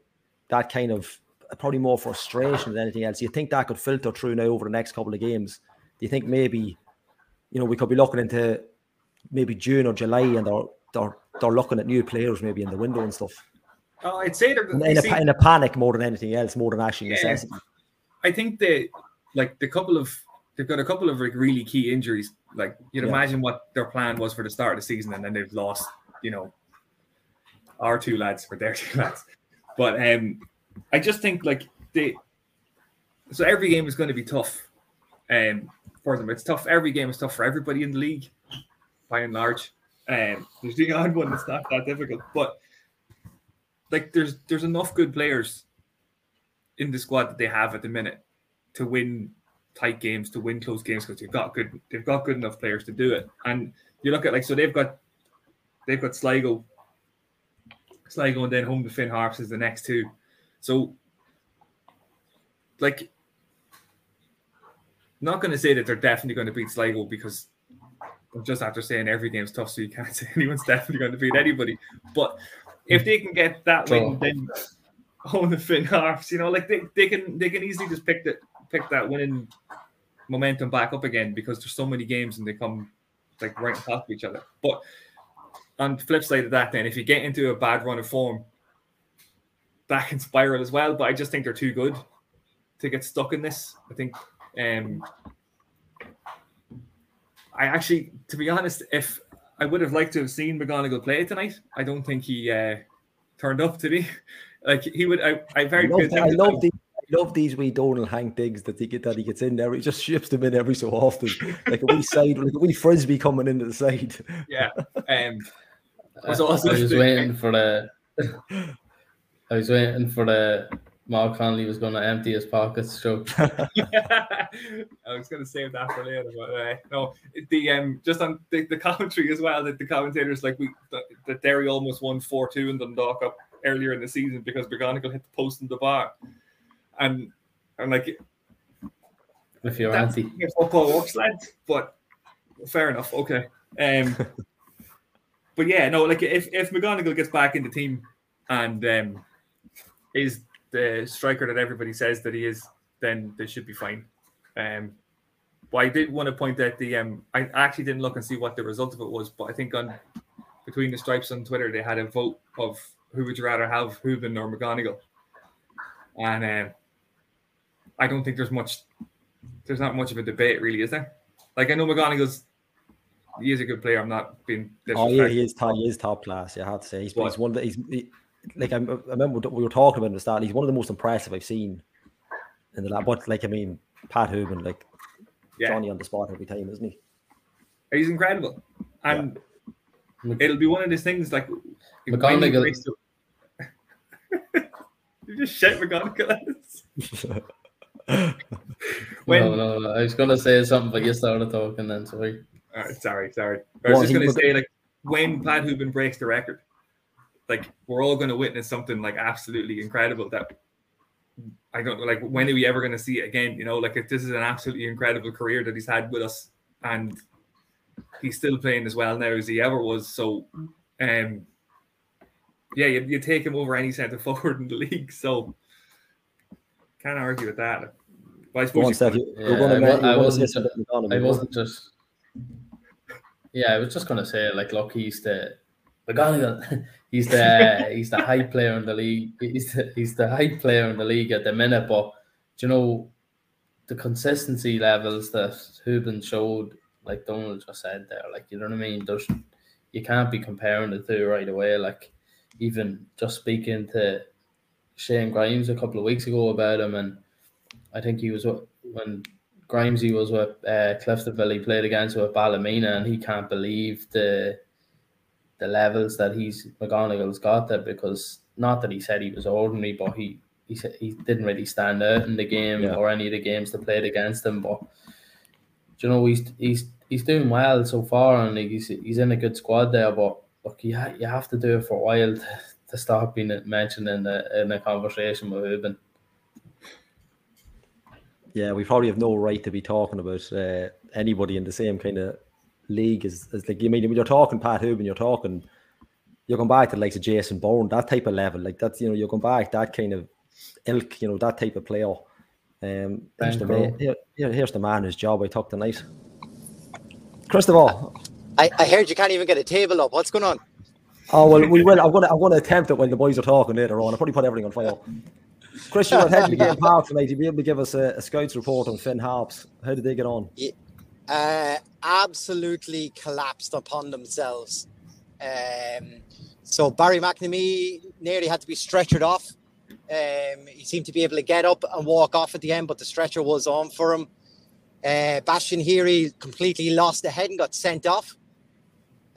that 0.49 0.71
kind 0.71 0.91
of 0.91 1.19
probably 1.57 1.79
more 1.79 1.97
frustration 1.97 2.73
than 2.73 2.81
anything 2.81 3.03
else, 3.03 3.21
you 3.21 3.29
think 3.29 3.49
that 3.51 3.67
could 3.67 3.79
filter 3.79 4.11
through 4.11 4.35
now 4.35 4.43
over 4.43 4.65
the 4.65 4.71
next 4.71 4.93
couple 4.93 5.13
of 5.13 5.19
games? 5.19 5.59
Do 5.99 6.05
you 6.05 6.09
think 6.09 6.25
maybe, 6.25 6.77
you 7.51 7.59
know, 7.59 7.65
we 7.65 7.75
could 7.75 7.89
be 7.89 7.95
looking 7.95 8.19
into 8.19 8.61
maybe 9.31 9.55
June 9.55 9.87
or 9.87 9.93
July 9.93 10.21
and 10.21 10.45
they're 10.45 10.63
they're, 10.93 11.17
they're 11.39 11.51
looking 11.51 11.79
at 11.79 11.85
new 11.85 12.03
players 12.03 12.41
maybe 12.41 12.63
in 12.63 12.69
the 12.69 12.77
window 12.77 13.01
and 13.01 13.13
stuff? 13.13 13.31
Oh, 14.03 14.17
I'd 14.17 14.35
say 14.35 14.53
they're 14.53 14.69
in, 14.69 14.85
in, 14.85 14.97
a, 14.97 15.21
in, 15.21 15.29
a, 15.29 15.33
panic 15.33 15.75
more 15.75 15.93
than 15.93 16.03
anything 16.03 16.35
else, 16.35 16.55
more 16.55 16.71
than 16.71 16.81
actually 16.81 17.09
necessity. 17.09 17.51
I 18.23 18.31
think 18.31 18.59
they 18.59 18.89
like 19.33 19.57
the 19.59 19.67
couple 19.67 19.97
of 19.97 20.15
they've 20.55 20.67
got 20.67 20.79
a 20.79 20.85
couple 20.85 21.09
of 21.09 21.19
like 21.19 21.33
really 21.33 21.63
key 21.63 21.91
injuries. 21.91 22.33
Like 22.55 22.77
you'd 22.91 23.05
yeah. 23.05 23.09
imagine 23.09 23.41
what 23.41 23.73
their 23.73 23.85
plan 23.85 24.17
was 24.17 24.33
for 24.33 24.43
the 24.43 24.49
start 24.49 24.73
of 24.73 24.79
the 24.79 24.85
season, 24.85 25.13
and 25.13 25.23
then 25.23 25.33
they've 25.33 25.51
lost, 25.51 25.87
you 26.21 26.29
know, 26.29 26.53
our 27.79 27.97
two 27.97 28.17
lads 28.17 28.45
for 28.45 28.55
their 28.55 28.73
two 28.75 28.99
lads. 28.99 29.25
But 29.77 30.01
um, 30.01 30.39
I 30.91 30.99
just 30.99 31.21
think 31.21 31.45
like 31.45 31.67
they, 31.93 32.15
so 33.31 33.45
every 33.45 33.69
game 33.69 33.87
is 33.87 33.95
going 33.95 34.07
to 34.07 34.13
be 34.13 34.23
tough, 34.23 34.67
um, 35.29 35.69
for 36.03 36.17
them. 36.17 36.29
It's 36.29 36.43
tough. 36.43 36.67
Every 36.67 36.91
game 36.91 37.09
is 37.09 37.17
tough 37.17 37.35
for 37.35 37.43
everybody 37.43 37.83
in 37.83 37.91
the 37.91 37.97
league, 37.97 38.29
by 39.09 39.21
and 39.21 39.33
large. 39.33 39.73
Um, 40.09 40.47
there's 40.63 40.75
the 40.75 40.93
odd 40.93 41.13
one 41.13 41.29
that's 41.29 41.47
not 41.47 41.69
that 41.69 41.85
difficult, 41.85 42.21
but 42.33 42.59
like 43.91 44.13
there's 44.13 44.37
there's 44.47 44.63
enough 44.63 44.95
good 44.95 45.13
players 45.13 45.65
in 46.77 46.91
the 46.91 46.99
squad 46.99 47.25
that 47.25 47.37
they 47.37 47.47
have 47.47 47.75
at 47.75 47.81
the 47.81 47.89
minute 47.89 48.23
to 48.75 48.85
win 48.85 49.31
tight 49.75 49.99
games 49.99 50.29
to 50.29 50.39
win 50.39 50.59
close 50.59 50.81
games 50.81 51.05
because 51.05 51.19
they've 51.19 51.31
got 51.31 51.53
good 51.53 51.79
they've 51.91 52.05
got 52.05 52.25
good 52.25 52.37
enough 52.37 52.59
players 52.59 52.83
to 52.85 52.91
do 52.91 53.13
it. 53.13 53.29
And 53.45 53.73
you 54.01 54.11
look 54.11 54.25
at 54.25 54.33
like 54.33 54.43
so 54.43 54.55
they've 54.55 54.73
got 54.73 54.97
they've 55.87 56.01
got 56.01 56.15
Sligo, 56.15 56.63
Sligo, 58.09 58.43
and 58.43 58.53
then 58.53 58.63
home 58.63 58.83
to 58.83 58.89
Finn 58.89 59.09
Harps 59.09 59.39
is 59.39 59.49
the 59.49 59.57
next 59.57 59.85
two. 59.85 60.09
So 60.59 60.95
like 62.79 63.09
not 65.21 65.41
going 65.41 65.51
to 65.51 65.57
say 65.57 65.73
that 65.73 65.85
they're 65.85 65.95
definitely 65.95 66.35
going 66.35 66.47
to 66.47 66.53
beat 66.53 66.69
Sligo 66.69 67.05
because 67.05 67.47
I'm 68.35 68.43
just 68.43 68.61
after 68.61 68.81
saying 68.81 69.07
every 69.07 69.29
game's 69.29 69.51
tough, 69.51 69.69
so 69.69 69.81
you 69.81 69.89
can't 69.89 70.15
say 70.15 70.27
anyone's 70.35 70.63
definitely 70.63 70.99
going 70.99 71.11
to 71.11 71.17
beat 71.17 71.35
anybody. 71.35 71.77
But 72.13 72.37
if 72.85 73.03
they 73.03 73.19
can 73.19 73.33
get 73.33 73.65
that 73.65 73.89
win, 73.89 74.19
then 74.19 74.47
home 75.19 75.51
to 75.51 75.57
Finn 75.57 75.85
Harps, 75.85 76.31
you 76.31 76.37
know, 76.37 76.49
like 76.49 76.67
they, 76.67 76.81
they 76.95 77.07
can 77.07 77.37
they 77.37 77.49
can 77.49 77.63
easily 77.63 77.89
just 77.89 78.05
pick 78.05 78.23
the 78.23 78.37
pick 78.69 78.87
that 78.89 79.07
winning 79.07 79.47
momentum 80.29 80.69
back 80.69 80.93
up 80.93 81.03
again 81.03 81.33
because 81.33 81.59
there's 81.59 81.73
so 81.73 81.85
many 81.85 82.03
games 82.03 82.37
and 82.37 82.47
they 82.47 82.53
come 82.53 82.91
like 83.41 83.59
right 83.59 83.75
on 83.75 83.81
top 83.81 84.05
of 84.05 84.11
each 84.11 84.23
other. 84.23 84.41
But 84.61 84.81
on 85.79 85.97
the 85.97 86.03
flip 86.03 86.23
side 86.23 86.45
of 86.45 86.51
that, 86.51 86.71
then 86.71 86.85
if 86.85 86.97
you 86.97 87.03
get 87.03 87.23
into 87.23 87.49
a 87.49 87.55
bad 87.55 87.85
run 87.85 87.99
of 87.99 88.07
form, 88.07 88.43
that 89.87 90.07
can 90.07 90.19
spiral 90.19 90.61
as 90.61 90.71
well. 90.71 90.95
But 90.95 91.05
I 91.05 91.13
just 91.13 91.31
think 91.31 91.43
they're 91.43 91.53
too 91.53 91.73
good 91.73 91.95
to 92.79 92.89
get 92.89 93.03
stuck 93.03 93.33
in 93.33 93.41
this. 93.41 93.75
I 93.89 93.93
think 93.93 94.15
um 94.59 95.03
I 97.57 97.65
actually, 97.65 98.11
to 98.27 98.37
be 98.37 98.49
honest, 98.49 98.83
if 98.91 99.19
I 99.59 99.65
would 99.65 99.81
have 99.81 99.91
liked 99.91 100.13
to 100.13 100.19
have 100.19 100.29
seen 100.29 100.59
McGonigle 100.59 101.03
play 101.03 101.25
tonight, 101.25 101.59
I 101.75 101.83
don't 101.83 102.03
think 102.03 102.23
he 102.23 102.51
uh, 102.51 102.77
turned 103.37 103.61
up 103.61 103.77
to 103.79 103.89
me. 103.89 104.07
Like 104.65 104.83
he 104.83 105.05
would, 105.05 105.21
I, 105.21 105.39
I 105.55 105.63
very. 105.65 105.85
I 105.85 105.95
love, 105.95 106.13
I 106.13 106.29
love 106.29 106.59
the 106.59 106.71
love 107.11 107.33
these 107.33 107.55
wee 107.55 107.71
Donal 107.71 108.05
Hank 108.05 108.35
digs 108.35 108.63
that 108.63 108.77
he 108.77 108.87
get 108.87 109.03
that 109.03 109.15
he 109.15 109.23
gets 109.23 109.41
in 109.41 109.55
there. 109.55 109.73
He 109.73 109.79
just 109.79 110.03
ships 110.03 110.29
them 110.29 110.43
in 110.43 110.55
every 110.55 110.75
so 110.75 110.89
often, 110.89 111.29
like 111.67 111.81
a 111.83 111.85
wee 111.85 112.01
side, 112.01 112.37
like 112.37 112.53
a 112.53 112.59
wee 112.59 112.73
frisbee 112.73 113.17
coming 113.17 113.47
into 113.47 113.65
the 113.65 113.73
side. 113.73 114.15
Yeah. 114.49 114.69
Um, 115.07 115.39
was, 116.25 116.39
also 116.39 116.69
I 116.69 116.79
was 116.79 116.93
waiting 116.93 117.35
for 117.35 117.51
the. 117.51 117.89
I 119.49 119.55
was 119.55 119.69
waiting 119.69 120.09
for 120.09 120.25
the. 120.25 120.69
Mark 121.09 121.37
Connolly 121.37 121.63
was 121.63 121.77
going 121.77 121.93
to 121.93 122.05
empty 122.05 122.33
his 122.33 122.45
pockets. 122.45 122.91
So 122.91 123.23
I 123.37 124.47
was 125.05 125.29
going 125.29 125.41
to 125.41 125.49
save 125.49 125.71
that 125.71 125.89
for 125.93 126.03
later, 126.03 126.33
but 126.35 126.49
uh, 126.49 126.75
no, 126.91 127.13
the 127.49 127.69
um 127.71 128.01
just 128.03 128.19
on 128.19 128.39
the, 128.49 128.65
the 128.65 128.75
commentary 128.75 129.31
as 129.31 129.39
well. 129.39 129.63
That 129.63 129.77
the 129.77 129.85
commentators 129.85 130.43
like 130.43 130.59
we 130.59 130.69
that 131.27 131.41
Derry 131.41 131.69
almost 131.69 132.01
won 132.01 132.19
four 132.19 132.49
two 132.49 132.69
in 132.69 132.77
Dundalk 132.77 133.23
up 133.23 133.37
earlier 133.63 133.93
in 133.93 134.01
the 134.01 134.07
season 134.07 134.41
because 134.41 134.65
McGonigle 134.67 135.13
hit 135.13 135.23
the 135.23 135.29
post 135.33 135.61
in 135.61 135.69
the 135.69 135.77
bar 135.77 136.11
and 136.99 137.31
I'm 137.79 137.89
like, 137.89 138.17
if 139.63 139.79
you're 139.79 139.95
anti 139.95 140.31
football 140.57 140.93
works, 140.93 141.15
lads, 141.15 141.51
but 141.67 141.95
fair 142.67 142.89
enough, 142.89 143.13
okay. 143.13 143.47
Um, 143.79 144.15
but 145.57 145.67
yeah, 145.67 145.89
no, 145.89 146.03
like 146.03 146.21
if 146.21 146.47
if 146.53 146.69
McGonigle 146.69 147.15
gets 147.15 147.29
back 147.29 147.55
in 147.55 147.63
the 147.63 147.69
team 147.69 148.03
and 148.47 148.85
um, 148.85 149.25
is 150.13 150.41
the 150.71 151.03
striker 151.05 151.47
that 151.47 151.57
everybody 151.57 151.91
says 151.91 152.21
that 152.21 152.33
he 152.33 152.45
is, 152.45 152.65
then 152.99 153.33
they 153.37 153.47
should 153.47 153.65
be 153.65 153.73
fine. 153.73 154.05
Um, 154.55 154.91
but 155.71 155.79
I 155.79 155.89
did 155.89 156.13
want 156.13 156.27
to 156.27 156.33
point 156.33 156.59
out 156.59 156.71
that 156.71 156.77
the 156.77 156.95
um, 156.97 157.25
I 157.33 157.49
actually 157.55 157.85
didn't 157.85 158.03
look 158.03 158.15
and 158.15 158.23
see 158.23 158.37
what 158.37 158.55
the 158.55 158.63
result 158.63 158.93
of 158.93 159.01
it 159.01 159.09
was, 159.09 159.29
but 159.29 159.45
I 159.45 159.53
think 159.53 159.73
on 159.73 159.93
between 160.65 160.91
the 160.91 160.97
stripes 160.97 161.31
on 161.31 161.43
Twitter 161.43 161.71
they 161.71 161.81
had 161.81 161.97
a 161.97 162.05
vote 162.05 162.39
of 162.59 162.79
who 163.13 163.25
would 163.25 163.37
you 163.37 163.43
rather 163.43 163.67
have, 163.67 164.01
Hoban 164.03 164.37
or 164.39 164.55
McGonigle, 164.55 164.97
and 166.17 166.45
um, 166.45 166.73
I 167.97 168.05
don't 168.05 168.23
think 168.23 168.37
there's 168.37 168.51
much. 168.51 168.83
There's 169.65 169.79
not 169.79 169.95
much 169.95 170.11
of 170.11 170.17
a 170.17 170.23
debate, 170.23 170.61
really, 170.61 170.81
is 170.81 170.91
there? 170.91 171.13
Like 171.57 171.71
I 171.71 171.73
know 171.73 171.87
McGonigle's 171.87 172.43
he 173.41 173.51
is 173.51 173.59
a 173.59 173.65
good 173.65 173.81
player. 173.81 173.99
I'm 173.99 174.09
not 174.09 174.45
being. 174.45 174.71
Oh 174.95 175.09
yeah, 175.09 175.27
he 175.27 175.43
is 175.43 175.53
top. 175.53 175.75
He 175.75 175.87
is 175.87 175.97
top 175.97 176.23
class. 176.23 176.57
Yeah, 176.57 176.67
I 176.67 176.71
have 176.71 176.81
to 176.81 176.87
say 176.87 177.03
he's, 177.03 177.13
he's 177.13 177.37
one 177.37 177.51
of 177.51 177.55
the. 177.55 177.61
He's 177.63 177.77
he, 177.89 178.09
like 178.55 178.71
I, 178.71 178.77
I 178.77 178.97
remember 179.07 179.49
we 179.49 179.63
were 179.63 179.69
talking 179.69 179.99
about 179.99 180.07
in 180.07 180.13
the 180.13 180.19
start. 180.19 180.43
He's 180.43 180.53
one 180.53 180.63
of 180.63 180.67
the 180.67 180.73
most 180.73 180.89
impressive 180.89 181.33
I've 181.33 181.43
seen 181.43 181.81
in 182.75 182.83
the 182.83 182.89
lab. 182.89 183.05
But 183.05 183.27
like 183.27 183.43
I 183.43 183.47
mean, 183.47 183.79
Pat 184.09 184.29
Hoban, 184.31 184.63
like 184.63 184.85
yeah. 185.59 185.69
Johnny 185.69 185.89
on 185.89 185.97
the 185.97 186.03
spot 186.03 186.29
every 186.31 186.45
time, 186.45 186.69
isn't 186.69 186.83
he? 186.83 186.97
He's 187.91 188.09
incredible, 188.09 188.61
and 189.03 189.39
yeah. 190.23 190.35
it'll 190.39 190.57
be 190.57 190.67
one 190.67 190.83
of 190.83 190.89
these 190.89 191.03
things 191.03 191.31
like 191.31 191.47
McGonigle. 192.09 192.65
you 194.53 195.37
just 195.37 195.55
shit 195.55 195.79
McGonigle. 195.79 196.55
when, 199.25 199.41
no, 199.41 199.55
no, 199.55 199.79
no, 199.79 199.91
I 199.91 200.01
was 200.01 200.13
gonna 200.13 200.37
say 200.37 200.63
something, 200.63 200.91
but 200.91 201.03
you 201.03 201.13
started 201.13 201.49
talking 201.49 201.87
then. 201.87 202.05
Sorry. 202.05 202.43
All 202.77 202.83
right, 202.83 203.01
sorry, 203.01 203.31
sorry. 203.33 203.61
I 203.83 203.89
was 203.89 204.01
just 204.01 204.13
gonna 204.13 204.31
say 204.31 204.53
like 204.53 204.69
when 205.01 205.43
Pat 205.43 205.63
Hoban 205.63 205.91
breaks 205.91 206.17
the 206.17 206.27
record, 206.27 206.61
like 207.49 207.71
we're 207.87 208.03
all 208.03 208.15
gonna 208.15 208.35
witness 208.35 208.67
something 208.67 209.01
like 209.01 209.17
absolutely 209.17 209.81
incredible 209.81 210.29
that 210.29 210.59
I 211.73 211.81
don't 211.81 212.05
like 212.05 212.21
when 212.21 212.47
are 212.49 212.53
we 212.53 212.67
ever 212.67 212.81
gonna 212.81 212.99
see 212.99 213.19
it 213.19 213.25
again? 213.25 213.57
You 213.57 213.65
know, 213.65 213.79
like 213.79 213.97
if 213.97 214.07
this 214.07 214.23
is 214.23 214.29
an 214.29 214.37
absolutely 214.37 214.87
incredible 214.87 215.31
career 215.31 215.63
that 215.63 215.73
he's 215.73 215.87
had 215.87 216.11
with 216.11 216.21
us 216.21 216.51
and 216.83 217.17
he's 218.21 218.37
still 218.37 218.59
playing 218.59 218.85
as 218.85 218.95
well 218.95 219.17
now 219.17 219.27
as 219.27 219.47
he 219.47 219.59
ever 219.59 219.81
was. 219.81 220.07
So 220.07 220.45
um 221.01 221.47
yeah, 222.75 222.85
you, 222.85 223.01
you 223.01 223.19
take 223.19 223.43
him 223.43 223.55
over 223.55 223.75
any 223.75 223.91
centre 223.91 224.19
forward 224.19 224.61
in 224.61 224.67
the 224.67 224.75
league. 224.75 225.11
So 225.11 225.55
can't 227.01 227.17
argue 227.17 227.47
with 227.47 227.57
that. 227.57 227.93
But 228.53 228.59
I 228.59 228.65
suppose 228.65 229.01
on, 229.01 229.17
you, 229.17 229.35
yeah, 229.37 229.57
gonna, 229.57 230.07
I, 230.07 230.13
I, 230.13 230.17
wasn't, 230.17 230.55
I 231.11 231.19
wasn't 231.19 231.51
just. 231.51 231.91
Yeah, 233.53 233.73
I 233.73 233.77
was 233.79 233.93
just 233.93 234.07
gonna 234.07 234.25
say 234.25 234.51
like, 234.53 234.73
look, 234.73 234.93
he's 234.93 235.21
the 235.21 235.55
McGonigle. 236.07 236.85
He's 237.11 237.27
the 237.29 237.89
he's 237.93 238.09
the 238.09 238.21
high 238.21 238.43
player 238.43 238.73
in 238.73 238.85
the 238.85 238.93
league. 238.93 239.31
He's 239.39 239.71
the, 239.71 239.91
he's 239.95 240.15
the 240.15 240.27
high 240.29 240.57
player 240.57 240.89
in 240.89 240.97
the 240.97 241.05
league 241.05 241.31
at 241.31 241.45
the 241.45 241.53
minute. 241.53 241.87
But 241.87 242.11
do 242.57 242.65
you 242.65 242.67
know, 242.67 243.11
the 243.87 243.95
consistency 243.95 244.77
levels 244.77 245.31
that 245.31 245.51
Hoban 245.85 246.21
showed, 246.21 246.77
like 247.05 247.25
Donald 247.25 247.63
just 247.65 247.81
said 247.81 248.07
there, 248.09 248.23
like 248.33 248.45
you 248.49 248.59
know 248.59 248.65
what 248.65 248.73
I 248.73 248.77
mean. 248.77 249.05
There's 249.05 249.25
you 249.93 250.03
can't 250.03 250.29
be 250.29 250.39
comparing 250.39 250.91
the 250.91 250.99
two 250.99 251.25
right 251.27 251.47
away. 251.47 251.77
Like 251.77 252.11
even 252.59 253.05
just 253.17 253.37
speaking 253.39 253.87
to 253.93 254.21
Shane 254.95 255.31
Grimes 255.31 255.69
a 255.69 255.75
couple 255.75 255.99
of 255.99 256.05
weeks 256.05 256.27
ago 256.27 256.49
about 256.49 256.81
him, 256.81 256.95
and 256.95 257.17
I 257.93 258.01
think 258.01 258.19
he 258.19 258.31
was 258.31 258.45
when 258.83 259.23
Grimesy 259.67 260.13
was 260.13 260.31
with 260.31 260.49
uh, 260.65 260.95
Cliftonville. 261.03 261.53
He 261.53 261.59
played 261.59 261.85
against 261.85 262.15
with 262.15 262.33
Ballymena, 262.33 262.97
and 262.97 263.05
he 263.05 263.17
can't 263.17 263.49
believe 263.49 264.07
the 264.11 264.59
the 265.59 265.67
levels 265.67 266.17
that 266.17 266.35
he's 266.35 266.67
McGonigle's 266.79 267.39
got 267.39 267.67
there 267.67 267.79
because 267.79 268.39
not 268.57 268.81
that 268.81 268.91
he 268.91 268.99
said 268.99 269.21
he 269.21 269.31
was 269.31 269.45
ordinary, 269.45 269.93
but 269.93 270.15
he 270.15 270.39
he 270.67 270.75
said 270.75 270.95
he 270.99 271.13
didn't 271.25 271.45
really 271.45 271.65
stand 271.65 272.03
out 272.03 272.23
in 272.23 272.37
the 272.37 272.45
game 272.45 272.83
yeah. 272.83 272.95
or 272.95 273.09
any 273.09 273.27
of 273.27 273.31
the 273.31 273.41
games 273.41 273.71
that 273.71 273.83
played 273.83 274.03
against 274.03 274.45
him. 274.45 274.61
But 274.61 274.79
you 275.99 276.09
know 276.09 276.25
he's 276.25 276.43
he's 276.57 276.85
he's 277.09 277.23
doing 277.23 277.49
well 277.49 277.83
so 277.85 278.03
far, 278.03 278.45
and 278.45 278.57
he's 278.57 278.87
he's 278.87 279.17
in 279.17 279.31
a 279.31 279.37
good 279.37 279.57
squad 279.57 279.91
there. 279.91 280.11
But 280.11 280.37
look, 280.63 280.83
you 280.83 280.95
ha- 280.95 281.13
you 281.19 281.27
have 281.27 281.49
to 281.49 281.57
do 281.57 281.79
it 281.79 281.85
for 281.85 281.95
a 281.95 281.99
while 281.99 282.35
to, 282.37 282.47
to 282.89 282.97
start 282.97 283.35
being 283.35 283.51
mentioned 283.65 284.07
in 284.07 284.23
the 284.23 284.61
in 284.61 284.71
a 284.71 284.79
conversation 284.79 285.49
with 285.49 285.63
Ruben. 285.63 285.97
Yeah, 288.57 288.71
we 288.71 288.83
probably 288.83 289.07
have 289.07 289.19
no 289.19 289.35
right 289.35 289.63
to 289.63 289.69
be 289.69 289.83
talking 289.83 290.19
about 290.19 290.51
uh, 290.51 290.89
anybody 291.13 291.57
in 291.57 291.63
the 291.63 291.71
same 291.71 291.99
kind 291.99 292.17
of 292.17 292.37
league 292.89 293.23
as, 293.23 293.47
as 293.53 293.67
like 293.67 293.83
you 293.83 293.89
mean 293.91 294.01
when 294.03 294.15
you're 294.15 294.25
talking 294.25 294.59
Pat 294.59 294.81
Hoban, 294.81 295.05
you're 295.05 295.13
talking 295.13 295.63
you're 296.47 296.57
going 296.57 296.67
back 296.67 296.89
to 296.89 296.95
the 296.95 296.99
likes 296.99 297.15
of 297.15 297.21
Jason 297.21 297.59
Byrne, 297.59 297.87
that 297.89 298.07
type 298.07 298.25
of 298.25 298.33
level, 298.33 298.59
like 298.59 298.79
that's 298.79 298.99
you 298.99 299.09
know 299.09 299.13
you're 299.13 299.27
going 299.27 299.43
back 299.43 299.71
that 299.73 299.95
kind 299.95 300.11
of 300.11 300.27
ilk, 300.87 301.21
you 301.21 301.27
know 301.27 301.37
that 301.37 301.59
type 301.59 301.75
of 301.75 301.85
player. 301.85 302.11
Um, 302.81 303.27
here's 303.39 303.59
the, 303.59 303.65
man, 303.67 303.95
here, 303.99 304.15
here's 304.35 304.71
the 304.71 304.79
man 304.79 305.03
whose 305.03 305.15
job 305.15 305.43
I 305.43 305.47
took 305.47 305.69
tonight. 305.69 306.01
Christopher, 307.49 308.09
I, 308.57 308.71
I 308.79 308.85
heard 308.85 309.07
you 309.07 309.15
can't 309.15 309.31
even 309.31 309.45
get 309.45 309.59
a 309.59 309.63
table 309.63 310.01
up. 310.01 310.13
What's 310.13 310.31
going 310.31 310.43
on? 310.43 310.57
Oh 311.31 311.47
well, 311.47 311.67
we 311.69 311.83
will. 311.83 312.01
I'm 312.01 312.11
gonna 312.11 312.27
I'm 312.31 312.39
gonna 312.39 312.55
attempt 312.55 312.89
it 312.89 312.95
when 312.95 313.11
the 313.11 313.17
boys 313.17 313.37
are 313.37 313.43
talking 313.43 313.75
later 313.75 314.01
on. 314.01 314.13
I'll 314.13 314.17
probably 314.17 314.33
put 314.33 314.45
everything 314.45 314.65
on 314.65 314.71
file. 314.71 315.05
Chris, 315.89 316.11
you're 316.11 316.27
heading 316.29 316.57
the 316.57 316.65
game 316.65 316.75
park 316.77 317.07
tonight. 317.07 317.29
You'll 317.29 317.39
be 317.39 317.45
able 317.45 317.57
to 317.57 317.63
give 317.63 317.79
us 317.79 317.93
a, 317.93 318.11
a 318.11 318.21
scouts 318.21 318.55
report 318.55 318.87
on 318.87 318.97
Finn 318.97 319.19
Harps. 319.19 319.67
How 319.83 319.93
did 319.93 320.03
they 320.03 320.15
get 320.15 320.25
on? 320.25 320.49
Uh, 321.27 321.75
absolutely 322.03 323.11
collapsed 323.15 323.73
upon 323.73 324.11
themselves. 324.11 324.87
Um, 325.41 326.21
so 326.63 326.89
Barry 326.89 327.19
McNamee 327.19 328.01
nearly 328.19 328.47
had 328.47 328.61
to 328.61 328.67
be 328.67 328.75
stretchered 328.75 329.21
off. 329.21 329.47
Um, 329.89 330.67
he 330.67 330.85
seemed 330.85 331.05
to 331.05 331.11
be 331.11 331.23
able 331.23 331.35
to 331.35 331.41
get 331.41 331.65
up 331.65 331.83
and 331.93 332.05
walk 332.05 332.33
off 332.33 332.55
at 332.55 332.61
the 332.61 332.71
end, 332.71 332.87
but 332.87 332.97
the 332.97 333.05
stretcher 333.05 333.43
was 333.43 333.67
on 333.67 333.89
for 333.89 334.13
him. 334.13 334.27
Uh, 335.03 335.41
Bastien 335.41 335.81
Héry 335.81 336.37
completely 336.39 336.89
lost 336.91 337.23
the 337.23 337.29
head 337.29 337.49
and 337.49 337.59
got 337.59 337.75
sent 337.75 338.05
off. 338.05 338.35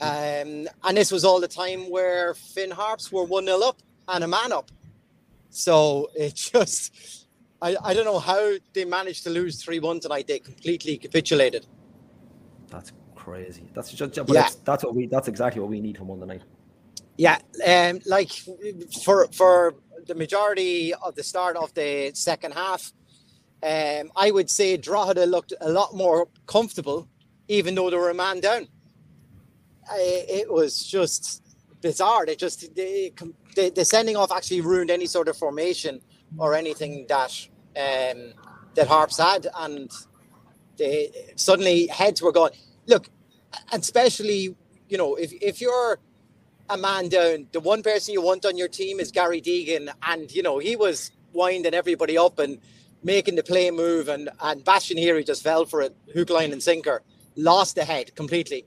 Um, 0.00 0.66
and 0.84 0.96
this 0.96 1.12
was 1.12 1.24
all 1.24 1.40
the 1.40 1.48
time 1.48 1.90
where 1.90 2.34
Finn 2.34 2.70
Harps 2.70 3.12
were 3.12 3.24
1 3.24 3.44
0 3.44 3.60
up 3.60 3.82
and 4.08 4.24
a 4.24 4.28
man 4.28 4.52
up. 4.52 4.70
So 5.50 6.10
it 6.14 6.34
just, 6.52 7.26
I, 7.60 7.76
I 7.82 7.94
don't 7.94 8.04
know 8.04 8.18
how 8.18 8.54
they 8.72 8.84
managed 8.84 9.24
to 9.24 9.30
lose 9.30 9.62
3 9.62 9.80
1 9.80 10.00
tonight. 10.00 10.26
They 10.26 10.38
completely 10.38 10.96
capitulated. 10.96 11.66
That's 12.68 12.92
crazy. 13.14 13.68
That's 13.74 13.92
just, 13.92 14.14
but 14.14 14.30
yeah. 14.30 14.48
that's, 14.64 14.84
what 14.84 14.94
we. 14.94 15.06
That's 15.06 15.28
exactly 15.28 15.60
what 15.60 15.70
we 15.70 15.80
need 15.80 15.98
from 15.98 16.10
on 16.10 16.20
the 16.20 16.26
night. 16.26 16.42
Yeah, 17.16 17.38
um, 17.66 18.00
like 18.06 18.30
for 19.04 19.28
for 19.32 19.74
the 20.06 20.14
majority 20.14 20.94
of 20.94 21.14
the 21.16 21.22
start 21.22 21.56
of 21.56 21.74
the 21.74 22.12
second 22.14 22.54
half, 22.54 22.92
um, 23.62 24.10
I 24.16 24.30
would 24.30 24.48
say 24.48 24.76
Drogheda 24.78 25.26
looked 25.26 25.52
a 25.60 25.68
lot 25.68 25.94
more 25.94 26.28
comfortable, 26.46 27.08
even 27.48 27.74
though 27.74 27.90
they 27.90 27.96
were 27.96 28.10
a 28.10 28.14
man 28.14 28.40
down. 28.40 28.68
I, 29.90 30.24
it 30.28 30.50
was 30.50 30.82
just 30.86 31.42
bizarre. 31.82 32.24
They 32.24 32.36
just 32.36 32.74
they, 32.74 33.12
they, 33.16 33.26
the 33.54 33.84
sending 33.84 34.16
off 34.16 34.32
actually 34.32 34.60
ruined 34.60 34.90
any 34.90 35.06
sort 35.06 35.28
of 35.28 35.36
formation 35.36 36.00
or 36.38 36.54
anything 36.54 37.06
that 37.08 37.48
um, 37.76 38.32
that 38.74 38.86
Harps 38.88 39.18
had, 39.18 39.46
and 39.58 39.90
they 40.76 41.10
suddenly 41.36 41.86
heads 41.86 42.22
were 42.22 42.32
gone. 42.32 42.50
Look, 42.86 43.08
especially 43.72 44.56
you 44.88 44.98
know 44.98 45.16
if 45.16 45.32
if 45.32 45.60
you're 45.60 45.98
a 46.68 46.76
man 46.76 47.08
down, 47.08 47.48
the 47.52 47.60
one 47.60 47.82
person 47.82 48.14
you 48.14 48.22
want 48.22 48.46
on 48.46 48.56
your 48.56 48.68
team 48.68 49.00
is 49.00 49.10
Gary 49.10 49.40
Deegan, 49.40 49.92
and 50.02 50.30
you 50.32 50.42
know 50.42 50.58
he 50.58 50.76
was 50.76 51.10
winding 51.32 51.74
everybody 51.74 52.16
up 52.16 52.38
and 52.38 52.58
making 53.02 53.34
the 53.36 53.42
play 53.42 53.70
move, 53.70 54.08
and 54.08 54.30
and 54.40 54.64
Bastien 54.64 54.98
Héry 54.98 55.18
he 55.18 55.24
just 55.24 55.42
fell 55.42 55.64
for 55.64 55.82
it, 55.82 55.94
hook, 56.14 56.30
line, 56.30 56.52
and 56.52 56.62
sinker, 56.62 57.02
lost 57.36 57.74
the 57.74 57.84
head 57.84 58.14
completely, 58.14 58.66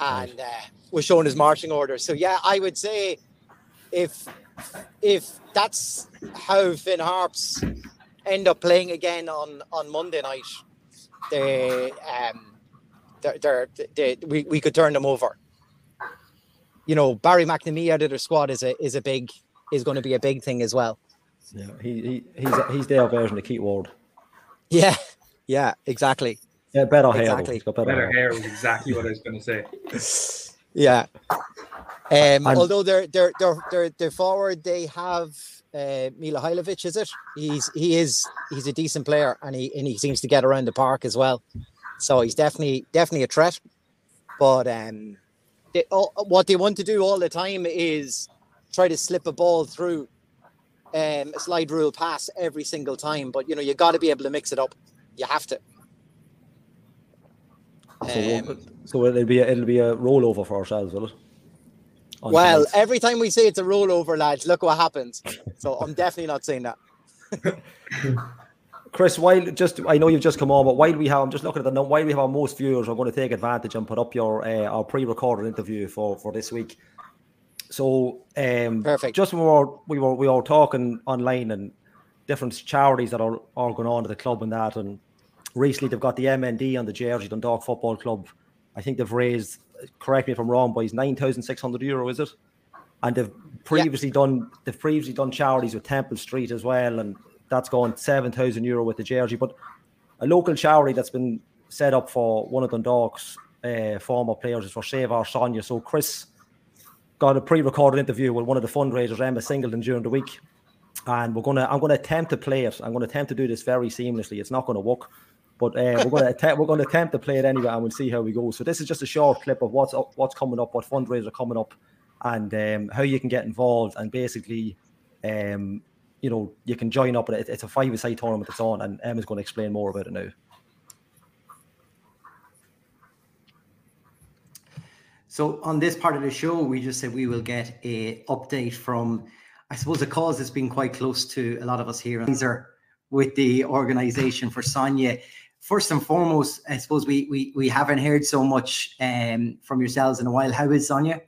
and 0.00 0.40
uh, 0.40 0.44
was 0.90 1.04
shown 1.04 1.24
his 1.24 1.36
marching 1.36 1.70
orders. 1.70 2.04
So 2.04 2.12
yeah, 2.12 2.38
I 2.44 2.58
would 2.58 2.76
say 2.76 3.18
if 3.92 4.26
if 5.02 5.30
that's 5.54 6.08
how 6.34 6.74
Finn 6.74 7.00
Harps 7.00 7.62
end 8.26 8.48
up 8.48 8.60
playing 8.60 8.90
again 8.90 9.28
on 9.28 9.62
on 9.72 9.90
Monday 9.90 10.22
night, 10.22 10.42
they 11.30 11.90
um 11.92 12.56
they're, 13.20 13.38
they're 13.38 13.68
they, 13.94 14.16
we, 14.26 14.44
we 14.44 14.60
could 14.60 14.74
turn 14.74 14.92
them 14.92 15.06
over. 15.06 15.36
You 16.86 16.94
know, 16.94 17.14
Barry 17.14 17.44
McNamee 17.44 17.90
out 17.90 18.02
of 18.02 18.10
their 18.10 18.18
squad 18.18 18.50
is 18.50 18.62
a 18.62 18.74
is 18.82 18.94
a 18.94 19.02
big 19.02 19.30
is 19.72 19.84
going 19.84 19.96
to 19.96 20.02
be 20.02 20.14
a 20.14 20.20
big 20.20 20.42
thing 20.42 20.62
as 20.62 20.74
well. 20.74 20.98
Yeah, 21.52 21.66
he, 21.80 22.00
he 22.00 22.24
he's 22.36 22.54
he's 22.70 22.86
their 22.86 23.08
version 23.08 23.36
of 23.38 23.44
Keith 23.44 23.60
Ward. 23.60 23.88
Yeah, 24.70 24.96
yeah, 25.46 25.74
exactly. 25.86 26.38
Yeah, 26.72 26.84
better 26.84 27.10
hair. 27.12 27.22
Exactly. 27.22 27.54
He's 27.54 27.62
got 27.62 27.74
better, 27.74 27.86
better 27.86 28.12
hair. 28.12 28.12
hair 28.12 28.30
was 28.30 28.44
exactly 28.44 28.94
what 28.94 29.06
I 29.06 29.10
was 29.10 29.20
going 29.20 29.40
to 29.40 29.42
say. 29.42 30.46
Yeah. 30.72 31.06
Um, 32.10 32.46
although 32.46 32.82
they're 32.82 33.06
they're 33.06 33.32
they're 33.38 33.56
they're 33.70 33.90
they're 33.90 34.10
forward, 34.10 34.64
they 34.64 34.86
have 34.86 35.30
uh, 35.74 36.10
Mihailovic, 36.18 36.84
is 36.84 36.96
it? 36.96 37.10
He's 37.36 37.70
he 37.74 37.96
is 37.96 38.26
he's 38.50 38.66
a 38.66 38.72
decent 38.72 39.04
player, 39.04 39.36
and 39.42 39.54
he 39.54 39.72
and 39.76 39.86
he 39.86 39.96
seems 39.98 40.20
to 40.22 40.28
get 40.28 40.44
around 40.44 40.66
the 40.66 40.72
park 40.72 41.04
as 41.04 41.16
well. 41.16 41.42
So 41.98 42.20
he's 42.20 42.34
definitely 42.34 42.84
definitely 42.92 43.24
a 43.24 43.28
threat. 43.28 43.60
But 44.38 44.66
um, 44.66 45.18
they, 45.74 45.84
all, 45.90 46.12
what 46.26 46.46
they 46.46 46.56
want 46.56 46.76
to 46.78 46.84
do 46.84 47.02
all 47.02 47.18
the 47.18 47.28
time 47.28 47.66
is 47.66 48.28
try 48.72 48.88
to 48.88 48.96
slip 48.96 49.26
a 49.26 49.32
ball 49.32 49.64
through 49.66 50.08
um, 50.94 51.32
a 51.34 51.38
slide 51.38 51.70
rule 51.70 51.92
pass 51.92 52.30
every 52.38 52.64
single 52.64 52.96
time. 52.96 53.30
But 53.30 53.48
you 53.48 53.54
know 53.54 53.62
you 53.62 53.74
got 53.74 53.92
to 53.92 53.98
be 53.98 54.10
able 54.10 54.24
to 54.24 54.30
mix 54.30 54.52
it 54.52 54.58
up. 54.58 54.74
You 55.16 55.26
have 55.26 55.46
to. 55.48 55.60
So, 58.08 58.38
um, 58.38 58.58
so 58.84 59.04
it'll 59.04 59.24
be 59.24 59.40
a, 59.40 59.46
it'll 59.46 59.66
be 59.66 59.78
a 59.78 59.94
rollover 59.94 60.46
for 60.46 60.56
ourselves, 60.56 60.94
will 60.94 61.06
it? 61.06 61.12
well, 62.22 62.66
every 62.74 62.98
time 62.98 63.18
we 63.18 63.30
say 63.30 63.46
it's 63.46 63.58
a 63.58 63.62
rollover, 63.62 64.16
lads, 64.16 64.46
look 64.46 64.62
what 64.62 64.76
happens. 64.76 65.22
So 65.58 65.74
I'm 65.74 65.94
definitely 65.94 66.26
not 66.26 66.44
saying 66.44 66.62
that. 66.62 66.78
Chris, 68.92 69.18
while 69.18 69.40
just 69.52 69.80
I 69.88 69.98
know 69.98 70.08
you've 70.08 70.20
just 70.20 70.38
come 70.38 70.50
on, 70.50 70.64
but 70.64 70.76
while 70.76 70.92
we 70.94 71.06
have, 71.08 71.20
I'm 71.20 71.30
just 71.30 71.44
looking 71.44 71.60
at 71.60 71.64
the 71.64 71.70
number 71.70 71.88
while 71.88 72.04
we 72.04 72.10
have 72.10 72.18
our 72.18 72.28
most 72.28 72.58
viewers, 72.58 72.88
I'm 72.88 72.96
going 72.96 73.10
to 73.10 73.14
take 73.14 73.30
advantage 73.30 73.74
and 73.74 73.86
put 73.86 73.98
up 73.98 74.14
your 74.14 74.44
uh, 74.46 74.64
our 74.64 74.82
pre-recorded 74.84 75.46
interview 75.46 75.86
for 75.86 76.18
for 76.18 76.32
this 76.32 76.50
week. 76.50 76.78
So, 77.70 78.24
um, 78.36 78.82
Perfect. 78.82 79.14
Just 79.14 79.32
when 79.32 79.42
we 79.42 79.48
were 79.48 79.78
we 79.86 79.98
were 80.00 80.14
we 80.14 80.28
were 80.28 80.42
talking 80.42 81.00
online 81.06 81.52
and 81.52 81.70
different 82.26 82.64
charities 82.66 83.12
that 83.12 83.20
are 83.20 83.40
all 83.56 83.72
going 83.72 83.88
on 83.88 84.02
to 84.02 84.08
the 84.08 84.16
club 84.16 84.42
and 84.42 84.52
that, 84.52 84.76
and 84.76 84.98
recently 85.54 85.88
they've 85.88 86.00
got 86.00 86.16
the 86.16 86.26
MND 86.26 86.78
on 86.78 86.86
the 86.86 86.92
jersey 86.92 87.28
Dundalk 87.28 87.64
Football 87.64 87.96
Club. 87.96 88.28
I 88.76 88.82
think 88.82 88.98
they've 88.98 89.12
raised, 89.12 89.58
correct 89.98 90.28
me 90.28 90.32
if 90.32 90.38
I'm 90.38 90.50
wrong, 90.50 90.72
boys, 90.72 90.92
nine 90.92 91.16
thousand 91.16 91.42
six 91.42 91.60
hundred 91.60 91.82
euro, 91.82 92.08
is 92.08 92.20
it? 92.20 92.30
And 93.02 93.16
they've 93.16 93.30
previously 93.64 94.10
done 94.10 94.50
they've 94.64 94.78
previously 94.78 95.12
done 95.12 95.30
charities 95.30 95.74
with 95.74 95.84
Temple 95.84 96.16
Street 96.16 96.50
as 96.50 96.64
well, 96.64 97.00
and 97.00 97.16
that's 97.48 97.68
gone 97.68 97.96
seven 97.96 98.30
thousand 98.30 98.64
euro 98.64 98.84
with 98.84 98.96
the 98.96 99.02
jersey. 99.02 99.36
But 99.36 99.54
a 100.20 100.26
local 100.26 100.54
charity 100.54 100.92
that's 100.92 101.10
been 101.10 101.40
set 101.68 101.94
up 101.94 102.10
for 102.10 102.46
one 102.48 102.62
of 102.62 102.70
Dundalk's 102.70 103.36
uh, 103.64 103.98
former 103.98 104.34
players 104.34 104.64
is 104.64 104.72
for 104.72 104.82
Save 104.82 105.12
Our 105.12 105.24
Sonia. 105.24 105.62
So 105.62 105.80
Chris 105.80 106.26
got 107.18 107.36
a 107.36 107.40
pre-recorded 107.40 107.98
interview 107.98 108.32
with 108.32 108.46
one 108.46 108.56
of 108.56 108.62
the 108.62 108.68
fundraisers, 108.68 109.20
Emma 109.20 109.42
Singleton, 109.42 109.80
during 109.80 110.02
the 110.02 110.10
week, 110.10 110.40
and 111.06 111.34
we're 111.34 111.42
gonna 111.42 111.66
I'm 111.70 111.80
gonna 111.80 111.94
attempt 111.94 112.30
to 112.30 112.36
play 112.36 112.64
it. 112.64 112.80
I'm 112.82 112.92
gonna 112.92 113.06
attempt 113.06 113.28
to 113.30 113.34
do 113.34 113.46
this 113.46 113.62
very 113.62 113.88
seamlessly. 113.88 114.40
It's 114.40 114.50
not 114.50 114.66
gonna 114.66 114.80
work. 114.80 115.10
But 115.60 115.76
uh, 115.76 116.02
we're 116.04 116.10
going 116.10 116.22
to 116.22 116.30
attempt, 116.30 116.58
we're 116.58 116.66
going 116.66 116.80
to 116.80 116.88
attempt 116.88 117.12
to 117.12 117.18
play 117.18 117.36
it 117.36 117.44
anyway, 117.44 117.68
and 117.68 117.82
we'll 117.82 117.90
see 117.90 118.08
how 118.08 118.22
we 118.22 118.32
go. 118.32 118.50
So 118.50 118.64
this 118.64 118.80
is 118.80 118.88
just 118.88 119.02
a 119.02 119.06
short 119.06 119.42
clip 119.42 119.60
of 119.60 119.72
what's 119.72 119.92
up, 119.92 120.12
what's 120.16 120.34
coming 120.34 120.58
up, 120.58 120.72
what 120.74 120.88
fundraisers 120.88 121.26
are 121.26 121.32
coming 121.32 121.58
up, 121.58 121.74
and 122.22 122.52
um, 122.54 122.88
how 122.88 123.02
you 123.02 123.20
can 123.20 123.28
get 123.28 123.44
involved. 123.44 123.94
And 123.98 124.10
basically, 124.10 124.78
um, 125.22 125.82
you 126.22 126.30
know, 126.30 126.50
you 126.64 126.76
can 126.76 126.90
join 126.90 127.14
up. 127.14 127.28
It, 127.28 127.50
it's 127.50 127.62
a 127.62 127.68
five-a-side 127.68 128.16
tournament 128.16 128.48
that's 128.48 128.58
on, 128.58 128.80
and 128.80 129.00
Emma's 129.04 129.26
going 129.26 129.36
to 129.36 129.42
explain 129.42 129.70
more 129.70 129.90
about 129.90 130.06
it 130.06 130.14
now. 130.14 130.28
So 135.28 135.60
on 135.62 135.78
this 135.78 135.94
part 135.94 136.16
of 136.16 136.22
the 136.22 136.30
show, 136.30 136.62
we 136.62 136.80
just 136.80 137.00
said 137.00 137.12
we 137.12 137.26
will 137.26 137.42
get 137.42 137.78
a 137.84 138.24
update 138.30 138.72
from, 138.72 139.26
I 139.70 139.76
suppose, 139.76 140.00
a 140.00 140.06
cause 140.06 140.38
that's 140.38 140.50
been 140.50 140.70
quite 140.70 140.94
close 140.94 141.26
to 141.34 141.58
a 141.60 141.66
lot 141.66 141.80
of 141.80 141.88
us 141.88 142.00
here. 142.00 142.24
These 142.24 142.42
are 142.42 142.70
with 143.10 143.34
the 143.34 143.64
organisation 143.64 144.50
for 144.50 144.62
Sonia. 144.62 145.18
First 145.60 145.90
and 145.90 146.04
foremost, 146.04 146.62
I 146.68 146.78
suppose 146.78 147.06
we 147.06 147.26
we 147.30 147.52
we 147.54 147.68
haven't 147.68 147.98
heard 147.98 148.24
so 148.24 148.42
much 148.42 148.96
um, 149.00 149.58
from 149.62 149.80
yourselves 149.80 150.18
in 150.20 150.26
a 150.26 150.30
while. 150.32 150.52
How 150.52 150.70
is 150.70 150.88
Sonia? 150.88 151.20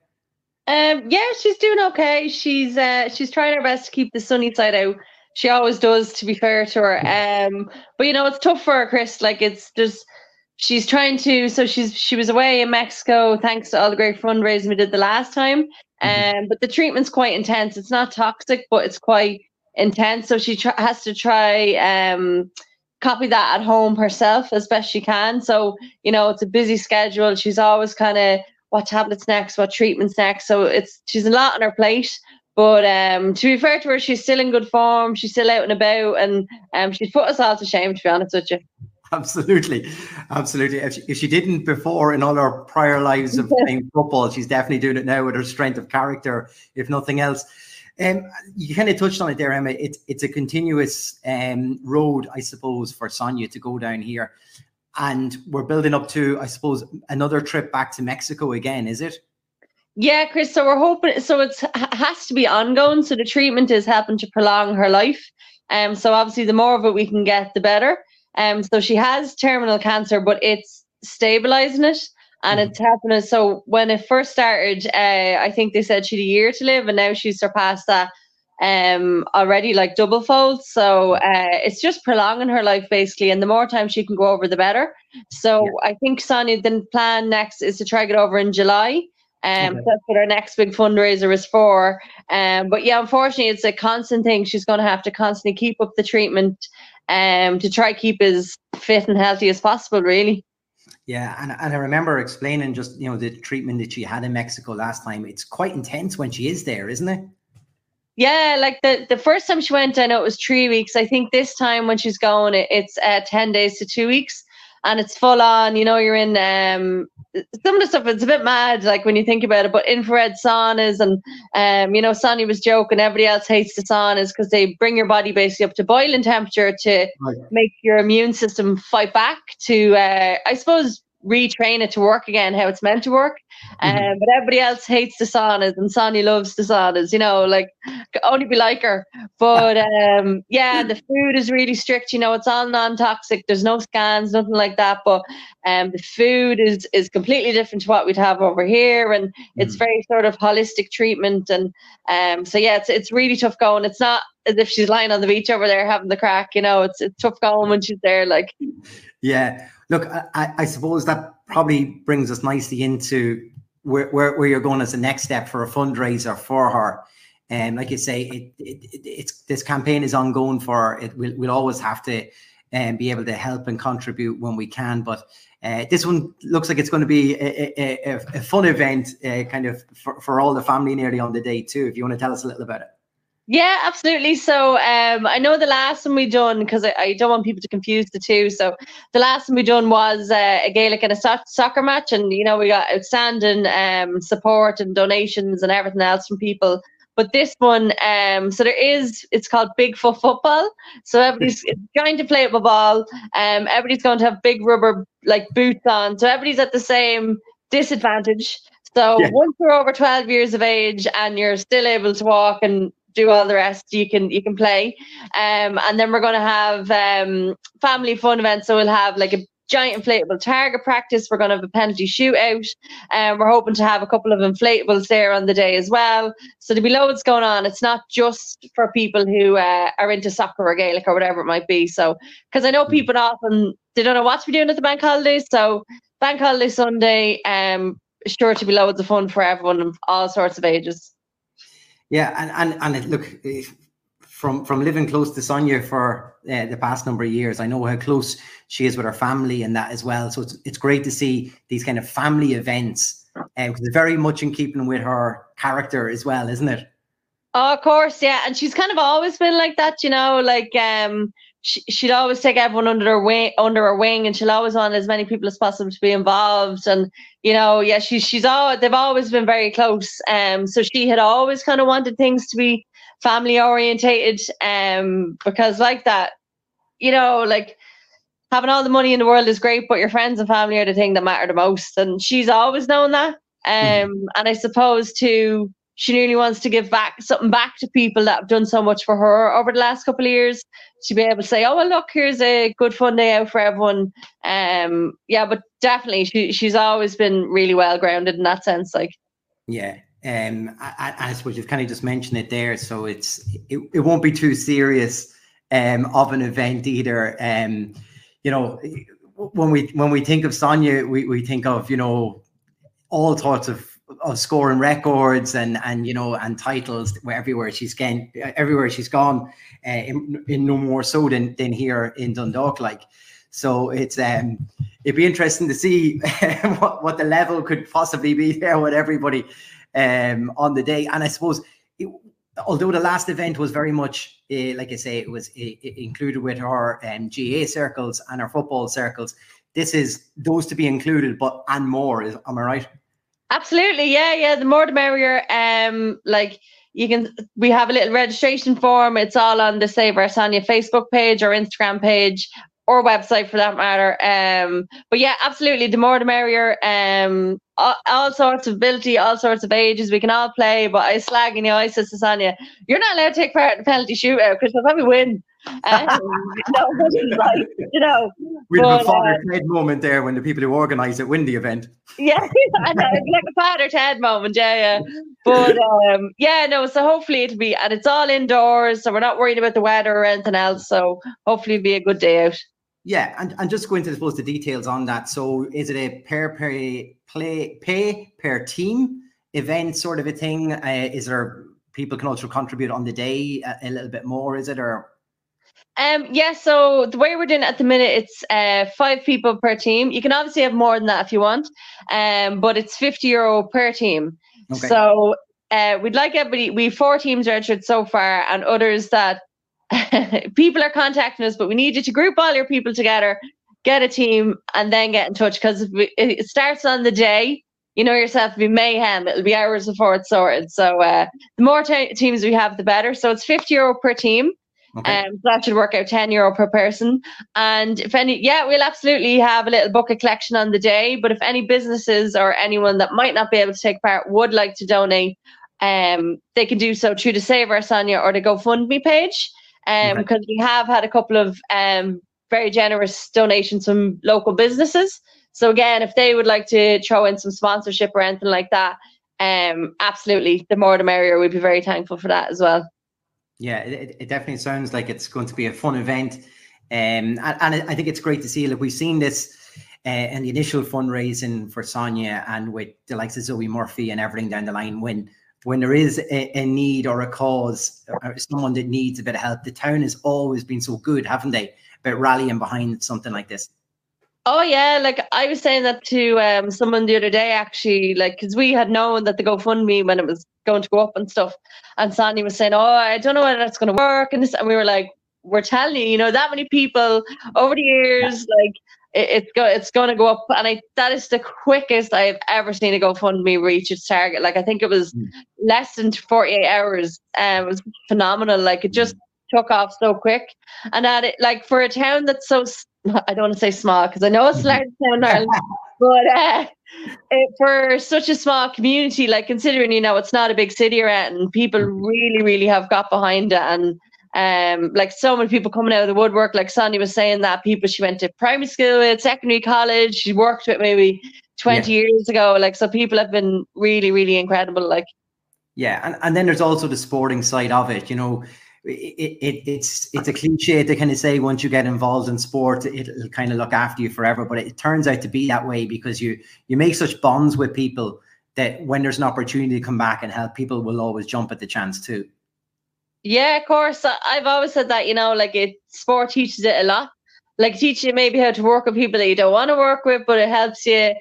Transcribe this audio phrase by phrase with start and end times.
[0.66, 2.28] Um, yeah, she's doing okay.
[2.28, 4.96] She's uh, she's trying her best to keep the sunny side out.
[5.34, 6.98] She always does, to be fair to her.
[7.06, 9.20] Um, but you know, it's tough for her, Chris.
[9.20, 10.04] Like it's just
[10.56, 11.48] she's trying to.
[11.48, 14.92] So she's she was away in Mexico thanks to all the great fundraising we did
[14.92, 15.64] the last time.
[16.02, 16.38] Mhm.
[16.38, 17.76] Um, but the treatment's quite intense.
[17.76, 19.42] It's not toxic, but it's quite
[19.74, 20.28] intense.
[20.28, 22.50] So she tr- has to try um
[23.02, 25.40] copy that at home herself as best she can.
[25.42, 27.34] So you know, it's a busy schedule.
[27.34, 28.40] She's always kind of
[28.70, 30.46] what tablets next, what treatments next.
[30.46, 32.18] So it's she's a lot on her plate.
[32.54, 35.14] But um, to be fair to her, she's still in good form.
[35.14, 37.94] She's still out and about, and um, she's put us all to shame.
[37.94, 38.58] To be honest with you,
[39.12, 39.86] Absolutely,
[40.30, 40.78] absolutely.
[40.78, 44.46] If she, if she didn't before in all her prior lives of playing football, she's
[44.46, 47.44] definitely doing it now with her strength of character, if nothing else.
[48.00, 48.24] Um,
[48.56, 49.70] you kind of touched on it there, Emma.
[49.70, 54.32] It's it's a continuous um, road, I suppose, for Sonia to go down here,
[54.96, 58.88] and we're building up to, I suppose, another trip back to Mexico again.
[58.88, 59.18] Is it?
[59.94, 60.52] yeah, Chris.
[60.52, 61.20] So we're hoping.
[61.20, 63.02] So it's has to be ongoing.
[63.02, 65.22] So the treatment is helping to prolong her life.
[65.70, 65.94] Um.
[65.94, 67.98] So obviously, the more of it we can get, the better.
[68.36, 68.62] Um.
[68.62, 71.98] So she has terminal cancer, but it's stabilizing it.
[72.42, 72.70] And Mhm.
[72.70, 73.20] it's happening.
[73.20, 76.64] So when it first started, uh, I think they said she had a year to
[76.64, 78.10] live, and now she's surpassed that
[78.62, 80.62] um already like double fold.
[80.64, 84.28] So uh it's just prolonging her life basically and the more time she can go
[84.28, 84.94] over the better.
[85.30, 89.02] So i think sonia the plan next is to try get over in july.
[89.42, 89.84] Um Okay.
[89.84, 92.00] that's what our next big fundraiser is for.
[92.30, 94.44] Um but yeah unfortunately it's a constant thing.
[94.44, 96.56] She's going to have to constantly keep up the treatment
[97.08, 100.44] um to try keep as fit and healthy as possible really
[101.06, 104.32] Yeah, and, and I remember explaining just you know the treatment that she had in
[104.32, 105.26] Mexico last time.
[105.26, 107.24] It's quite intense when she is there, isn't it?
[108.16, 110.94] Yeah, like the the first time she went, I know it was three weeks.
[110.94, 114.44] I think this time when she's going, it, it's uh, ten days to two weeks,
[114.84, 115.76] and it's full on.
[115.76, 117.06] You know, you're in um
[117.64, 118.06] some of the stuff.
[118.06, 119.72] It's a bit mad, like when you think about it.
[119.72, 121.22] But infrared saunas and
[121.54, 123.00] um, you know, Sonny was joking.
[123.00, 126.74] Everybody else hates the saunas because they bring your body basically up to boiling temperature
[126.82, 127.36] to Right.
[127.50, 132.52] make your immune system fight back to, uh, I suppose, retrain it to work again
[132.54, 133.38] how it's meant to work.
[133.80, 134.18] Um, Mhm.
[134.20, 137.12] but everybody else hates the saunas, and Sonia loves the saunas.
[137.12, 137.68] You know, like
[138.22, 139.04] only be like her.
[139.38, 139.76] But
[140.22, 142.12] um, yeah, the food is really strict.
[142.12, 143.44] You know, it's all non-toxic.
[143.46, 144.98] There's no scans, nothing like that.
[145.04, 145.22] But
[145.66, 149.74] um, the food is is completely different to what we'd have over here, and it's
[149.76, 149.80] Mhm.
[149.80, 151.50] very sort of holistic treatment.
[151.50, 151.72] And
[152.08, 153.84] um, so yeah, it's it's really tough going.
[153.84, 156.50] It's not as if she's lying on the beach over there having the crack.
[156.54, 158.26] You know, it's it's tough going when she's there.
[158.26, 158.54] Like
[159.22, 159.68] Yeah.
[159.88, 163.48] Look, I- I suppose that probably brings us nicely into
[163.82, 167.00] where, where, where you're going as the next step for a fundraiser for her.
[167.50, 170.98] And like you say, it, it, it it's this campaign is ongoing for.
[171.00, 172.26] It we'll, we'll always have to
[172.72, 175.02] um, be able to help and contribute when we can.
[175.02, 175.24] But
[175.62, 179.10] uh, this one looks like it's going to be a, a, a, a fun event,
[179.24, 181.86] uh, kind of for, for all the family nearly on the day too.
[181.86, 182.88] If you want to tell us a little about it.
[183.48, 184.36] Yeah, absolutely.
[184.36, 187.60] So um, I know the last one we done because I, I don't want people
[187.60, 188.50] to confuse the two.
[188.50, 188.76] So
[189.12, 192.32] the last one we done was uh, a Gaelic and a soc- soccer match, and
[192.32, 196.80] you know we got outstanding um, support and donations and everything else from people.
[197.16, 200.70] But this one, um, so there is, it's called Big Bigfoot football.
[201.04, 201.62] So everybody's
[201.96, 203.00] trying to play with a ball.
[203.34, 206.18] Um, everybody's going to have big rubber like boots on.
[206.18, 207.38] So everybody's at the same
[207.70, 208.58] disadvantage.
[208.94, 209.28] So Yeah.
[209.30, 213.30] once you're over 12 years of age and you're still able to walk and do
[213.30, 213.92] all the rest.
[213.92, 214.96] You can you can play,
[215.34, 218.66] um, and then we're going to have um, family fun events.
[218.66, 221.28] So we'll have like a giant inflatable target practice.
[221.30, 222.66] We're going to have a penalty shootout,
[223.10, 225.88] and um, we're hoping to have a couple of inflatables there on the day as
[225.88, 226.34] well.
[226.58, 227.66] So there'll be loads going on.
[227.66, 231.46] It's not just for people who uh, are into soccer or Gaelic or whatever it
[231.46, 231.86] might be.
[231.86, 232.16] So
[232.50, 232.90] because I know hmm.
[232.90, 235.44] people often they don't know what to be doing at the bank holidays.
[235.50, 235.84] So
[236.20, 240.58] bank holiday Sunday, um, sure to be loads of fun for everyone of all sorts
[240.58, 241.12] of ages.
[242.12, 243.26] Yeah, and and and look,
[244.20, 247.84] from from living close to Sonia for uh, the past number of years, I know
[247.84, 248.36] how close
[248.68, 250.30] she is with her family and that as well.
[250.30, 253.22] So it's it's great to see these kind of family events
[253.56, 256.88] it's very much in keeping with her character as well, isn't it?
[257.54, 260.40] Oh, of course, yeah, and she's kind of always been like that, you know.
[260.40, 261.32] Like, um,
[261.62, 264.94] she, she'd always take everyone under her wing, under her wing, and she'll always want
[264.94, 266.86] as many people as possible to be involved.
[266.86, 267.10] And
[267.42, 270.20] you know, yeah, she's she's all they've always been very close.
[270.28, 272.86] Um, so she had always kind of wanted things to be
[273.22, 276.32] family orientated um because like that
[276.98, 277.76] you know like
[278.50, 280.84] having all the money in the world is great but your friends and family are
[280.84, 283.36] the thing that matter the most and she's always known that
[283.66, 284.10] mm-hmm.
[284.10, 284.24] um mm.
[284.36, 288.40] and i suppose too she really wants to give back something back to people that
[288.40, 290.62] have done so much for her over the last couple of years
[291.04, 293.60] to be able to say oh well look here's a good fun day out for
[293.60, 294.12] everyone
[294.44, 299.10] um yeah but definitely she she's always been really well grounded in that sense like
[299.66, 303.80] yeah um, I, I, suppose you've kind of just mentioned it there, so it's it,
[303.92, 305.34] it won't be too serious
[305.72, 307.36] um, of an event either.
[307.40, 307.94] Um,
[308.44, 308.78] you know,
[309.34, 312.40] when we when we think of Sonia, we, we think of you know
[313.08, 313.91] all sorts of
[314.24, 319.08] of scoring records and and you know and titles where everywhere she's gone everywhere she's
[319.08, 319.52] gone
[319.86, 323.02] uh, in, in, no more so than than here in Dundalk like
[323.50, 324.58] so it's um
[325.04, 326.18] it'd be interesting to see
[326.78, 329.44] what what the level could possibly be there with everybody
[329.94, 331.06] um, on the day.
[331.06, 331.60] And I suppose,
[331.98, 332.08] it,
[332.66, 336.60] although the last event was very much, uh, like I say, it was included with
[336.60, 339.34] our um, GA circles and our football circles.
[339.74, 342.22] This is those to be included, but and more.
[342.22, 342.88] Is am I right?
[343.52, 344.54] Absolutely, yeah, yeah.
[344.56, 345.42] The more the merrier.
[345.50, 346.58] Um, like
[346.94, 349.18] you can, we have a little registration form.
[349.18, 352.48] It's all on the Save Our Sonia Facebook page or Instagram page
[352.86, 354.16] or website for that matter.
[354.22, 355.86] Um, but yeah, absolutely.
[355.86, 356.78] The more the merrier.
[356.82, 360.10] Um, all, all, sorts of ability, all sorts of ages.
[360.10, 360.86] We can all play.
[360.86, 362.56] But I slag in the eyes to Sonia.
[362.88, 365.42] You're not allowed to take part in the penalty shootout because you'll probably win.
[365.66, 366.06] Um,
[366.76, 366.86] no,
[367.38, 368.30] like, you know,
[368.68, 371.54] we have a father uh, moment there when the people who organise it win the
[371.54, 371.86] event.
[372.18, 374.56] Yeah, it's like a father Ted moment.
[374.56, 375.00] Yeah, yeah.
[375.44, 376.86] But um, yeah, no.
[376.86, 380.12] So hopefully it'll be, and it's all indoors, so we're not worried about the weather
[380.12, 380.88] or anything else.
[380.88, 382.58] So hopefully it'll be a good day out.
[383.04, 385.28] Yeah, and, and just go into I suppose the details on that.
[385.28, 389.20] So is it a pair pay play pay per team
[389.54, 390.72] event sort of a thing?
[390.72, 394.56] Uh, is there people can also contribute on the day a, a, little bit more?
[394.56, 395.08] Is it or?
[395.96, 399.56] Um yeah, so the way we're doing it at the minute, it's uh five people
[399.56, 400.10] per team.
[400.10, 401.68] You can obviously have more than that if you want,
[402.10, 404.38] um, but it's fifty euro per team.
[404.72, 404.88] Okay.
[404.88, 405.34] So
[405.72, 406.70] uh, we'd like everybody.
[406.70, 409.40] We four teams registered so far, and others that
[410.54, 413.40] people are contacting us, but we need you to group all your people together,
[413.82, 417.62] get a team, and then get in touch because it starts on the day.
[417.94, 419.26] You know yourself, it'll be mayhem.
[419.28, 420.70] It'll be hours before it's sorted.
[420.70, 421.26] So uh,
[421.58, 423.12] the more t- teams we have, the better.
[423.14, 424.52] So it's 50 euro per team.
[424.98, 425.24] Okay.
[425.24, 427.22] Um, so that should work out 10 euro per person.
[427.54, 431.16] And if any, yeah, we'll absolutely have a little bucket collection on the day.
[431.16, 434.52] But if any businesses or anyone that might not be able to take part would
[434.52, 435.38] like to donate,
[435.80, 439.50] um, they can do so through the Save Our Sonia or the GoFundMe page
[439.86, 440.46] um, because okay.
[440.48, 442.20] we have had a couple of um,
[442.50, 445.20] very generous donations from local businesses.
[445.52, 448.96] So again, if they would like to throw in some sponsorship or anything like that,
[449.40, 451.38] um, absolutely, the more the merrier.
[451.38, 452.88] We'd be very thankful for that as well.
[453.62, 456.34] Yeah, it, it definitely sounds like it's going to be a fun event,
[456.90, 458.66] um, and, and I think it's great to see.
[458.66, 459.56] Like we've seen this
[460.04, 464.20] uh, in the initial fundraising for Sonia, and with the likes of Zoe Murphy and
[464.20, 465.30] everything down the line when
[465.62, 469.36] when there is a, a, need or a cause or someone that needs a bit
[469.36, 471.72] of help, the town has always been so good, haven't they,
[472.04, 473.70] about rallying behind something like this?
[474.44, 478.40] Oh yeah, like I was saying that to um, someone the other day actually, like
[478.40, 481.30] because we had known that the GoFundMe when it was going to go up and
[481.30, 481.54] stuff,
[481.98, 484.54] and Sonia was saying, "Oh, I don't know whether that's going to work," and this,
[484.54, 485.10] and we were like,
[485.42, 487.22] "We're telling you, you know, that many people
[487.56, 488.74] over the years, like
[489.14, 492.38] it, it's go it's going to go up, and I that is the quickest I've
[492.48, 494.42] ever seen a GoFundMe reach its target.
[494.42, 495.26] Like I think it was mm.
[495.62, 497.20] less than forty eight hours.
[497.36, 498.60] Um, it was phenomenal.
[498.60, 499.18] Like it just mm.
[499.54, 500.42] took off so quick,
[500.92, 502.64] and at it like for a town that's so
[503.26, 505.50] I don't want to say small because I know it's a large town, Ireland,
[506.00, 506.66] but uh,
[507.30, 511.02] it, for such a small community, like considering you know it's not a big city
[511.02, 513.98] around, and people really, really have got behind it, and
[514.34, 516.54] um, like so many people coming out of the woodwork.
[516.54, 520.32] Like Sonia was saying that people she went to primary school with, secondary college, she
[520.32, 521.20] worked with maybe
[521.58, 522.02] twenty yeah.
[522.02, 522.56] years ago.
[522.58, 524.88] Like so, people have been really, really incredible.
[524.88, 525.06] Like
[525.74, 528.10] yeah, and and then there's also the sporting side of it.
[528.10, 528.44] You know,
[528.84, 532.36] it, it, it's it's a cliche to kind of say once you get involved in
[532.36, 535.66] sport it'll kind of look after you forever but it turns out to be that
[535.66, 538.20] way because you you make such bonds with people
[538.56, 541.60] that when there's an opportunity to come back and help people will always jump at
[541.60, 542.28] the chance too.
[543.22, 544.04] Yeah of course.
[544.04, 547.10] I've always said that you know like it sport teaches it a lot.
[547.58, 550.04] Like teach you maybe how to work with people that you don't want to work
[550.04, 551.14] with but it helps you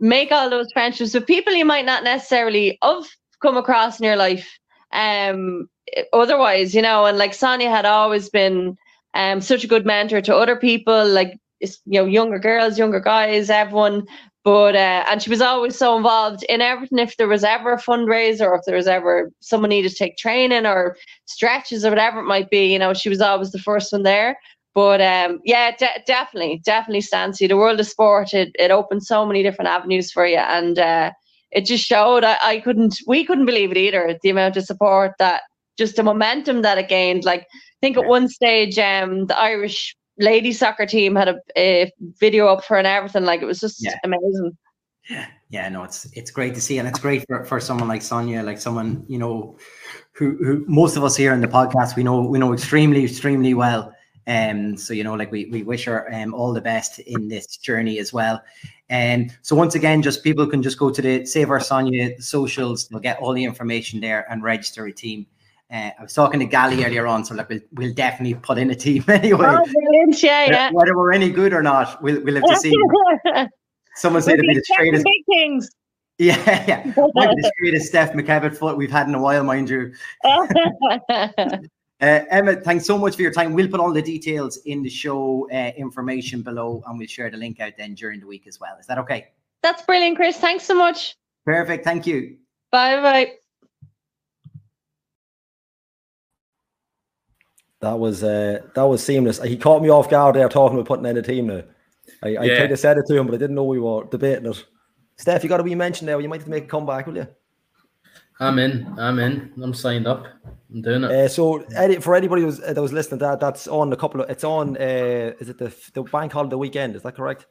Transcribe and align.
make 0.00 0.32
all 0.32 0.48
those 0.48 0.72
friendships 0.72 1.12
with 1.12 1.26
people 1.26 1.52
you 1.52 1.64
might 1.64 1.84
not 1.84 2.04
necessarily 2.04 2.78
have 2.82 3.04
come 3.40 3.56
across 3.56 4.00
in 4.00 4.06
your 4.06 4.16
life 4.16 4.58
um 4.92 5.68
otherwise, 6.12 6.74
you 6.74 6.82
know, 6.82 7.06
and 7.06 7.18
like 7.18 7.34
Sonia 7.34 7.70
had 7.70 7.84
always 7.86 8.28
been 8.28 8.76
um 9.14 9.40
such 9.40 9.64
a 9.64 9.68
good 9.68 9.86
mentor 9.86 10.20
to 10.22 10.36
other 10.36 10.56
people, 10.56 11.06
like 11.08 11.38
you 11.60 11.68
know, 12.00 12.06
younger 12.06 12.38
girls, 12.38 12.78
younger 12.78 13.00
guys, 13.00 13.50
everyone. 13.50 14.06
But 14.44 14.74
uh, 14.74 15.04
and 15.08 15.22
she 15.22 15.30
was 15.30 15.40
always 15.40 15.76
so 15.78 15.96
involved 15.96 16.42
in 16.48 16.60
everything. 16.60 16.98
If 16.98 17.16
there 17.16 17.28
was 17.28 17.44
ever 17.44 17.74
a 17.74 17.76
fundraiser, 17.78 18.42
or 18.42 18.56
if 18.56 18.62
there 18.66 18.74
was 18.76 18.88
ever 18.88 19.30
someone 19.40 19.70
needed 19.70 19.90
to 19.90 19.96
take 19.96 20.16
training 20.16 20.66
or 20.66 20.96
stretches 21.26 21.84
or 21.84 21.90
whatever 21.90 22.20
it 22.20 22.24
might 22.24 22.50
be, 22.50 22.72
you 22.72 22.78
know, 22.78 22.92
she 22.92 23.08
was 23.08 23.20
always 23.20 23.52
the 23.52 23.60
first 23.60 23.92
one 23.92 24.02
there. 24.02 24.36
But 24.74 25.00
um, 25.00 25.40
yeah, 25.44 25.76
de- 25.76 26.02
definitely, 26.06 26.60
definitely, 26.64 27.02
Stancy. 27.02 27.46
The 27.46 27.56
world 27.56 27.78
of 27.78 27.86
sport 27.86 28.34
it 28.34 28.50
it 28.58 28.70
opens 28.72 29.06
so 29.06 29.24
many 29.24 29.42
different 29.44 29.68
avenues 29.68 30.10
for 30.10 30.26
you, 30.26 30.38
and 30.38 30.76
uh, 30.78 31.12
it 31.52 31.64
just 31.64 31.84
showed. 31.84 32.24
I, 32.24 32.38
I 32.42 32.60
couldn't, 32.60 32.98
we 33.06 33.24
couldn't 33.24 33.46
believe 33.46 33.70
it 33.70 33.76
either. 33.76 34.18
The 34.22 34.30
amount 34.30 34.56
of 34.56 34.64
support 34.64 35.12
that 35.18 35.42
just 35.78 35.96
the 35.96 36.02
momentum 36.02 36.62
that 36.62 36.78
it 36.78 36.88
gained. 36.88 37.24
Like 37.24 37.42
I 37.42 37.80
think 37.80 37.96
at 37.96 38.06
one 38.06 38.28
stage, 38.28 38.78
um, 38.78 39.26
the 39.26 39.38
Irish 39.38 39.96
lady 40.18 40.52
soccer 40.52 40.86
team 40.86 41.16
had 41.16 41.28
a, 41.28 41.36
a 41.56 41.92
video 42.20 42.48
up 42.48 42.64
for 42.64 42.76
and 42.76 42.86
everything. 42.86 43.24
Like 43.24 43.42
it 43.42 43.46
was 43.46 43.60
just 43.60 43.82
yeah. 43.82 43.96
amazing. 44.04 44.56
Yeah, 45.10 45.26
yeah, 45.50 45.68
no, 45.68 45.82
it's 45.82 46.06
it's 46.12 46.30
great 46.30 46.54
to 46.54 46.60
see, 46.60 46.78
and 46.78 46.86
it's 46.86 47.00
great 47.00 47.24
for, 47.26 47.44
for 47.44 47.58
someone 47.58 47.88
like 47.88 48.02
Sonia, 48.02 48.42
like 48.42 48.60
someone 48.60 49.04
you 49.08 49.18
know, 49.18 49.58
who 50.12 50.36
who 50.36 50.64
most 50.68 50.96
of 50.96 51.02
us 51.02 51.16
here 51.16 51.34
in 51.34 51.40
the 51.40 51.48
podcast 51.48 51.96
we 51.96 52.04
know 52.04 52.20
we 52.20 52.38
know 52.38 52.52
extremely 52.52 53.04
extremely 53.04 53.52
well. 53.52 53.92
Um, 54.26 54.76
so 54.76 54.94
you 54.94 55.04
know, 55.04 55.14
like 55.14 55.32
we 55.32 55.46
we 55.46 55.62
wish 55.62 55.84
her 55.84 56.12
um 56.14 56.32
all 56.34 56.52
the 56.52 56.60
best 56.60 56.98
in 57.00 57.28
this 57.28 57.56
journey 57.56 57.98
as 57.98 58.12
well. 58.12 58.40
And 58.88 59.30
um, 59.30 59.36
so 59.42 59.56
once 59.56 59.74
again, 59.74 60.02
just 60.02 60.22
people 60.22 60.46
can 60.46 60.62
just 60.62 60.78
go 60.78 60.90
to 60.90 61.02
the 61.02 61.24
Save 61.24 61.50
Our 61.50 61.60
Sonia 61.60 62.20
socials. 62.20 62.88
They'll 62.88 63.00
get 63.00 63.18
all 63.20 63.32
the 63.32 63.44
information 63.44 64.00
there 64.00 64.30
and 64.30 64.42
register 64.42 64.84
a 64.86 64.92
team. 64.92 65.26
Uh, 65.72 65.90
I 65.98 66.02
was 66.02 66.12
talking 66.12 66.38
to 66.40 66.46
Gally 66.46 66.84
earlier 66.84 67.06
on, 67.06 67.24
so 67.24 67.34
like 67.34 67.48
we'll, 67.48 67.60
we'll 67.72 67.94
definitely 67.94 68.34
put 68.34 68.58
in 68.58 68.70
a 68.70 68.74
team 68.74 69.02
anyway. 69.08 69.46
Oh, 69.48 69.64
brilliant, 69.64 70.22
yeah, 70.22 70.44
yeah. 70.44 70.70
Whether 70.70 70.94
we're 70.94 71.12
any 71.12 71.30
good 71.30 71.54
or 71.54 71.62
not, 71.62 72.02
we'll, 72.02 72.22
we'll 72.22 72.34
have 72.34 72.44
to 72.44 72.56
see. 72.56 72.76
Someone 73.94 74.22
said 74.22 74.36
to 74.36 74.42
be 74.42 74.54
the 74.54 74.62
straightest. 74.64 75.04
Big 75.04 75.24
things. 75.26 75.70
Yeah, 76.18 76.36
yeah. 76.68 76.84
Might 77.14 77.30
be 77.30 77.42
the 77.42 77.52
straightest 77.56 77.86
Steph 77.86 78.12
McKevitt 78.12 78.56
foot 78.56 78.76
we've 78.76 78.92
had 78.92 79.08
in 79.08 79.14
a 79.14 79.20
while, 79.20 79.42
mind 79.42 79.68
you. 79.68 79.92
Uh, 82.02 82.24
Emma, 82.30 82.56
thanks 82.56 82.84
so 82.84 82.98
much 82.98 83.14
for 83.14 83.22
your 83.22 83.32
time. 83.32 83.54
We'll 83.54 83.68
put 83.68 83.78
all 83.78 83.92
the 83.92 84.02
details 84.02 84.56
in 84.64 84.82
the 84.82 84.90
show 84.90 85.48
uh, 85.52 85.70
information 85.76 86.42
below, 86.42 86.82
and 86.86 86.98
we'll 86.98 87.06
share 87.06 87.30
the 87.30 87.36
link 87.36 87.60
out 87.60 87.74
then 87.78 87.94
during 87.94 88.18
the 88.18 88.26
week 88.26 88.48
as 88.48 88.58
well. 88.58 88.76
Is 88.80 88.86
that 88.86 88.98
okay? 88.98 89.28
That's 89.62 89.82
brilliant, 89.82 90.16
Chris. 90.16 90.36
Thanks 90.36 90.64
so 90.64 90.74
much. 90.74 91.16
Perfect. 91.46 91.84
Thank 91.84 92.06
you. 92.06 92.36
Bye 92.72 92.96
bye. 93.00 93.32
That 97.80 97.98
was 97.98 98.24
uh, 98.24 98.62
that 98.74 98.82
was 98.82 99.04
seamless. 99.04 99.40
He 99.40 99.56
caught 99.56 99.82
me 99.82 99.88
off 99.88 100.10
guard 100.10 100.34
there 100.34 100.48
talking 100.48 100.78
about 100.78 100.88
putting 100.88 101.06
in 101.06 101.16
a 101.16 101.22
team 101.22 101.46
now. 101.46 101.62
I, 102.22 102.36
I 102.36 102.44
yeah. 102.44 102.58
kind 102.58 102.72
of 102.72 102.78
said 102.78 102.98
it 102.98 103.06
to 103.06 103.16
him, 103.16 103.26
but 103.26 103.34
I 103.34 103.38
didn't 103.38 103.54
know 103.54 103.64
we 103.64 103.78
were 103.78 104.04
debating 104.04 104.46
it. 104.46 104.64
Steph, 105.16 105.44
you 105.44 105.48
got 105.48 105.58
to 105.58 105.62
be 105.62 105.74
mentioned 105.74 106.08
now. 106.08 106.18
You 106.18 106.28
might 106.28 106.40
have 106.40 106.44
to 106.44 106.50
make 106.50 106.64
a 106.64 106.68
comeback, 106.68 107.06
will 107.06 107.16
you? 107.16 107.28
I'm 108.40 108.58
in. 108.58 108.92
I'm 108.98 109.18
in. 109.20 109.52
I'm 109.62 109.74
signed 109.74 110.06
up. 110.06 110.26
I'm 110.72 110.82
doing 110.82 111.04
it. 111.04 111.10
Uh, 111.10 111.28
so, 111.28 111.60
for 112.00 112.14
anybody 112.14 112.42
who's, 112.42 112.60
uh, 112.60 112.72
that 112.72 112.80
was 112.80 112.92
listening, 112.92 113.18
that 113.18 113.40
that's 113.40 113.68
on 113.68 113.92
a 113.92 113.96
couple 113.96 114.20
of. 114.20 114.30
It's 114.30 114.44
on. 114.44 114.76
Uh, 114.76 115.32
is 115.40 115.48
it 115.48 115.58
the 115.58 115.74
the 115.92 116.02
bank 116.02 116.32
holiday 116.32 116.56
weekend? 116.56 116.96
Is 116.96 117.02
that 117.02 117.16
correct? 117.16 117.46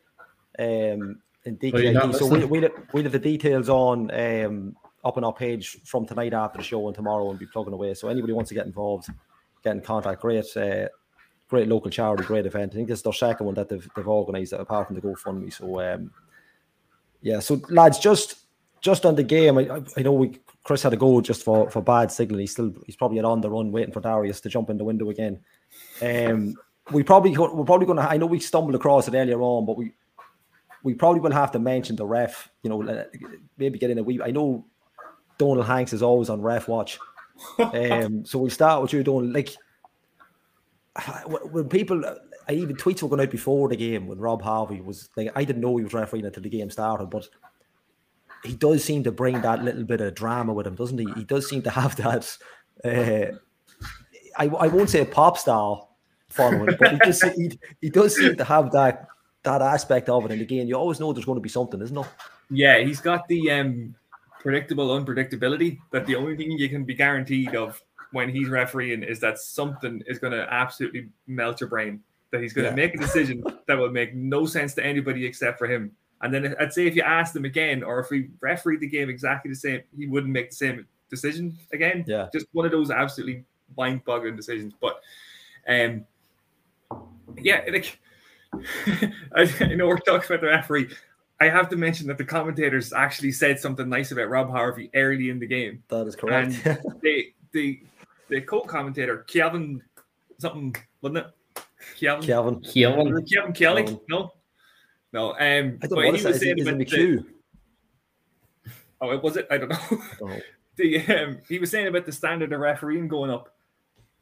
Um, 0.58 1.22
in 1.46 1.58
DkIT. 1.58 2.16
So 2.16 2.26
we 2.26 2.46
we 2.46 2.70
we 2.94 3.04
have 3.04 3.12
the 3.12 3.20
details 3.20 3.70
on 3.70 4.12
um 4.12 4.76
up 5.04 5.18
on 5.18 5.24
our 5.24 5.34
page 5.34 5.78
from 5.84 6.06
tonight 6.06 6.34
after 6.34 6.60
the 6.60 6.64
show 6.64 6.88
and 6.88 6.96
tomorrow 6.96 7.30
and 7.30 7.40
be 7.40 7.46
plugging 7.48 7.74
away. 7.74 7.94
So 7.94 8.08
anybody 8.08 8.34
wants 8.34 8.50
to 8.50 8.56
get 8.56 8.66
involved, 8.66 9.10
get 9.64 9.76
in 9.76 9.82
contact. 9.82 10.22
Great, 10.22 10.46
uh, 10.56 10.88
great 11.50 11.68
local 11.68 11.90
charity, 11.90 12.24
great 12.24 12.46
event. 12.46 12.74
I 12.74 12.76
think 12.76 12.88
this 12.88 13.00
is 13.00 13.04
their 13.04 13.14
second 13.14 13.48
one 13.48 13.56
that 13.56 13.70
they've, 13.70 13.90
they've 13.96 14.08
organised 14.08 14.54
apart 14.54 14.88
from 14.88 14.96
the 14.96 15.02
GoFundMe. 15.02 15.52
So 15.52 15.82
um, 15.82 16.12
yeah, 17.22 17.40
so 17.40 17.62
lads, 17.70 17.98
just 17.98 18.36
just 18.82 19.06
on 19.06 19.16
the 19.16 19.24
game, 19.24 19.58
I, 19.58 19.82
I 19.98 20.02
know 20.02 20.14
we 20.14 20.40
Chris 20.64 20.84
had 20.84 20.94
a 20.94 20.98
go 20.98 21.22
just 21.22 21.44
for 21.44 21.70
for 21.70 21.82
bad 21.82 22.12
signal. 22.12 22.40
He's 22.40 22.52
still 22.52 22.74
he's 22.86 22.96
probably 22.96 23.20
on 23.20 23.42
the 23.42 23.50
run 23.50 23.72
waiting 23.72 23.94
for 23.94 24.02
Darius 24.02 24.42
to 24.42 24.50
jump 24.50 24.70
in 24.70 24.78
the 24.78 24.84
window 24.84 25.10
again. 25.10 25.40
Um, 26.02 26.56
we 26.92 27.04
probably 27.04 27.36
we're 27.38 27.66
probably 27.66 27.86
going 27.86 27.98
to. 27.98 28.10
I 28.10 28.18
know 28.18 28.26
we 28.26 28.40
stumbled 28.40 28.76
across 28.76 29.08
it 29.08 29.16
earlier 29.16 29.42
on, 29.42 29.66
but 29.66 29.78
we 29.78 29.94
we 30.84 30.94
probably 30.94 31.20
will 31.20 31.32
have 31.32 31.52
to 31.52 31.60
mention 31.60 31.96
the 31.96 32.06
ref. 32.06 32.50
You 32.64 32.70
know, 32.70 33.06
maybe 33.58 33.80
get 33.80 33.90
in 33.90 33.98
a 33.98 34.04
wee. 34.04 34.22
I 34.24 34.32
know 34.32 34.66
Donald 35.38 35.66
Hanks 35.66 35.94
is 35.94 36.04
always 36.04 36.30
on 36.30 36.42
ref 36.42 36.68
watch 36.68 37.00
um, 37.60 38.26
so 38.26 38.40
we 38.40 38.50
start 38.50 38.82
with 38.82 38.94
you 38.94 39.04
doing 39.04 39.34
like 39.34 39.56
when 41.26 41.70
people, 41.70 42.04
I 42.48 42.54
even 42.54 42.76
tweets 42.76 43.02
were 43.02 43.10
going 43.10 43.22
out 43.22 43.32
before 43.32 43.70
the 43.70 43.76
game 43.76 44.08
when 44.08 44.20
Rob 44.20 44.42
Harvey 44.42 44.82
was 44.82 45.10
like, 45.16 45.32
I 45.36 45.44
didn't 45.44 45.62
know 45.62 45.78
he 45.78 45.84
was 45.84 45.94
refereeing 45.94 46.26
until 46.26 46.44
the 46.44 46.50
game 46.50 46.70
started, 46.70 47.10
but 47.10 47.28
he 48.44 48.56
does 48.56 48.84
seem 48.84 49.04
to 49.04 49.12
bring 49.12 49.42
that 49.42 49.64
little 49.64 49.84
bit 49.84 50.02
of 50.02 50.16
drama 50.16 50.54
with 50.54 50.68
him, 50.68 50.76
doesn't 50.76 50.98
he? 50.98 51.08
He 51.16 51.24
does 51.24 51.48
seem 51.48 51.62
to 51.64 51.70
have 51.70 51.96
that. 51.98 52.38
Uh, 52.84 53.38
I, 54.38 54.46
I 54.46 54.68
won't 54.68 54.90
say 54.90 55.02
a 55.02 55.06
pop 55.06 55.38
star 55.38 55.88
following, 56.30 56.76
but 56.80 56.92
he 56.92 56.98
does, 56.98 57.22
he, 57.22 57.60
he 57.82 57.90
does 57.90 58.16
seem 58.16 58.36
to 58.38 58.44
have 58.44 58.72
that 58.72 59.08
that 59.44 59.62
aspect 59.62 60.08
of 60.08 60.26
it. 60.26 60.32
And 60.32 60.42
again, 60.42 60.68
you 60.68 60.76
always 60.76 61.00
know 61.00 61.14
there's 61.14 61.26
going 61.26 61.38
to 61.38 61.42
be 61.42 61.50
something, 61.50 61.82
isn't 61.82 61.98
it? 61.98 62.06
Yeah, 62.50 62.80
he's 62.80 63.02
got 63.02 63.28
the 63.28 63.52
um 63.52 63.96
predictable 64.40 64.90
unpredictability 64.90 65.80
that 65.92 66.06
the 66.08 66.16
only 66.16 66.36
thing 66.36 66.52
you 66.52 66.68
can 66.70 66.84
be 66.84 66.96
guaranteed 66.96 67.56
of 67.56 67.82
when 68.12 68.30
he's 68.30 68.50
refereeing 68.50 69.04
is 69.04 69.20
that 69.20 69.38
something 69.38 70.02
is 70.08 70.20
going 70.20 70.34
to 70.34 70.52
absolutely 70.52 71.10
melt 71.28 71.62
your 71.62 71.70
brain 71.70 72.02
that 72.32 72.42
he's 72.42 72.54
going 72.54 72.66
yeah. 72.66 72.72
to 72.72 72.76
make 72.76 72.96
a 72.96 72.98
decision 72.98 73.44
that 73.68 73.78
will 73.78 73.92
make 73.92 74.16
no 74.16 74.46
sense 74.46 74.74
to 74.74 74.84
anybody 74.84 75.26
except 75.26 75.60
for 75.60 75.68
him 75.68 75.92
and 76.22 76.34
then 76.34 76.56
i'd 76.60 76.74
say 76.74 76.88
if 76.88 76.96
you 76.96 77.02
asked 77.02 77.36
him 77.36 77.46
again 77.46 77.84
or 77.84 78.00
if 78.00 78.10
we 78.10 78.30
refereed 78.40 78.80
the 78.80 78.88
game 78.88 79.10
exactly 79.10 79.50
the 79.50 79.56
same 79.56 79.82
he 79.98 80.08
wouldn't 80.08 80.32
make 80.32 80.50
the 80.50 80.56
same 80.56 80.86
decision 81.10 81.58
again 81.74 82.04
yeah 82.08 82.28
just 82.34 82.46
one 82.54 82.66
of 82.66 82.72
those 82.72 82.92
absolutely 82.92 83.44
mind-boggling 83.78 84.36
decisions 84.36 84.74
but 84.80 85.02
um 85.68 86.06
yeah 87.38 87.62
like 87.72 88.00
I, 89.34 89.50
I 89.62 89.76
know 89.76 89.88
we're 89.88 89.98
talking 90.00 90.26
about 90.28 90.42
the 90.42 90.48
referee 90.48 90.90
I 91.42 91.46
have 91.46 91.70
to 91.70 91.76
mention 91.76 92.06
that 92.08 92.20
the 92.20 92.24
commentators 92.24 92.94
actually 92.94 93.32
said 93.32 93.60
something 93.60 93.90
nice 93.90 94.12
about 94.12 94.30
Rob 94.30 94.52
Harvey 94.52 94.92
early 94.94 95.32
in 95.32 95.40
the 95.40 95.48
game. 95.48 95.82
That 95.88 96.06
is 96.06 96.16
correct. 96.16 96.54
And 96.66 96.80
the 97.02 97.34
the 97.52 97.82
the 98.30 98.42
co-commentator 98.42 99.26
Kevin 99.28 99.82
something 100.38 100.76
wasn't 101.02 101.18
it? 101.18 101.64
Kevin. 102.00 102.28
Kevin. 102.28 102.62
Kevin. 102.62 103.26
Kevin 103.26 103.54
Kelly. 103.54 104.00
No. 104.08 104.34
No. 105.14 105.32
Um. 105.32 105.38
I 105.38 105.48
don't 105.48 105.80
but 105.82 105.90
know. 105.90 106.02
He 106.14 106.26
was 106.26 106.40
saying 106.40 106.62
about 106.62 106.78
the, 106.78 107.26
Oh, 109.02 109.18
was 109.18 109.36
it? 109.36 109.48
I 109.50 109.58
don't 109.58 109.70
know. 109.70 110.02
Oh. 110.22 110.40
the 110.78 111.06
um, 111.08 111.40
he 111.50 111.60
was 111.60 111.72
saying 111.72 111.88
about 111.88 112.06
the 112.06 112.12
standard 112.12 112.54
of 112.54 112.60
refereeing 112.60 113.08
going 113.08 113.32
up 113.32 113.50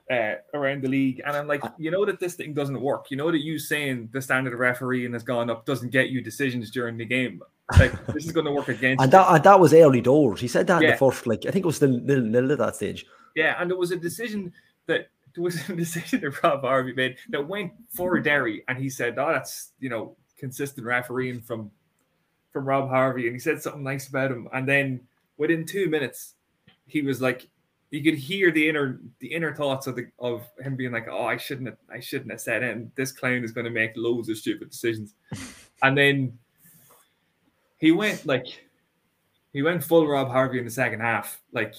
uh, 0.09 0.35
around 0.53 0.81
the 0.81 0.87
league. 0.87 1.21
And 1.25 1.35
I'm 1.35 1.47
like, 1.47 1.63
you 1.77 1.91
know 1.91 2.05
that 2.05 2.19
this 2.19 2.35
thing 2.35 2.53
doesn't 2.53 2.79
work. 2.79 3.11
You 3.11 3.17
know 3.17 3.31
that 3.31 3.43
you 3.43 3.59
saying 3.59 4.09
the 4.11 4.21
standard 4.21 4.53
of 4.53 4.59
refereeing 4.59 5.13
has 5.13 5.23
gone 5.23 5.49
up 5.49 5.65
doesn't 5.65 5.91
get 5.91 6.09
you 6.09 6.21
decisions 6.21 6.71
during 6.71 6.97
the 6.97 7.05
game. 7.05 7.41
Like 7.77 8.05
this 8.07 8.25
is 8.25 8.31
going 8.31 8.45
to 8.45 8.51
work 8.51 8.67
against. 8.69 9.03
and 9.03 9.11
that 9.11 9.27
and 9.29 9.43
that 9.43 9.59
was 9.59 9.73
early 9.73 10.01
doors. 10.01 10.39
He 10.39 10.47
said 10.47 10.67
that 10.67 10.81
yeah. 10.81 10.87
in 10.87 10.93
the 10.93 10.97
first, 10.97 11.27
like 11.27 11.45
I 11.45 11.51
think 11.51 11.65
it 11.65 11.67
was 11.67 11.79
the 11.79 11.87
nil 11.87 12.21
nil 12.21 12.51
at 12.51 12.57
that 12.57 12.75
stage. 12.75 13.05
Yeah, 13.35 13.55
and 13.59 13.69
there 13.69 13.77
was 13.77 13.91
a 13.91 13.97
decision 13.97 14.51
that 14.87 15.09
there 15.35 15.43
was 15.43 15.69
a 15.69 15.75
decision 15.75 16.21
that 16.21 16.41
Rob 16.43 16.61
Harvey 16.61 16.93
made 16.93 17.17
that 17.29 17.47
went 17.47 17.73
for 17.93 18.19
Derry, 18.19 18.63
and 18.67 18.77
he 18.77 18.89
said, 18.89 19.19
"Oh, 19.19 19.31
that's 19.31 19.73
you 19.79 19.89
know 19.89 20.15
consistent 20.39 20.85
refereeing 20.85 21.41
from 21.41 21.71
from 22.51 22.65
Rob 22.65 22.89
Harvey, 22.89 23.27
and 23.27 23.35
he 23.35 23.39
said 23.39 23.61
something 23.61 23.83
nice 23.83 24.07
about 24.07 24.31
him, 24.31 24.47
and 24.53 24.67
then 24.67 25.01
within 25.37 25.65
two 25.65 25.87
minutes, 25.87 26.33
he 26.87 27.01
was 27.01 27.21
like, 27.21 27.47
you 27.91 28.03
could 28.03 28.15
hear 28.15 28.51
the 28.51 28.67
inner 28.67 28.99
the 29.19 29.33
inner 29.33 29.53
thoughts 29.53 29.87
of 29.87 29.95
the 29.95 30.07
of 30.19 30.47
him 30.59 30.75
being 30.75 30.91
like, 30.91 31.07
oh, 31.09 31.25
I 31.25 31.37
shouldn't 31.37 31.67
have, 31.67 31.77
I 31.91 31.99
shouldn't 31.99 32.31
have 32.31 32.41
said 32.41 32.63
it. 32.63 32.75
And 32.75 32.91
this 32.95 33.11
clown 33.11 33.43
is 33.43 33.51
going 33.51 33.65
to 33.65 33.71
make 33.71 33.93
loads 33.95 34.29
of 34.29 34.37
stupid 34.37 34.69
decisions, 34.69 35.13
and 35.83 35.97
then 35.97 36.37
he 37.77 37.91
went 37.91 38.25
like 38.25 38.45
he 39.53 39.63
went 39.63 39.83
full 39.83 40.07
Rob 40.07 40.29
Harvey 40.29 40.59
in 40.59 40.65
the 40.65 40.71
second 40.71 40.99
half. 40.99 41.41
Like, 41.51 41.73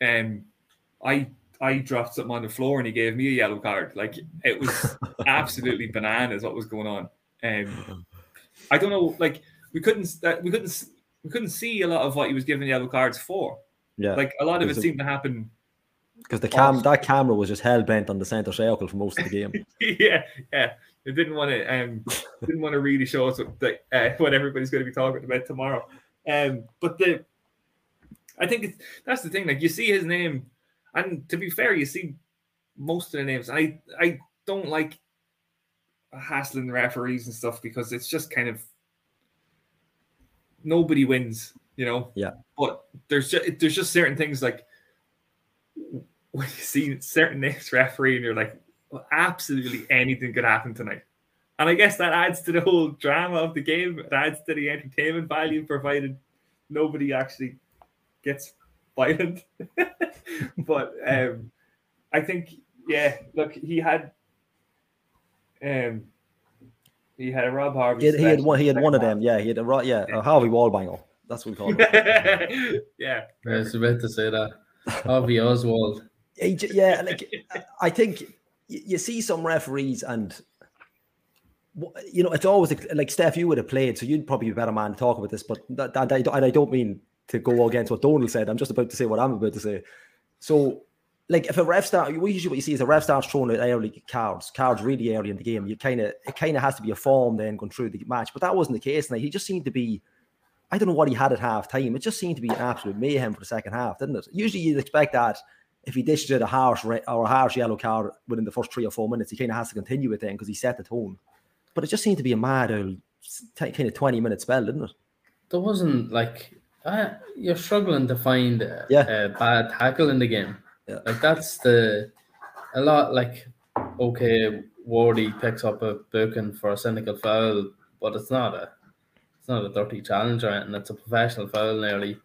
um, 0.00 0.44
I 1.04 1.28
I 1.60 1.78
dropped 1.78 2.14
something 2.14 2.34
on 2.34 2.42
the 2.42 2.48
floor 2.48 2.80
and 2.80 2.86
he 2.86 2.92
gave 2.92 3.14
me 3.14 3.28
a 3.28 3.30
yellow 3.30 3.60
card. 3.60 3.92
Like 3.94 4.18
it 4.44 4.58
was 4.58 4.96
absolutely 5.26 5.86
bananas 5.86 6.42
what 6.42 6.56
was 6.56 6.66
going 6.66 6.88
on. 6.88 7.08
Um, 7.42 8.06
I 8.70 8.78
don't 8.78 8.90
know. 8.90 9.16
Like 9.18 9.42
we 9.72 9.80
couldn't 9.80 10.08
uh, 10.24 10.36
we 10.42 10.50
couldn't 10.50 10.84
we 11.24 11.30
couldn't 11.30 11.48
see 11.50 11.82
a 11.82 11.86
lot 11.86 12.02
of 12.02 12.16
what 12.16 12.28
he 12.28 12.34
was 12.34 12.44
giving 12.44 12.60
the 12.60 12.68
yellow 12.68 12.88
cards 12.88 13.18
for. 13.18 13.58
Yeah, 13.96 14.14
Like 14.14 14.32
a 14.40 14.44
lot 14.44 14.62
of 14.62 14.70
it 14.70 14.76
a- 14.76 14.80
seemed 14.80 14.98
to 14.98 15.04
happen. 15.04 15.50
because 16.18 16.40
the 16.40 16.48
cam 16.48 16.80
that 16.80 17.02
camera 17.02 17.34
was 17.34 17.48
just 17.48 17.62
hell 17.62 17.82
bent 17.82 18.08
on 18.10 18.18
the 18.18 18.24
center 18.24 18.52
circle 18.52 18.88
for 18.88 18.96
most 18.96 19.18
of 19.18 19.24
the 19.28 19.30
game. 19.30 19.64
yeah, 19.80 20.22
yeah. 20.52 20.72
It 21.04 21.12
didn't 21.12 21.34
want 21.34 21.50
to 21.50 21.66
um 21.66 22.04
didn't 22.46 22.60
want 22.60 22.72
to 22.74 22.80
really 22.80 23.06
show 23.06 23.28
us 23.28 23.38
what, 23.38 23.58
the, 23.60 23.78
uh, 23.92 24.10
what 24.18 24.32
everybody's 24.34 24.70
going 24.70 24.84
to 24.84 24.90
be 24.90 24.94
talking 24.94 25.24
about 25.24 25.46
tomorrow. 25.46 25.86
Um, 26.28 26.64
but 26.80 26.96
the 26.98 27.24
I 28.38 28.46
think 28.46 28.64
it's, 28.64 28.78
that's 29.04 29.22
the 29.22 29.28
thing. 29.28 29.46
Like 29.46 29.60
you 29.60 29.68
see 29.68 29.86
his 29.86 30.04
name, 30.04 30.46
and 30.94 31.28
to 31.28 31.36
be 31.36 31.50
fair, 31.50 31.74
you 31.74 31.84
see 31.86 32.14
most 32.78 33.14
of 33.14 33.18
the 33.18 33.24
names. 33.24 33.50
I 33.50 33.80
I 34.00 34.18
don't 34.46 34.68
like 34.68 34.98
hassling 36.18 36.70
referees 36.70 37.26
and 37.26 37.34
stuff 37.34 37.62
because 37.62 37.92
it's 37.92 38.08
just 38.08 38.30
kind 38.30 38.48
of 38.48 38.62
nobody 40.64 41.04
wins, 41.04 41.54
you 41.76 41.84
know. 41.86 42.10
Yeah. 42.14 42.32
But 42.56 42.84
there's 43.08 43.30
just 43.30 43.58
there's 43.58 43.74
just 43.74 43.92
certain 43.92 44.16
things 44.16 44.42
like 44.42 44.66
when 46.32 46.46
you 46.46 46.62
see 46.62 47.00
certain 47.00 47.40
next 47.40 47.72
referee 47.72 48.16
and 48.16 48.24
you're 48.24 48.34
like, 48.34 48.60
well, 48.90 49.06
absolutely 49.12 49.86
anything 49.90 50.32
could 50.32 50.44
happen 50.44 50.74
tonight. 50.74 51.02
And 51.58 51.68
I 51.68 51.74
guess 51.74 51.96
that 51.98 52.12
adds 52.12 52.42
to 52.42 52.52
the 52.52 52.60
whole 52.60 52.88
drama 52.88 53.36
of 53.36 53.54
the 53.54 53.62
game. 53.62 53.98
It 53.98 54.12
adds 54.12 54.38
to 54.48 54.54
the 54.54 54.68
entertainment 54.68 55.28
value, 55.28 55.64
provided 55.64 56.16
nobody 56.68 57.12
actually 57.12 57.56
gets 58.24 58.54
violent. 58.96 59.44
but 60.58 60.94
um, 61.06 61.50
I 62.12 62.20
think, 62.20 62.54
yeah, 62.88 63.16
look, 63.34 63.52
he 63.52 63.78
had, 63.78 64.12
um, 65.64 66.02
he 67.16 67.30
had 67.30 67.44
a 67.44 67.50
Rob 67.50 67.74
Harvey. 67.74 68.00
He 68.02 68.06
had, 68.06 68.18
he 68.18 68.24
had 68.24 68.40
one. 68.40 68.58
He 68.58 68.66
had 68.66 68.80
one 68.80 68.94
of 68.94 69.00
them. 69.00 69.20
Yeah, 69.20 69.38
he 69.38 69.48
had 69.48 69.58
a 69.58 69.64
ro- 69.64 69.82
yeah 69.82 70.06
a 70.12 70.22
Harvey 70.22 70.48
Wallbanger. 70.48 71.00
That's 71.28 71.46
what 71.46 71.52
we 71.52 71.56
call 71.56 71.74
it. 71.78 71.80
half. 71.80 72.50
yeah, 72.98 73.22
I 73.46 73.50
was 73.58 73.74
about 73.74 74.00
to 74.00 74.08
say 74.08 74.30
that. 74.30 74.50
Harvey 74.88 75.38
Oswald. 75.40 76.02
He 76.34 76.58
yeah, 76.72 77.02
like 77.04 77.30
I 77.80 77.90
think 77.90 78.24
you 78.68 78.98
see 78.98 79.20
some 79.20 79.46
referees 79.46 80.02
and 80.02 80.34
you 82.12 82.22
know 82.22 82.30
it's 82.30 82.44
always 82.44 82.70
like- 82.70 82.94
like 82.94 83.10
Steph, 83.10 83.36
you 83.36 83.48
would 83.48 83.58
have 83.58 83.68
played, 83.68 83.96
so 83.98 84.06
you'd 84.06 84.26
probably 84.26 84.46
be 84.48 84.52
a 84.52 84.54
better 84.56 84.72
man 84.72 84.92
to 84.92 84.98
talk 84.98 85.18
about 85.18 85.30
this. 85.30 85.42
But 85.42 85.60
that, 85.70 85.94
that, 85.94 86.12
and 86.12 86.44
I 86.44 86.50
don't 86.50 86.70
mean 86.72 87.00
to 87.28 87.38
go 87.38 87.68
against 87.68 87.90
what 87.90 88.02
Donald 88.02 88.30
said. 88.30 88.48
I'm 88.48 88.56
just 88.56 88.70
about 88.70 88.90
to 88.90 88.96
say 88.96 89.06
what 89.06 89.20
I'm 89.20 89.32
about 89.34 89.52
to 89.54 89.60
say. 89.60 89.82
So, 90.40 90.82
like 91.32 91.46
if 91.46 91.56
a 91.56 91.64
ref 91.64 91.86
start, 91.86 92.12
usually 92.12 92.48
what 92.50 92.56
you 92.56 92.62
see 92.62 92.74
is 92.74 92.80
a 92.80 92.86
ref 92.86 93.04
starts 93.04 93.26
throwing 93.26 93.50
out 93.50 93.60
early 93.66 94.02
cards, 94.08 94.50
cards 94.54 94.82
really 94.82 95.16
early 95.16 95.30
in 95.30 95.36
the 95.36 95.42
game. 95.42 95.66
You 95.66 95.76
kind 95.76 96.00
of 96.00 96.12
it 96.26 96.36
kind 96.36 96.56
of 96.56 96.62
has 96.62 96.76
to 96.76 96.82
be 96.82 96.90
a 96.90 96.94
form 96.94 97.36
then 97.36 97.56
going 97.56 97.70
through 97.70 97.90
the 97.90 98.04
match, 98.06 98.32
but 98.32 98.42
that 98.42 98.54
wasn't 98.54 98.74
the 98.74 98.80
case. 98.90 99.10
Now 99.10 99.16
he 99.16 99.30
just 99.30 99.46
seemed 99.46 99.64
to 99.64 99.70
be. 99.70 100.02
I 100.70 100.78
don't 100.78 100.88
know 100.88 100.94
what 100.94 101.08
he 101.08 101.14
had 101.14 101.32
at 101.32 101.38
half 101.38 101.68
time. 101.68 101.94
It 101.96 101.98
just 101.98 102.18
seemed 102.18 102.36
to 102.36 102.42
be 102.42 102.48
an 102.48 102.54
absolute 102.56 102.96
mayhem 102.96 103.34
for 103.34 103.40
the 103.40 103.46
second 103.46 103.72
half, 103.74 103.98
didn't 103.98 104.16
it? 104.16 104.26
Usually 104.32 104.62
you'd 104.62 104.78
expect 104.78 105.12
that 105.12 105.36
if 105.84 105.94
he 105.94 106.02
dished 106.02 106.30
out 106.30 106.40
a 106.40 106.46
harsh 106.46 106.82
red 106.84 107.02
or 107.08 107.24
a 107.24 107.28
harsh 107.28 107.56
yellow 107.56 107.76
card 107.76 108.10
within 108.28 108.44
the 108.46 108.50
first 108.52 108.72
three 108.72 108.86
or 108.86 108.90
four 108.90 109.08
minutes, 109.08 109.30
he 109.30 109.36
kind 109.36 109.50
of 109.50 109.56
has 109.56 109.68
to 109.68 109.74
continue 109.74 110.12
it 110.12 110.20
then 110.20 110.32
because 110.32 110.48
he 110.48 110.54
set 110.54 110.76
the 110.78 110.82
tone. 110.84 111.18
But 111.74 111.84
it 111.84 111.88
just 111.88 112.02
seemed 112.02 112.16
to 112.18 112.22
be 112.22 112.32
a 112.32 112.36
mad 112.36 112.70
old 112.72 112.96
kind 113.56 113.80
of 113.80 113.92
20 113.94 114.20
minute 114.20 114.40
spell, 114.40 114.64
didn't 114.64 114.84
it? 114.84 114.90
There 115.50 115.60
wasn't 115.60 116.10
like 116.10 116.54
uh, 116.86 117.10
you're 117.36 117.56
struggling 117.56 118.08
to 118.08 118.16
find 118.16 118.62
a, 118.62 118.86
Yeah. 118.88 119.06
a 119.06 119.28
bad 119.28 119.70
tackle 119.78 120.08
in 120.08 120.18
the 120.18 120.26
game. 120.26 120.56
Like 121.04 121.20
that's 121.20 121.58
the 121.58 122.10
a 122.74 122.80
lot 122.80 123.14
like 123.14 123.48
okay, 124.00 124.62
Wardy 124.88 125.38
picks 125.40 125.64
up 125.64 125.82
a 125.82 125.94
booking 126.10 126.52
for 126.52 126.70
a 126.70 126.76
cynical 126.76 127.16
foul, 127.16 127.70
but 128.00 128.14
it's 128.14 128.30
not 128.30 128.54
a 128.54 128.70
it's 129.38 129.48
not 129.48 129.64
a 129.64 129.70
dirty 129.70 130.00
challenge 130.00 130.44
or 130.44 130.50
anything. 130.50 130.74
It's 130.74 130.90
a 130.90 130.94
professional 130.94 131.48
foul 131.48 131.80
nearly. 131.80 132.18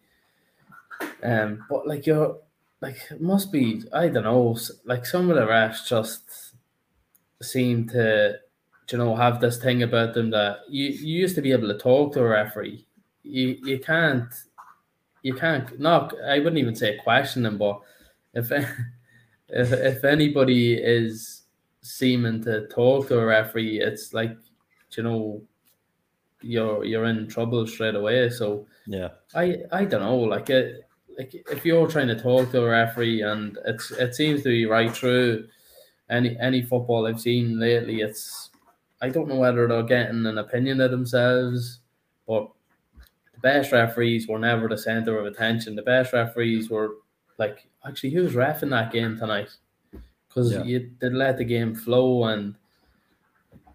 Um, 1.23 1.65
but 1.69 1.87
like 1.87 2.05
you're 2.05 2.37
like 2.81 2.97
it 3.11 3.21
must 3.21 3.51
be 3.51 3.83
I 3.93 4.07
don't 4.07 4.23
know. 4.23 4.57
Like 4.85 5.05
some 5.05 5.29
of 5.29 5.35
the 5.35 5.43
refs 5.43 5.87
just 5.87 6.53
seem 7.41 7.87
to 7.89 8.35
you 8.91 8.97
know 8.97 9.15
have 9.15 9.41
this 9.41 9.57
thing 9.57 9.83
about 9.83 10.13
them 10.13 10.29
that 10.31 10.59
you, 10.69 10.85
you 10.85 11.19
used 11.19 11.35
to 11.35 11.41
be 11.41 11.51
able 11.51 11.67
to 11.67 11.77
talk 11.77 12.13
to 12.13 12.21
a 12.21 12.27
referee. 12.27 12.85
You 13.23 13.57
you 13.63 13.79
can't 13.79 14.33
you 15.23 15.33
can't 15.33 15.79
not 15.79 16.13
I 16.25 16.37
wouldn't 16.39 16.57
even 16.57 16.75
say 16.75 16.97
question 17.03 17.43
them, 17.43 17.57
but 17.57 17.81
if 18.37 18.51
if 19.49 19.71
if 19.71 20.03
anybody 20.03 20.75
is 20.75 21.43
seeming 21.81 22.43
to 22.43 22.67
talk 22.67 23.07
to 23.07 23.19
a 23.19 23.25
referee, 23.25 23.79
it's 23.79 24.13
like 24.13 24.37
you 24.95 25.03
know 25.03 25.41
you're 26.41 26.83
you're 26.85 27.05
in 27.05 27.27
trouble 27.27 27.65
straight 27.67 27.95
away. 27.95 28.29
So 28.29 28.67
Yeah. 28.85 29.09
I 29.35 29.57
I 29.71 29.85
don't 29.85 30.01
know, 30.01 30.17
like 30.17 30.49
it, 30.49 30.87
like 31.17 31.33
if 31.33 31.65
you're 31.65 31.87
trying 31.87 32.07
to 32.09 32.15
talk 32.15 32.51
to 32.51 32.63
a 32.63 32.69
referee 32.69 33.21
and 33.23 33.57
it's 33.65 33.91
it 33.91 34.15
seems 34.15 34.43
to 34.43 34.49
be 34.49 34.65
right 34.65 34.91
through 34.91 35.47
any 36.09 36.37
any 36.39 36.61
football 36.61 37.07
I've 37.07 37.19
seen 37.19 37.59
lately, 37.59 38.01
it's 38.01 38.51
I 39.01 39.09
don't 39.09 39.27
know 39.27 39.35
whether 39.37 39.67
they're 39.67 39.83
getting 39.83 40.25
an 40.25 40.37
opinion 40.37 40.81
of 40.81 40.91
themselves, 40.91 41.79
but 42.27 42.49
the 43.33 43.39
best 43.41 43.71
referees 43.71 44.27
were 44.27 44.39
never 44.39 44.67
the 44.67 44.77
center 44.77 45.17
of 45.19 45.25
attention. 45.25 45.75
The 45.75 45.83
best 45.83 46.13
referees 46.13 46.69
were 46.69 46.95
like 47.37 47.67
actually 47.85 48.11
who 48.11 48.23
was 48.23 48.35
ref 48.35 48.63
in 48.63 48.69
that 48.71 48.91
game 48.91 49.17
tonight? 49.17 49.49
Because 50.27 50.51
Yeah. 50.53 50.63
you 50.63 50.79
did 50.99 51.13
let 51.13 51.37
the 51.37 51.43
game 51.45 51.73
flow 51.75 52.25
and 52.25 52.55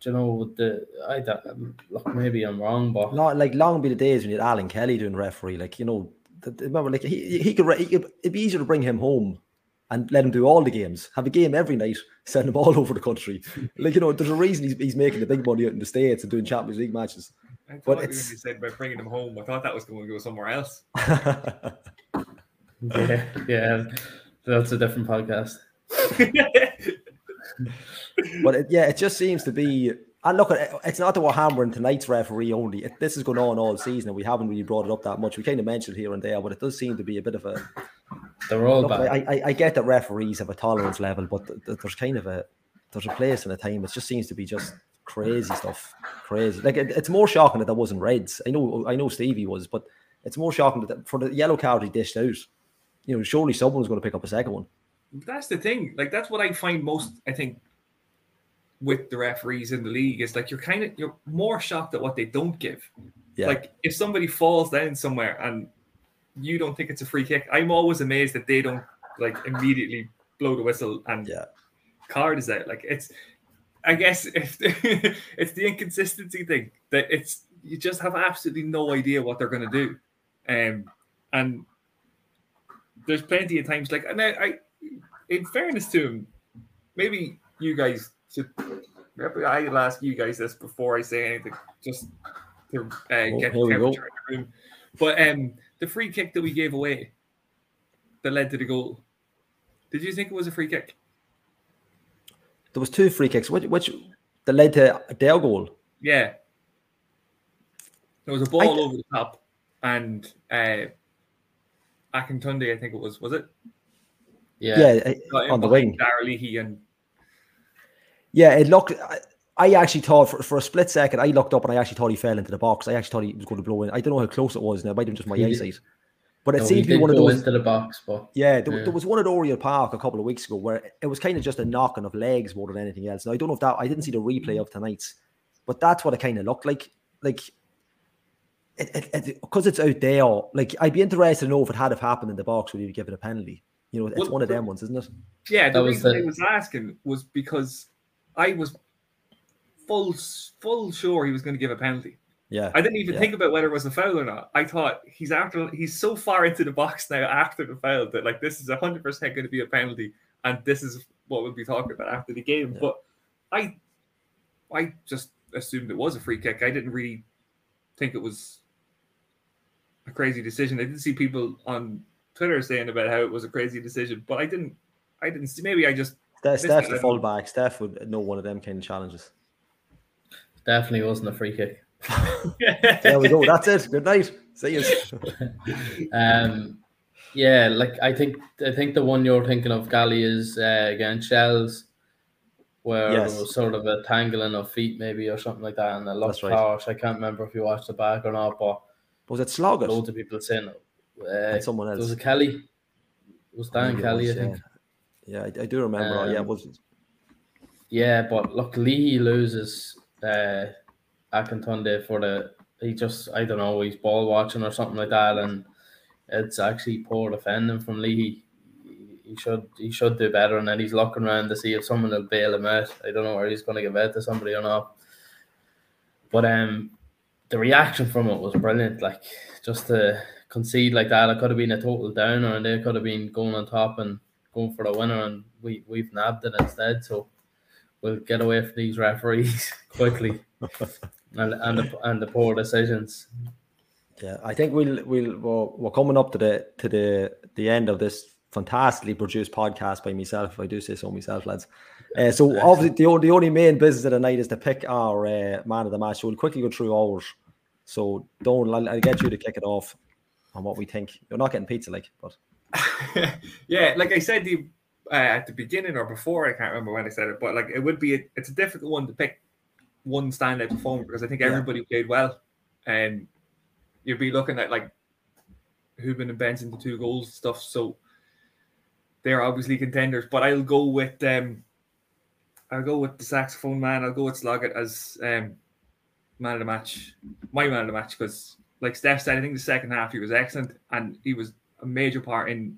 you 0.05 0.13
know 0.13 0.51
the 0.57 0.85
I 1.09 1.21
don't, 1.21 1.75
look 1.91 2.13
maybe 2.15 2.43
I'm 2.43 2.61
wrong, 2.61 2.93
but 2.93 3.15
Not 3.15 3.37
like 3.37 3.55
long 3.55 3.81
be 3.81 3.89
the 3.89 3.95
days 3.95 4.23
when 4.23 4.31
you 4.31 4.39
had 4.39 4.45
Alan 4.47 4.69
Kelly 4.69 4.99
doing 4.99 5.15
referee. 5.15 5.57
Like, 5.57 5.79
you 5.79 5.85
know, 5.85 6.13
th- 6.43 6.57
th- 6.57 6.67
remember, 6.69 6.91
like 6.91 7.03
he, 7.03 7.39
he 7.39 7.55
could, 7.55 7.79
he 7.79 7.87
could, 7.87 8.11
it'd 8.23 8.33
be 8.33 8.41
easier 8.41 8.59
to 8.59 8.65
bring 8.65 8.83
him 8.83 8.99
home 8.99 9.39
and 9.93 10.11
let 10.11 10.25
him 10.25 10.33
do 10.33 10.45
all 10.45 10.63
the 10.65 10.71
games, 10.73 11.09
have 11.15 11.27
a 11.27 11.31
game 11.31 11.55
every 11.55 11.77
night, 11.77 11.97
send 12.25 12.49
him 12.49 12.57
all 12.57 12.77
over 12.81 12.95
the 12.95 13.01
country. 13.01 13.43
like, 13.79 13.95
you 13.95 14.01
know, 14.01 14.11
there's 14.13 14.29
a 14.31 14.35
reason 14.35 14.65
he's, 14.65 14.77
he's 14.77 14.97
making 14.97 15.21
the 15.21 15.27
big 15.27 15.47
money 15.47 15.67
out 15.67 15.73
in 15.73 15.79
the 15.79 15.87
States 15.87 16.25
and 16.25 16.31
doing 16.33 16.45
Champions 16.45 16.79
League 16.79 16.93
matches. 16.93 17.33
I 17.69 17.75
thought 17.75 17.85
But 17.85 17.97
when 17.99 18.05
it's- 18.07 18.29
you 18.33 18.37
said 18.39 18.61
by 18.61 18.71
bringing 18.71 18.99
him 18.99 19.07
home, 19.07 19.39
I 19.39 19.43
thought 19.45 19.63
that 19.63 19.73
was 19.75 19.85
going 19.85 20.03
to 20.03 20.09
go 20.09 20.19
somewhere 20.19 20.49
else. 20.49 20.83
yeah, 22.83 23.25
yeah, 23.49 23.85
that's 24.45 24.73
a 24.73 24.79
different 24.79 25.09
podcast. 25.09 25.57
but 28.43 28.55
it, 28.55 28.67
yeah, 28.71 28.85
it 28.87 28.97
just 28.97 29.17
seems 29.17 29.45
to 29.45 29.53
be. 29.53 29.93
And 30.25 30.39
look, 30.39 30.51
it- 30.53 30.71
it's 30.85 31.01
not 31.01 31.15
that 31.15 31.21
we're 31.21 31.33
hammering 31.33 31.73
tonight's 31.73 32.09
referee 32.09 32.53
only. 32.53 32.85
It, 32.85 32.93
this 33.01 33.17
is 33.17 33.23
going 33.23 33.39
on 33.39 33.59
all 33.59 33.77
season, 33.77 34.11
and 34.11 34.17
we 34.17 34.23
haven't 34.23 34.49
really 34.49 34.63
brought 34.63 34.87
it 34.87 34.93
up 34.93 35.03
that 35.03 35.19
much. 35.19 35.37
We 35.37 35.43
kind 35.43 35.59
of 35.61 35.67
mentioned 35.67 35.97
it 35.97 36.01
here 36.01 36.13
and 36.13 36.23
there, 36.23 36.41
but 36.41 36.53
it 36.53 36.61
does 36.61 36.79
seem 36.79 36.97
to 36.97 37.05
be 37.05 37.19
a 37.19 37.23
bit 37.23 37.35
of 37.35 37.45
a. 37.45 37.69
They're 38.49 38.67
all 38.67 38.83
Look, 38.83 38.91
bad. 38.91 39.01
I, 39.09 39.25
I, 39.29 39.43
I 39.47 39.53
get 39.53 39.75
that 39.75 39.85
referees 39.85 40.39
have 40.39 40.51
a 40.51 40.55
tolerance 40.55 41.01
level, 41.01 41.27
but 41.27 41.47
th- 41.47 41.61
th- 41.67 41.79
there's 41.83 41.95
kind 41.95 42.17
of 42.17 42.27
a 42.27 42.45
there's 42.93 43.07
a 43.07 43.11
place 43.11 43.45
and 43.45 43.53
a 43.53 43.57
time. 43.57 43.85
It 43.85 43.93
just 43.93 44.07
seems 44.07 44.27
to 44.29 44.35
be 44.35 44.45
just 44.45 44.75
crazy 45.05 45.53
stuff, 45.55 45.95
crazy. 46.25 46.61
Like 46.61 46.77
it, 46.77 46.91
it's 46.91 47.09
more 47.09 47.27
shocking 47.27 47.59
that 47.61 47.67
there 47.67 47.75
wasn't 47.75 48.01
reds. 48.01 48.41
I 48.47 48.51
know, 48.51 48.85
I 48.87 48.97
know 48.97 49.09
Stevie 49.09 49.47
was, 49.47 49.67
but 49.67 49.83
it's 50.25 50.37
more 50.37 50.53
shocking 50.53 50.87
that 50.87 51.09
for 51.09 51.19
the 51.19 51.35
yellow 51.35 51.57
card 51.57 51.83
he 51.83 51.89
dished 51.89 52.17
out. 52.17 52.35
You 53.05 53.17
know, 53.17 53.23
surely 53.23 53.53
someone's 53.53 53.89
going 53.89 54.01
to 54.01 54.05
pick 54.05 54.15
up 54.15 54.25
a 54.25 54.29
second 54.29 54.53
one. 54.53 54.67
that's 55.27 55.47
the 55.49 55.57
thing. 55.59 55.95
Like 55.99 56.11
that's 56.11 56.31
what 56.31 56.41
I 56.41 56.53
find 56.53 56.83
most. 56.83 57.13
I 57.27 57.33
think 57.33 57.59
with 58.81 59.11
the 59.11 59.17
referees 59.17 59.73
in 59.73 59.83
the 59.85 59.91
league 59.91 60.21
is 60.21 60.35
like 60.35 60.51
you're 60.51 60.61
kind 60.61 60.83
of 60.85 60.93
you're 60.97 61.15
more 61.27 61.61
shocked 61.61 61.95
at 61.95 62.01
what 62.01 62.17
they 62.17 62.25
don't 62.25 62.59
give. 62.59 62.83
Yeah, 63.37 63.47
Like 63.47 63.73
if 63.83 63.95
somebody 63.95 64.27
falls 64.27 64.71
down 64.71 64.95
somewhere 64.95 65.41
and 65.41 65.69
you 66.41 66.59
don't 66.59 66.77
think 66.77 66.91
it's 66.91 67.03
a 67.03 67.07
free 67.07 67.25
kick, 67.25 67.47
I'm 67.53 67.71
always 67.71 68.01
amazed 68.01 68.35
that 68.35 68.47
they 68.47 68.61
don't 68.63 68.83
like 69.19 69.37
immediately 69.47 70.09
blow 70.39 70.57
the 70.57 70.63
whistle 70.63 71.03
and 71.07 71.27
Yeah. 71.27 71.45
card 72.09 72.39
is 72.39 72.51
out. 72.51 72.67
Like 72.67 72.85
it's, 72.89 73.11
I 73.85 73.95
guess 73.95 74.27
if 74.35 74.59
it's 74.61 75.53
the 75.53 75.67
inconsistency 75.67 76.45
thing 76.45 76.71
that 76.91 77.07
it's 77.11 77.43
you 77.65 77.77
just 77.79 78.01
have 78.01 78.17
absolutely 78.17 78.65
no 78.65 78.93
idea 78.93 79.23
what 79.23 79.39
they're 79.39 79.49
going 79.49 79.71
to 79.71 79.79
do, 79.87 79.97
um, 80.49 80.91
and 81.33 81.65
there's 83.07 83.23
plenty 83.23 83.59
of 83.59 83.67
times 83.67 83.91
like 83.93 84.05
and 84.09 84.21
I, 84.21 84.29
I 84.31 84.53
in 85.29 85.45
fairness 85.47 85.91
to 85.93 86.07
him, 86.07 86.27
maybe 86.97 87.39
you 87.59 87.75
guys 87.77 88.11
should. 88.33 88.51
Maybe 89.17 89.45
I'll 89.45 89.79
ask 89.79 90.03
you 90.03 90.15
guys 90.15 90.39
this 90.39 90.55
before 90.55 90.97
I 90.99 91.03
say 91.03 91.35
anything. 91.35 91.53
Just 91.85 92.07
to 92.73 92.83
uh, 93.11 93.15
Oh, 93.15 93.41
get 93.41 93.55
we 93.55 93.69
temperature 93.71 94.09
in 94.31 94.35
the 94.35 94.37
room. 94.39 94.53
But 94.99 95.21
um, 95.21 95.53
the 95.81 95.87
free 95.87 96.11
kick 96.11 96.33
that 96.35 96.43
we 96.43 96.53
gave 96.53 96.73
away 96.75 97.13
that 98.23 98.33
led 98.33 98.51
to 98.51 98.57
the 98.59 98.65
goal. 98.65 99.01
Did 99.91 100.03
you 100.03 100.13
think 100.13 100.31
it 100.31 100.35
was 100.35 100.47
a 100.47 100.51
free 100.51 100.69
kick? 100.69 100.97
There 102.73 102.81
was 102.81 102.89
two 102.91 103.11
free 103.11 103.29
kicks, 103.29 103.51
which 103.51 103.65
which 103.65 103.91
that 104.47 104.55
led 104.55 104.73
to 104.75 105.03
their 105.19 105.39
goal. 105.39 105.69
Yeah. 106.01 106.35
There 108.25 108.33
was 108.33 108.43
a 108.43 108.51
ball 108.51 108.63
I- 108.63 108.83
over 108.83 108.97
the 108.97 109.05
top, 109.13 109.43
and 109.83 110.33
uh, 110.51 110.87
Akintunde, 112.15 112.75
I 112.75 112.79
think 112.79 112.95
it 112.95 113.01
was, 113.01 113.21
was 113.21 113.33
it? 113.33 113.47
Yeah. 114.59 114.79
Yeah, 114.95 115.15
Got 115.31 115.51
on 115.51 115.61
the 115.61 115.67
behind 115.69 115.91
wing. 115.91 115.97
Darragh 115.99 116.25
Leahy 116.25 116.57
and 116.59 116.79
Yeah, 118.33 118.55
it 118.55 118.69
looked. 118.69 118.93
I, 118.93 119.19
I 119.57 119.75
actually 119.75 120.01
thought 120.03 120.31
for, 120.31 120.43
for 120.43 120.59
a 120.59 120.63
split 120.63 120.89
second, 120.91 121.21
I 121.21 121.27
looked 121.27 121.53
up 121.55 121.65
and 121.65 121.73
I 121.73 121.77
actually 121.77 121.97
thought 121.97 122.11
he 122.11 122.17
fell 122.17 122.39
into 122.39 122.51
the 122.51 122.59
box. 122.59 122.89
I 122.89 122.95
actually 122.95 123.11
thought 123.11 123.25
he 123.25 123.35
was 123.35 123.45
going 123.45 123.59
to 123.63 123.63
blow 123.69 123.83
in. 123.83 123.91
I 123.91 124.01
don't 124.01 124.13
know 124.15 124.21
how 124.21 124.27
close 124.27 124.57
it 124.57 124.63
was 124.63 124.85
now. 124.85 124.93
It 124.93 124.95
might 124.97 125.03
have 125.03 125.07
been 125.07 125.17
just 125.17 125.29
my 125.29 125.37
He 125.37 125.45
did- 125.45 125.53
eyesight. 125.53 125.81
But 126.45 126.57
it 126.57 126.59
No, 126.59 126.65
he 126.65 126.69
seemed 126.75 126.85
to 126.89 126.95
be 126.95 126.97
one 126.97 127.11
of 127.11 127.15
go 127.17 127.29
those. 127.29 127.39
into 127.39 127.53
the 127.53 127.61
box, 127.61 128.03
but 128.05 128.29
Yeah, 128.35 128.61
there, 128.61 128.79
Yeah. 128.79 128.83
there 128.85 128.93
was 128.93 129.07
one 129.07 129.21
at 129.21 129.27
Oriel 129.29 129.57
Park 129.57 129.93
a 129.95 129.99
couple 129.99 130.19
of 130.19 130.27
weeks 130.27 130.45
ago 130.47 130.57
where 130.57 130.83
it 131.01 131.07
was 131.07 131.21
kind 131.21 131.39
of 131.39 131.45
just 131.45 131.61
a 131.61 131.65
knocking 131.65 132.05
of 132.05 132.17
legs 132.17 132.57
more 132.57 132.67
than 132.67 132.83
anything 132.83 133.07
else. 133.07 133.25
Now 133.25 133.31
I 133.31 133.37
don't 133.37 133.47
know 133.47 133.55
if 133.55 133.61
that 133.61 133.77
I 133.79 133.87
didn't 133.87 134.03
see 134.03 134.11
the 134.11 134.21
replay 134.21 134.61
of 134.61 134.69
tonight's, 134.69 135.15
but 135.67 135.79
that's 135.79 136.05
what 136.05 136.15
it 136.15 136.19
kind 136.21 136.39
of 136.39 136.45
looked 136.45 136.67
like. 136.67 136.91
Like 137.23 137.41
it, 138.95 139.11
it, 139.15 139.29
it 139.29 139.41
because 139.41 139.67
it's 139.67 139.81
out 139.81 140.01
there. 140.01 140.25
Like 140.55 140.75
I'd 140.81 140.93
be 140.93 141.03
interested 141.03 141.47
to 141.47 141.51
know 141.51 141.63
if 141.63 141.71
it 141.71 141.77
had 141.77 141.93
have 141.93 142.01
happened 142.01 142.31
in 142.31 142.37
the 142.37 142.45
box, 142.45 142.73
would 142.73 142.83
you 142.83 142.93
give 142.93 143.09
it 143.09 143.15
a 143.15 143.19
penalty? 143.19 143.63
You 143.93 144.01
know, 144.01 144.07
it's 144.09 144.19
Well, 144.21 144.31
one 144.31 144.43
of 144.43 144.49
but- 144.49 144.55
them 144.55 144.67
ones, 144.67 144.83
isn't 144.83 144.97
it? 144.97 145.09
Yeah, 145.51 145.69
the 145.69 145.81
That 145.81 145.85
was 145.85 146.03
the- 146.03 146.17
I 146.17 146.23
was 146.23 146.41
asking 146.41 146.97
was 147.05 147.25
because 147.25 147.87
I 148.37 148.53
was 148.53 148.77
full 149.87 150.15
full 150.61 150.93
sure 150.93 151.27
he 151.27 151.33
was 151.33 151.43
going 151.43 151.55
to 151.55 151.59
give 151.59 151.71
a 151.71 151.77
penalty. 151.77 152.17
Yeah, 152.49 152.71
I 152.75 152.81
didn't 152.83 152.97
even 152.99 153.15
Yeah. 153.15 153.21
think 153.21 153.35
about 153.35 153.51
whether 153.53 153.67
it 153.67 153.73
was 153.73 153.87
a 153.87 153.91
foul 153.91 154.19
or 154.19 154.25
not. 154.25 154.51
I 154.55 154.65
thought 154.65 155.01
he's 155.07 155.33
after 155.33 155.69
he's 155.71 155.99
so 155.99 156.15
far 156.15 156.45
into 156.45 156.65
the 156.65 156.73
box 156.73 157.11
now 157.11 157.25
after 157.27 157.65
the 157.67 157.77
foul 157.77 158.11
that 158.11 158.25
like 158.25 158.41
this 158.41 158.61
is 158.61 158.69
hundred 158.71 159.03
percent 159.03 159.35
going 159.35 159.45
to 159.47 159.51
be 159.51 159.61
a 159.61 159.67
penalty, 159.67 160.13
and 160.45 160.59
this 160.65 160.83
is 160.83 161.05
what 161.29 161.43
we'll 161.43 161.53
be 161.53 161.65
talking 161.65 161.93
about 161.93 162.09
after 162.09 162.33
the 162.35 162.43
game. 162.43 162.75
Yeah. 162.75 162.81
But 162.81 163.03
I, 163.53 163.77
I 164.73 164.93
just 165.07 165.31
assumed 165.55 165.91
it 165.91 165.97
was 165.97 166.15
a 166.17 166.21
free 166.21 166.39
kick. 166.39 166.63
I 166.63 166.71
didn't 166.71 166.91
really 166.93 167.25
think 167.97 168.15
it 168.15 168.19
was 168.23 168.61
a 170.07 170.11
crazy 170.11 170.43
decision. 170.43 170.81
I 170.81 170.85
did 170.85 171.01
see 171.01 171.13
people 171.13 171.57
on 171.67 172.03
Twitter 172.35 172.61
saying 172.63 172.89
about 172.89 173.09
how 173.09 173.21
it 173.21 173.31
was 173.31 173.45
a 173.45 173.49
crazy 173.49 173.81
decision, 173.81 174.25
but 174.27 174.39
I 174.39 174.47
didn't. 174.47 174.75
I 175.23 175.31
didn't 175.31 175.47
see. 175.49 175.63
Maybe 175.63 175.87
I 175.87 175.93
just 175.93 176.17
Steph, 176.39 176.53
Listen, 176.63 176.71
Steph's 176.71 176.89
I 176.89 176.95
the 176.95 177.01
fullback. 177.01 177.47
Steph 177.49 177.81
would 177.81 178.09
know 178.11 178.19
one 178.21 178.39
of 178.39 178.45
them 178.45 178.61
kind 178.61 178.79
of 178.79 178.85
challenges. 178.85 179.31
definitely 180.67 181.07
wasn't 181.07 181.29
a 181.29 181.33
free 181.33 181.57
kick. 181.57 181.85
There 183.03 183.19
we 183.21 183.29
go. 183.29 183.45
That's 183.45 183.69
it. 183.69 183.89
Good 183.91 184.05
night. 184.05 184.33
See 184.55 184.75
you. 184.75 184.83
Um, 186.13 186.79
yeah, 187.35 187.69
like 187.69 187.95
I 188.03 188.13
think 188.13 188.37
I 188.67 188.73
think 188.73 188.95
the 188.95 189.05
one 189.05 189.25
you're 189.25 189.47
thinking 189.47 189.73
of, 189.73 189.89
Gally, 189.89 190.23
is 190.23 190.59
uh, 190.59 190.91
against 190.93 191.29
Shells, 191.29 191.85
where 192.83 193.13
Yes. 193.13 193.33
there 193.33 193.41
was 193.43 193.55
sort 193.55 193.75
of 193.75 193.87
a 193.87 194.03
tangling 194.03 194.55
of 194.55 194.71
feet, 194.71 194.99
maybe 194.99 195.29
or 195.29 195.39
something 195.39 195.63
like 195.63 195.77
that, 195.77 195.97
and 195.97 196.07
it 196.09 196.13
looked 196.13 196.35
That's 196.35 196.43
right. 196.43 196.53
harsh. 196.53 196.89
I 196.89 196.95
can't 196.95 197.15
remember 197.17 197.47
if 197.47 197.55
you 197.55 197.63
watched 197.63 197.87
the 197.87 197.95
back 197.95 198.25
or 198.27 198.33
not, 198.33 198.59
but 198.59 198.83
Was 199.33 199.41
it 199.41 199.49
Sloggett? 199.49 199.89
loads 199.89 200.11
of 200.11 200.15
people 200.15 200.39
saying 200.43 200.69
uh, 201.27 201.59
someone 201.61 201.89
else. 201.89 202.01
was 202.01 202.11
it 202.13 202.19
Kelly? 202.21 202.49
It 203.53 203.59
was 203.59 203.71
Dan 203.71 203.99
Kelly, 203.99 204.27
was, 204.27 204.37
I 204.37 204.41
think. 204.41 204.59
Yeah, 205.27 205.47
yeah 205.47 205.61
I, 205.61 205.63
I 205.63 205.67
do 205.67 205.81
remember. 205.81 206.19
oh, 206.19 206.25
yeah, 206.27 206.33
it 206.37 206.41
Um, 206.41 206.47
was. 206.49 206.81
Yeah, 207.89 208.21
but 208.29 208.55
look, 208.55 208.77
Lee 208.77 209.19
loses 209.19 209.99
uh 210.23 210.67
Akintunde 211.33 212.07
for 212.07 212.21
the 212.21 212.53
he 212.83 212.93
just 212.93 213.31
I 213.33 213.47
don't 213.47 213.57
know 213.57 213.81
he's 213.81 213.97
ball 213.97 214.27
watching 214.29 214.63
or 214.65 214.71
something 214.71 214.97
like 214.99 215.09
that, 215.09 215.39
and 215.39 215.65
it's 216.29 216.59
actually 216.59 216.99
poor 216.99 217.31
defending 217.31 217.81
from 217.81 218.03
Lee. 218.03 218.45
He, 218.85 219.19
he 219.25 219.37
should 219.37 219.67
he 219.79 219.91
should 219.91 220.19
do 220.19 220.31
better, 220.31 220.59
and 220.59 220.69
then 220.69 220.79
he's 220.79 220.93
looking 220.93 221.25
around 221.25 221.49
to 221.49 221.57
see 221.57 221.73
if 221.73 221.87
someone 221.87 222.11
will 222.11 222.25
bail 222.25 222.55
him 222.55 222.67
out. 222.67 222.95
I 223.03 223.11
don't 223.13 223.25
know 223.25 223.37
where 223.37 223.49
he's 223.49 223.63
going 223.63 223.77
to 223.77 223.83
give 223.83 223.97
out 223.97 224.13
to 224.13 224.21
somebody 224.21 224.53
or 224.55 224.61
not. 224.61 224.95
But 226.31 226.45
um, 226.45 226.91
the 227.53 227.59
reaction 227.59 228.09
from 228.09 228.29
it 228.29 228.41
was 228.41 228.55
brilliant. 228.55 229.03
Like 229.03 229.23
just 229.63 229.87
to 229.89 230.21
concede 230.49 230.95
like 230.95 231.11
that, 231.11 231.29
it 231.29 231.39
could 231.39 231.51
have 231.51 231.59
been 231.59 231.73
a 231.73 231.81
total 231.81 232.11
downer, 232.11 232.57
and 232.57 232.65
they 232.65 232.81
could 232.81 232.95
have 232.95 233.05
been 233.05 233.31
going 233.31 233.55
on 233.55 233.67
top 233.67 233.99
and 233.99 234.19
going 234.55 234.73
for 234.73 234.85
the 234.85 234.99
winner, 234.99 235.23
and 235.25 235.45
we 235.61 235.85
we've 235.87 236.13
nabbed 236.15 236.47
it 236.47 236.55
instead. 236.59 237.05
So 237.05 237.29
we'll 238.01 238.17
get 238.17 238.41
away 238.41 238.63
from 238.63 238.73
these 238.75 238.97
referees 238.99 239.71
quickly 239.91 240.41
and 241.35 241.55
and 241.55 241.79
the, 241.79 241.99
and 242.05 242.23
the 242.23 242.27
poor 242.27 242.55
decisions. 242.55 243.29
Yeah, 244.23 244.39
I 244.43 244.55
think 244.55 244.73
we'll 244.73 245.05
we'll 245.05 245.39
we're, 245.39 245.65
we're 245.77 245.91
coming 245.91 246.17
up 246.17 246.33
to 246.33 246.39
the 246.39 246.67
to 246.79 246.89
the 246.89 247.33
the 247.55 247.69
end 247.69 247.91
of 247.91 247.99
this 247.99 248.33
fantastically 248.53 249.15
produced 249.15 249.53
podcast 249.53 250.05
by 250.05 250.15
myself, 250.15 250.53
if 250.53 250.61
I 250.61 250.67
do 250.67 250.81
say 250.81 250.95
so 250.95 251.11
myself, 251.11 251.45
lads. 251.45 251.67
Uh, 252.17 252.31
so 252.31 252.59
obviously 252.61 252.95
the 252.97 253.07
only 253.07 253.29
the 253.29 253.33
only 253.33 253.51
main 253.51 253.79
business 253.79 254.05
of 254.05 254.13
the 254.13 254.21
night 254.21 254.39
is 254.39 254.49
to 254.49 254.57
pick 254.57 254.85
our 254.89 255.27
uh, 255.27 255.63
man 255.65 255.87
of 255.87 255.93
the 255.93 255.99
match. 255.99 256.21
So 256.21 256.29
we'll 256.29 256.37
quickly 256.37 256.63
go 256.63 256.71
through 256.71 256.95
ours. 256.95 257.25
So 257.93 258.27
don't 258.43 258.73
I'll, 258.73 258.89
I'll 258.89 259.01
get 259.01 259.21
you 259.21 259.29
to 259.29 259.37
kick 259.37 259.59
it 259.59 259.65
off 259.65 259.95
on 260.55 260.65
what 260.65 260.79
we 260.79 260.87
think. 260.87 261.19
You're 261.29 261.39
not 261.39 261.53
getting 261.53 261.67
pizza, 261.67 261.91
like, 261.91 262.11
but 262.23 262.35
yeah, 263.69 263.93
like 263.99 264.13
I 264.13 264.19
said 264.19 264.47
the 264.47 264.67
uh, 265.11 265.15
at 265.15 265.47
the 265.47 265.53
beginning 265.53 265.99
or 265.99 266.07
before, 266.07 266.49
I 266.49 266.55
can't 266.55 266.73
remember 266.73 266.95
when 266.95 267.05
I 267.05 267.11
said 267.11 267.29
it, 267.29 267.37
but 267.39 267.55
like 267.55 267.69
it 267.69 267.81
would 267.81 268.01
be 268.01 268.15
a, 268.15 268.21
it's 268.35 268.49
a 268.49 268.55
difficult 268.55 268.91
one 268.91 269.07
to 269.09 269.13
pick 269.13 269.43
one 270.05 270.31
standout 270.31 270.71
performer 270.71 271.05
because 271.05 271.23
I 271.23 271.27
think 271.27 271.43
Yeah. 271.43 271.49
everybody 271.49 271.85
played 271.85 272.09
well, 272.09 272.41
and 272.87 273.27
you'd 274.05 274.19
be 274.19 274.33
looking 274.33 274.59
at 274.59 274.71
like 274.71 274.91
Hoban 276.01 276.31
and 276.31 276.39
Benson 276.39 276.71
the 276.71 276.79
two 276.79 276.97
goals 276.97 277.35
stuff. 277.35 277.61
So 277.61 277.99
they're 279.23 279.43
obviously 279.43 279.77
contenders, 279.77 280.25
but 280.31 280.43
I'll 280.43 280.63
go 280.63 280.87
with 280.87 281.23
um 281.25 281.63
I'll 282.71 282.83
go 282.83 282.97
with 282.97 283.19
the 283.19 283.25
saxophone 283.25 283.81
man. 283.81 284.03
I'll 284.03 284.15
go 284.15 284.25
with 284.25 284.39
Sloggett 284.39 284.73
as 284.73 285.19
um 285.23 285.57
man 286.43 286.55
of 286.55 286.59
the 286.59 286.65
match, 286.65 287.15
my 287.53 287.69
man 287.69 287.81
of 287.81 287.87
the 287.87 287.93
match 287.93 288.19
because 288.19 288.57
like 288.81 288.97
Steph 288.97 289.23
said, 289.23 289.39
I 289.39 289.41
think 289.41 289.55
the 289.55 289.61
second 289.61 289.93
half 289.93 290.13
he 290.13 290.19
was 290.19 290.33
excellent 290.33 290.77
and 290.91 291.17
he 291.23 291.35
was 291.35 291.53
a 291.81 291.87
major 291.87 292.21
part 292.21 292.51
in 292.51 292.77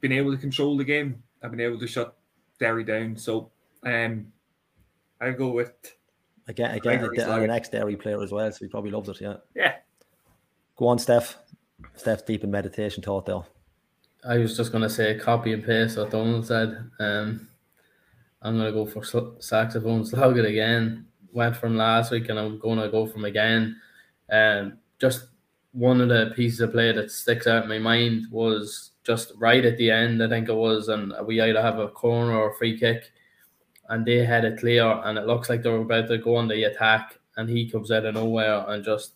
being 0.00 0.12
able 0.12 0.32
to 0.32 0.38
control 0.38 0.76
the 0.76 0.84
game 0.84 1.22
and 1.42 1.52
being 1.52 1.68
able 1.68 1.78
to 1.78 1.86
shut 1.86 2.16
Derry 2.58 2.82
down. 2.82 3.16
So 3.16 3.50
um 3.84 4.26
I'll 5.20 5.34
go 5.34 5.48
with 5.48 5.72
again, 6.48 6.70
again, 6.70 6.80
Gregory 6.80 7.16
the, 7.16 7.24
Sloggett. 7.24 7.50
an 7.50 7.56
ex-Derry 7.56 7.96
player 7.96 8.22
as 8.22 8.32
well, 8.32 8.50
so 8.50 8.58
he 8.64 8.68
probably 8.68 8.90
loves 8.90 9.08
it. 9.08 9.20
Yeah, 9.20 9.36
yeah. 9.54 9.74
go 10.76 10.88
on, 10.88 10.98
Steph. 10.98 11.36
Steph's 11.94 12.22
deep 12.22 12.42
in 12.44 12.50
meditation 12.50 13.02
thought 13.02 13.26
there. 13.26 13.42
I 14.26 14.38
was 14.38 14.56
just 14.56 14.72
gonna 14.72 14.88
say 14.88 15.18
copy 15.18 15.52
and 15.52 15.62
paste 15.62 15.98
what 15.98 16.10
Donald 16.10 16.46
said. 16.46 16.90
Um, 16.98 17.48
I'm 18.40 18.56
gonna 18.56 18.72
go 18.72 18.86
for 18.86 19.04
sl- 19.04 19.38
saxophone 19.38 20.04
Sloggett 20.04 20.46
again. 20.46 21.06
Went 21.34 21.56
from 21.56 21.76
last 21.76 22.10
week, 22.10 22.28
and 22.28 22.38
I'm 22.38 22.58
gonna 22.58 22.88
go 22.88 23.06
from 23.06 23.24
again. 23.24 23.76
Um, 24.30 24.78
just 24.98 25.26
one 25.72 26.00
of 26.00 26.08
the 26.08 26.32
pieces 26.36 26.60
of 26.60 26.72
play 26.72 26.92
that 26.92 27.10
sticks 27.10 27.46
out 27.46 27.64
in 27.64 27.68
my 27.68 27.78
mind 27.78 28.28
was 28.30 28.92
just 29.02 29.32
right 29.36 29.64
at 29.64 29.76
the 29.76 29.90
end. 29.90 30.22
I 30.22 30.28
think 30.28 30.48
it 30.48 30.54
was, 30.54 30.88
and 30.88 31.12
we 31.26 31.40
either 31.40 31.60
have 31.60 31.78
a 31.78 31.88
corner 31.88 32.34
or 32.34 32.50
a 32.50 32.54
free 32.54 32.78
kick, 32.78 33.12
and 33.88 34.06
they 34.06 34.24
had 34.24 34.44
it 34.44 34.58
clear, 34.58 34.84
and 35.04 35.18
it 35.18 35.26
looks 35.26 35.50
like 35.50 35.62
they 35.62 35.70
were 35.70 35.82
about 35.82 36.08
to 36.08 36.18
go 36.18 36.36
on 36.36 36.48
the 36.48 36.64
attack, 36.64 37.18
and 37.36 37.48
he 37.48 37.68
comes 37.68 37.90
out 37.90 38.06
of 38.06 38.14
nowhere 38.14 38.64
and 38.68 38.84
just 38.84 39.14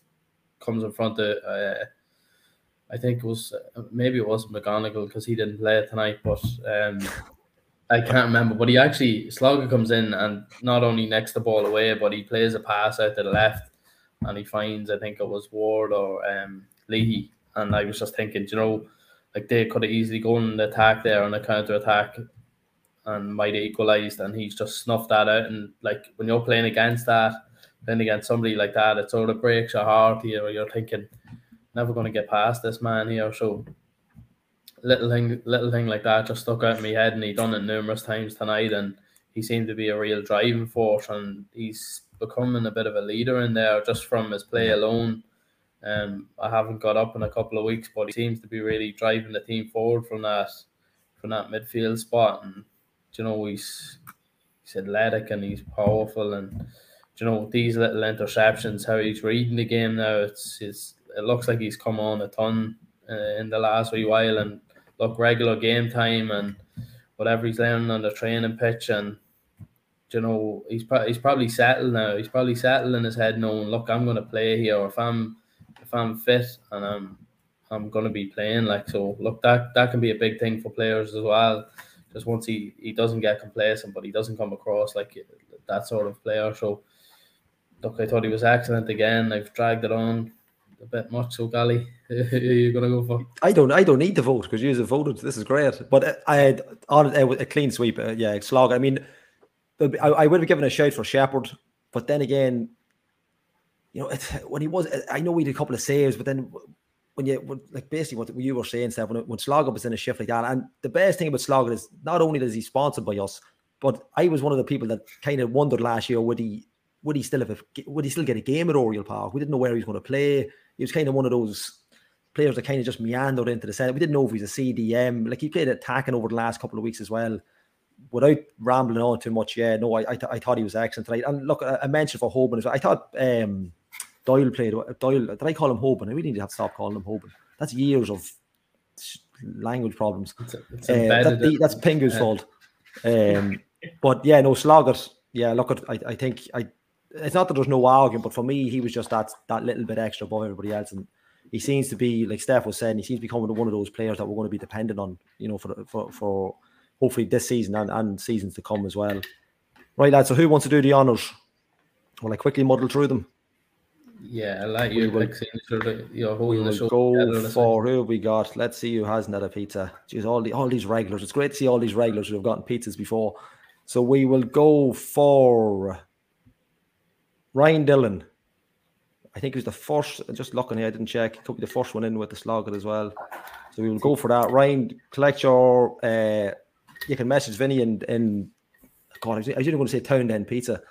comes 0.59 0.83
in 0.83 0.91
front 0.91 1.19
of. 1.19 1.37
Uh, 1.43 1.85
I 2.91 2.97
think 2.97 3.19
it 3.19 3.23
was 3.23 3.53
maybe 3.91 4.17
it 4.17 4.27
wasn't 4.27 4.53
McGonigle 4.53 5.07
because 5.07 5.25
he 5.25 5.35
didn't 5.35 5.59
play 5.59 5.85
tonight, 5.85 6.19
but 6.23 6.43
um, 6.67 6.99
I 7.89 8.01
can't 8.01 8.27
remember. 8.27 8.55
But 8.55 8.69
he 8.69 8.77
actually 8.77 9.31
Slogger 9.31 9.67
comes 9.67 9.91
in 9.91 10.13
and 10.13 10.45
not 10.61 10.83
only 10.83 11.07
next 11.07 11.33
the 11.33 11.39
ball 11.39 11.65
away, 11.65 11.93
but 11.95 12.13
he 12.13 12.23
plays 12.23 12.53
a 12.53 12.59
pass 12.59 12.99
out 12.99 13.15
to 13.15 13.23
the 13.23 13.29
left, 13.29 13.71
and 14.25 14.37
he 14.37 14.43
finds 14.43 14.89
I 14.89 14.99
think 14.99 15.19
it 15.19 15.27
was 15.27 15.51
Ward 15.51 15.91
or 15.91 16.25
um, 16.29 16.65
Leahy, 16.87 17.31
and 17.55 17.75
I 17.75 17.83
was 17.85 17.99
just 17.99 18.15
thinking, 18.15 18.47
you 18.49 18.57
know, 18.57 18.85
like 19.33 19.47
they 19.47 19.65
could 19.65 19.83
have 19.83 19.91
easily 19.91 20.19
gone 20.19 20.51
on 20.51 20.57
the 20.57 20.69
attack 20.69 21.03
there 21.03 21.23
on 21.23 21.31
the 21.31 21.39
counter 21.39 21.75
attack, 21.75 22.15
and 23.05 23.35
might 23.35 23.55
have 23.55 23.63
equalised, 23.63 24.19
and 24.19 24.35
he's 24.35 24.55
just 24.55 24.83
snuffed 24.83 25.09
that 25.09 25.27
out. 25.27 25.45
And 25.45 25.73
like 25.81 26.05
when 26.17 26.27
you're 26.27 26.41
playing 26.41 26.65
against 26.65 27.07
that, 27.07 27.33
playing 27.85 28.01
against 28.01 28.27
somebody 28.27 28.55
like 28.55 28.75
that, 28.75 28.97
it 28.97 29.09
sort 29.09 29.31
of 29.31 29.41
breaks 29.41 29.73
your 29.73 29.83
heart. 29.83 30.23
Know, 30.23 30.47
you're 30.47 30.69
thinking 30.69 31.07
never 31.75 31.93
going 31.93 32.05
to 32.05 32.11
get 32.11 32.29
past 32.29 32.61
this 32.61 32.81
man 32.81 33.09
here. 33.09 33.33
So 33.33 33.65
little 34.83 35.09
thing, 35.09 35.41
little 35.45 35.71
thing 35.71 35.87
like 35.87 36.03
that 36.03 36.27
just 36.27 36.41
stuck 36.41 36.63
out 36.63 36.77
in 36.77 36.83
my 36.83 36.89
head, 36.89 37.13
and 37.13 37.23
he 37.23 37.33
done 37.33 37.53
it 37.53 37.63
numerous 37.63 38.03
times 38.03 38.35
tonight, 38.35 38.73
and 38.73 38.95
he 39.33 39.41
seemed 39.41 39.67
to 39.67 39.75
be 39.75 39.89
a 39.89 39.99
real 39.99 40.21
driving 40.21 40.67
force, 40.67 41.09
and 41.09 41.45
he's 41.53 42.01
becoming 42.19 42.65
a 42.65 42.71
bit 42.71 42.87
of 42.87 42.95
a 42.95 43.01
leader 43.01 43.41
in 43.41 43.53
there 43.53 43.81
just 43.83 44.05
from 44.05 44.31
his 44.31 44.43
play 44.43 44.69
alone. 44.69 45.23
Um, 45.83 46.27
I 46.37 46.49
haven't 46.49 46.81
got 46.81 46.97
up 46.97 47.15
in 47.15 47.23
a 47.23 47.29
couple 47.29 47.57
of 47.57 47.65
weeks, 47.65 47.89
but 47.95 48.07
he 48.07 48.11
seems 48.11 48.41
to 48.41 48.47
be 48.47 48.59
really 48.59 48.91
driving 48.91 49.31
the 49.31 49.39
team 49.39 49.69
forward 49.69 50.07
from 50.07 50.21
that 50.23 50.49
from 51.15 51.29
that 51.31 51.49
midfield 51.49 51.97
spot, 51.99 52.43
and 52.43 52.63
you 53.13 53.23
know 53.23 53.45
he's 53.45 53.99
he's 54.63 54.75
athletic 54.75 55.31
and 55.31 55.43
he's 55.43 55.61
powerful 55.75 56.33
and 56.33 56.67
you 57.19 57.25
know 57.25 57.49
these 57.51 57.77
little 57.77 58.01
interceptions, 58.01 58.87
how 58.87 58.97
he's 58.97 59.23
reading 59.23 59.55
the 59.55 59.65
game 59.65 59.95
now. 59.95 60.17
It's, 60.17 60.57
it's 60.61 60.95
it 61.17 61.23
looks 61.23 61.47
like 61.47 61.59
he's 61.59 61.77
come 61.77 61.99
on 61.99 62.21
a 62.21 62.27
ton 62.27 62.77
uh, 63.09 63.35
in 63.39 63.49
the 63.49 63.59
last 63.59 63.91
wee 63.91 64.05
while, 64.05 64.37
and 64.37 64.61
look 64.99 65.17
regular 65.17 65.55
game 65.55 65.89
time 65.89 66.31
and 66.31 66.55
whatever 67.15 67.47
he's 67.47 67.59
learning 67.59 67.91
on 67.91 68.01
the 68.01 68.11
training 68.11 68.57
pitch, 68.57 68.89
and 68.89 69.17
you 70.11 70.21
know 70.21 70.63
he's 70.69 70.83
pro- 70.83 71.07
he's 71.07 71.17
probably 71.17 71.49
settled 71.49 71.93
now. 71.93 72.17
He's 72.17 72.27
probably 72.27 72.55
settled 72.55 72.95
in 72.95 73.03
his 73.03 73.15
head, 73.15 73.39
knowing 73.39 73.67
look, 73.67 73.89
I'm 73.89 74.05
going 74.05 74.15
to 74.15 74.21
play 74.21 74.57
here. 74.57 74.85
If 74.85 74.97
I'm 74.97 75.37
if 75.81 75.93
I'm 75.93 76.17
fit 76.17 76.45
and 76.71 76.85
I'm 76.85 77.17
I'm 77.71 77.89
going 77.89 78.05
to 78.05 78.11
be 78.11 78.27
playing, 78.27 78.65
like 78.65 78.89
so. 78.89 79.15
Look, 79.19 79.41
that 79.43 79.73
that 79.75 79.91
can 79.91 79.99
be 79.99 80.11
a 80.11 80.15
big 80.15 80.39
thing 80.39 80.61
for 80.61 80.69
players 80.69 81.13
as 81.15 81.21
well. 81.21 81.67
Just 82.13 82.25
once 82.25 82.45
he 82.45 82.73
he 82.79 82.91
doesn't 82.91 83.21
get 83.21 83.39
complacent, 83.39 83.93
but 83.93 84.05
he 84.05 84.11
doesn't 84.11 84.37
come 84.37 84.53
across 84.53 84.95
like 84.95 85.15
that 85.67 85.87
sort 85.87 86.07
of 86.07 86.21
player. 86.23 86.53
So 86.55 86.81
look, 87.83 87.99
I 87.99 88.05
thought 88.05 88.23
he 88.23 88.29
was 88.29 88.43
excellent 88.43 88.89
again. 88.89 89.31
I've 89.31 89.53
dragged 89.53 89.85
it 89.85 89.91
on 89.91 90.31
a 90.81 90.85
bit 90.85 91.11
much. 91.11 91.35
So, 91.35 91.47
Gally, 91.47 91.87
who 92.07 92.15
are 92.15 92.37
you 92.37 92.73
gonna 92.73 92.89
go 92.89 93.03
for? 93.03 93.25
I 93.41 93.51
don't. 93.51 93.71
I 93.71 93.83
don't 93.83 93.99
need 93.99 94.15
to 94.15 94.21
vote 94.21 94.43
because 94.43 94.61
you 94.61 94.75
have 94.75 94.87
voted. 94.87 95.17
This 95.17 95.37
is 95.37 95.43
great. 95.43 95.81
But 95.89 96.03
uh, 96.03 96.13
I 96.27 96.37
had 96.37 96.61
on 96.87 97.15
uh, 97.15 97.27
a 97.27 97.45
clean 97.45 97.71
sweep. 97.71 97.99
Uh, 97.99 98.11
yeah, 98.11 98.39
slog. 98.39 98.71
I 98.71 98.77
mean, 98.77 99.05
I, 100.01 100.27
would 100.27 100.41
have 100.41 100.47
given 100.47 100.63
a 100.63 100.69
shout 100.69 100.93
for 100.93 101.03
Shepperd, 101.03 101.51
but 101.91 102.07
then 102.07 102.21
again, 102.21 102.69
you 103.93 104.01
know, 104.01 104.09
when 104.47 104.61
he 104.61 104.67
was, 104.67 104.87
uh, 104.87 105.01
I 105.09 105.21
know 105.21 105.37
he 105.37 105.45
did 105.45 105.55
a 105.55 105.57
couple 105.57 105.75
of 105.75 105.81
saves, 105.81 106.15
but 106.15 106.25
then 106.25 106.51
when 107.15 107.25
you 107.25 107.39
when, 107.41 107.61
like 107.71 107.89
basically 107.89 108.17
what 108.17 108.35
you 108.37 108.55
were 108.55 108.63
saying, 108.63 108.91
Steph, 108.91 109.09
when, 109.09 109.25
when 109.25 109.39
Sláinte 109.39 109.71
was 109.71 109.85
in 109.85 109.93
a 109.93 109.97
shift 109.97 110.19
like 110.19 110.29
that, 110.29 110.45
and 110.45 110.63
the 110.81 110.89
best 110.89 111.19
thing 111.19 111.29
about 111.29 111.41
Sláinte 111.41 111.73
is 111.73 111.89
not 112.03 112.21
only 112.21 112.39
is 112.39 112.53
he 112.53 112.61
sponsored 112.61 113.05
by 113.05 113.17
us, 113.17 113.41
but 113.79 114.07
I 114.15 114.27
was 114.27 114.41
one 114.41 114.51
of 114.51 114.57
the 114.57 114.63
people 114.63 114.87
that 114.89 115.01
kind 115.21 115.41
of 115.41 115.51
wondered 115.51 115.81
last 115.81 116.09
year 116.09 116.21
would 116.21 116.39
he 116.39 116.67
would 117.03 117.15
he 117.15 117.23
still 117.23 117.39
have 117.39 117.49
a, 117.49 117.57
would 117.87 118.05
he 118.05 118.11
still 118.11 118.25
get 118.25 118.37
a 118.37 118.41
game 118.41 118.69
at 118.69 118.75
Oriel 118.75 119.03
Park? 119.03 119.33
We 119.33 119.39
didn't 119.39 119.51
know 119.51 119.57
where 119.57 119.71
he 119.71 119.75
was 119.75 119.85
going 119.85 119.95
to 119.95 120.01
play. 120.01 120.49
He 120.79 120.83
was 120.83 120.93
kind 120.93 121.09
of 121.09 121.13
one 121.13 121.25
of 121.25 121.31
those 121.31 121.79
players 122.33 122.55
that 122.55 122.63
kind 122.63 122.79
of 122.79 122.85
just 122.85 123.01
meandered 123.01 123.49
into 123.49 123.67
the 123.67 123.73
set. 123.73 123.93
We 123.93 123.99
didn't 123.99 124.13
know 124.13 124.25
if 124.25 124.31
he's 124.31 124.43
a 124.43 124.45
CDM. 124.45 125.29
Like 125.29 125.41
he 125.41 125.49
played 125.49 125.67
attacking 125.67 126.15
over 126.15 126.29
the 126.29 126.35
last 126.35 126.61
couple 126.61 126.79
of 126.79 126.83
weeks 126.83 127.01
as 127.01 127.09
well. 127.09 127.37
Without 128.11 128.37
rambling 128.59 129.01
on 129.01 129.19
too 129.19 129.29
much, 129.29 129.57
yeah, 129.57 129.75
no, 129.75 129.93
I 129.95 129.99
I, 130.11 130.15
th- 130.15 130.31
I 130.31 130.39
thought 130.39 130.57
he 130.57 130.63
was 130.63 130.73
excellent 130.73 131.07
tonight. 131.07 131.25
And 131.27 131.45
look, 131.45 131.61
I, 131.61 131.85
mentioned 131.87 132.21
for 132.21 132.31
Hoban 132.31 132.59
as 132.59 132.63
well. 132.63 132.73
I 132.73 132.77
thought 132.77 133.09
um, 133.19 133.73
Doyle 134.23 134.51
played. 134.51 134.73
Doyle, 135.01 135.25
did 135.25 135.43
I 135.43 135.51
call 135.51 135.69
him 135.69 135.79
Hoban? 135.79 136.03
I 136.07 136.13
really 136.13 136.29
need 136.29 136.35
to 136.35 136.39
have 136.39 136.49
to 136.49 136.55
stop 136.55 136.75
calling 136.75 136.95
him 136.95 137.03
Hoban. 137.03 137.29
That's 137.59 137.73
years 137.73 138.09
of 138.09 138.25
language 139.57 139.97
problems. 139.97 140.33
It's, 140.39 140.55
it's 140.71 140.89
uh, 140.89 140.93
that, 140.93 141.57
that's 141.59 141.75
Pingu's 141.75 142.17
fault. 142.17 142.45
Um, 143.03 143.59
but 144.01 144.23
yeah, 144.23 144.39
no, 144.39 144.53
Slogger. 144.53 145.09
Yeah, 145.33 145.51
look, 145.51 145.71
at, 145.71 145.83
I, 145.89 145.99
I 146.07 146.15
think 146.15 146.47
I 146.53 146.67
it's 147.11 147.35
not 147.35 147.47
that 147.47 147.53
there's 147.55 147.67
no 147.67 147.85
argument, 147.85 148.23
but 148.23 148.33
for 148.33 148.43
me, 148.43 148.69
he 148.69 148.81
was 148.81 148.93
just 148.93 149.09
that 149.09 149.31
that 149.47 149.63
little 149.65 149.85
bit 149.85 149.97
extra 149.97 150.25
above 150.25 150.43
everybody 150.43 150.73
else, 150.73 150.91
and 150.91 151.07
he 151.51 151.59
seems 151.59 151.87
to 151.89 151.95
be 151.95 152.25
like 152.25 152.41
Steph 152.41 152.65
was 152.65 152.77
saying, 152.77 152.97
he 152.97 153.03
seems 153.03 153.17
to 153.17 153.21
be 153.21 153.27
becoming 153.27 153.53
one 153.53 153.67
of 153.67 153.73
those 153.73 153.89
players 153.89 154.17
that 154.17 154.25
we're 154.25 154.35
going 154.35 154.47
to 154.47 154.51
be 154.51 154.57
dependent 154.57 154.99
on, 154.99 155.17
you 155.37 155.47
know, 155.47 155.57
for 155.57 155.75
for 155.87 156.11
for 156.11 156.55
hopefully 156.99 157.25
this 157.25 157.47
season 157.47 157.75
and, 157.75 157.89
and 157.89 158.21
seasons 158.21 158.53
to 158.55 158.61
come 158.61 158.85
as 158.85 158.95
well. 158.95 159.21
Right, 159.97 160.13
lads. 160.13 160.29
So 160.29 160.35
who 160.35 160.47
wants 160.49 160.63
to 160.63 160.69
do 160.69 160.81
the 160.81 160.93
honors? 160.93 161.31
Well, 162.21 162.33
I 162.33 162.37
quickly 162.37 162.63
muddle 162.63 162.87
through 162.87 163.07
them? 163.07 163.27
Yeah, 164.21 164.59
I 164.63 164.65
like 164.65 164.91
you. 164.91 165.09
We 165.11 165.29
you're 166.13 166.35
holding 166.35 166.65
the 166.65 166.75
show. 166.75 166.89
Go 166.89 167.49
for 167.49 167.85
who 167.85 168.03
we 168.03 168.17
got. 168.17 168.55
Let's 168.57 168.77
see 168.77 168.95
who 168.97 169.05
hasn't 169.05 169.33
had 169.33 169.43
a 169.43 169.49
pizza. 169.49 169.93
Jeez, 170.09 170.25
all 170.25 170.41
the 170.41 170.51
all 170.51 170.67
these 170.67 170.85
regulars. 170.85 171.23
It's 171.23 171.31
great 171.31 171.51
to 171.51 171.57
see 171.57 171.67
all 171.67 171.79
these 171.79 171.95
regulars 171.95 172.27
who 172.27 172.35
have 172.35 172.43
gotten 172.43 172.63
pizzas 172.63 172.97
before. 172.97 173.35
So 173.85 174.01
we 174.01 174.25
will 174.25 174.43
go 174.43 174.91
for 174.91 175.99
Ryan 177.59 177.83
Dillon. 177.83 178.23
I 179.35 179.41
think 179.41 179.53
he 179.53 179.57
was 179.57 179.65
the 179.65 179.71
first, 179.73 180.21
just 180.33 180.53
looking 180.53 180.77
here, 180.77 180.87
I 180.87 180.91
didn't 180.91 181.07
check. 181.07 181.35
He 181.35 181.41
could 181.41 181.57
be 181.57 181.61
the 181.61 181.67
first 181.67 181.93
one 181.93 182.05
in 182.05 182.17
with 182.17 182.29
the 182.29 182.37
Slogger 182.37 182.73
as 182.73 182.85
well. 182.85 183.13
So 183.73 183.83
we 183.83 183.89
will 183.89 183.99
go 183.99 184.15
for 184.15 184.29
that. 184.29 184.49
Ryan, 184.49 184.97
collect 185.11 185.43
your, 185.43 185.97
uh, 186.03 186.51
you 187.09 187.17
can 187.17 187.27
message 187.27 187.57
Vinny 187.57 187.81
and, 187.81 188.01
and 188.03 188.49
God, 189.19 189.33
I 189.33 189.37
was, 189.39 189.49
I 189.49 189.57
was 189.57 189.67
going 189.67 189.85
to 189.85 189.91
say 189.91 189.99
Town 189.99 190.27
Den 190.27 190.45
Pizza. 190.45 190.81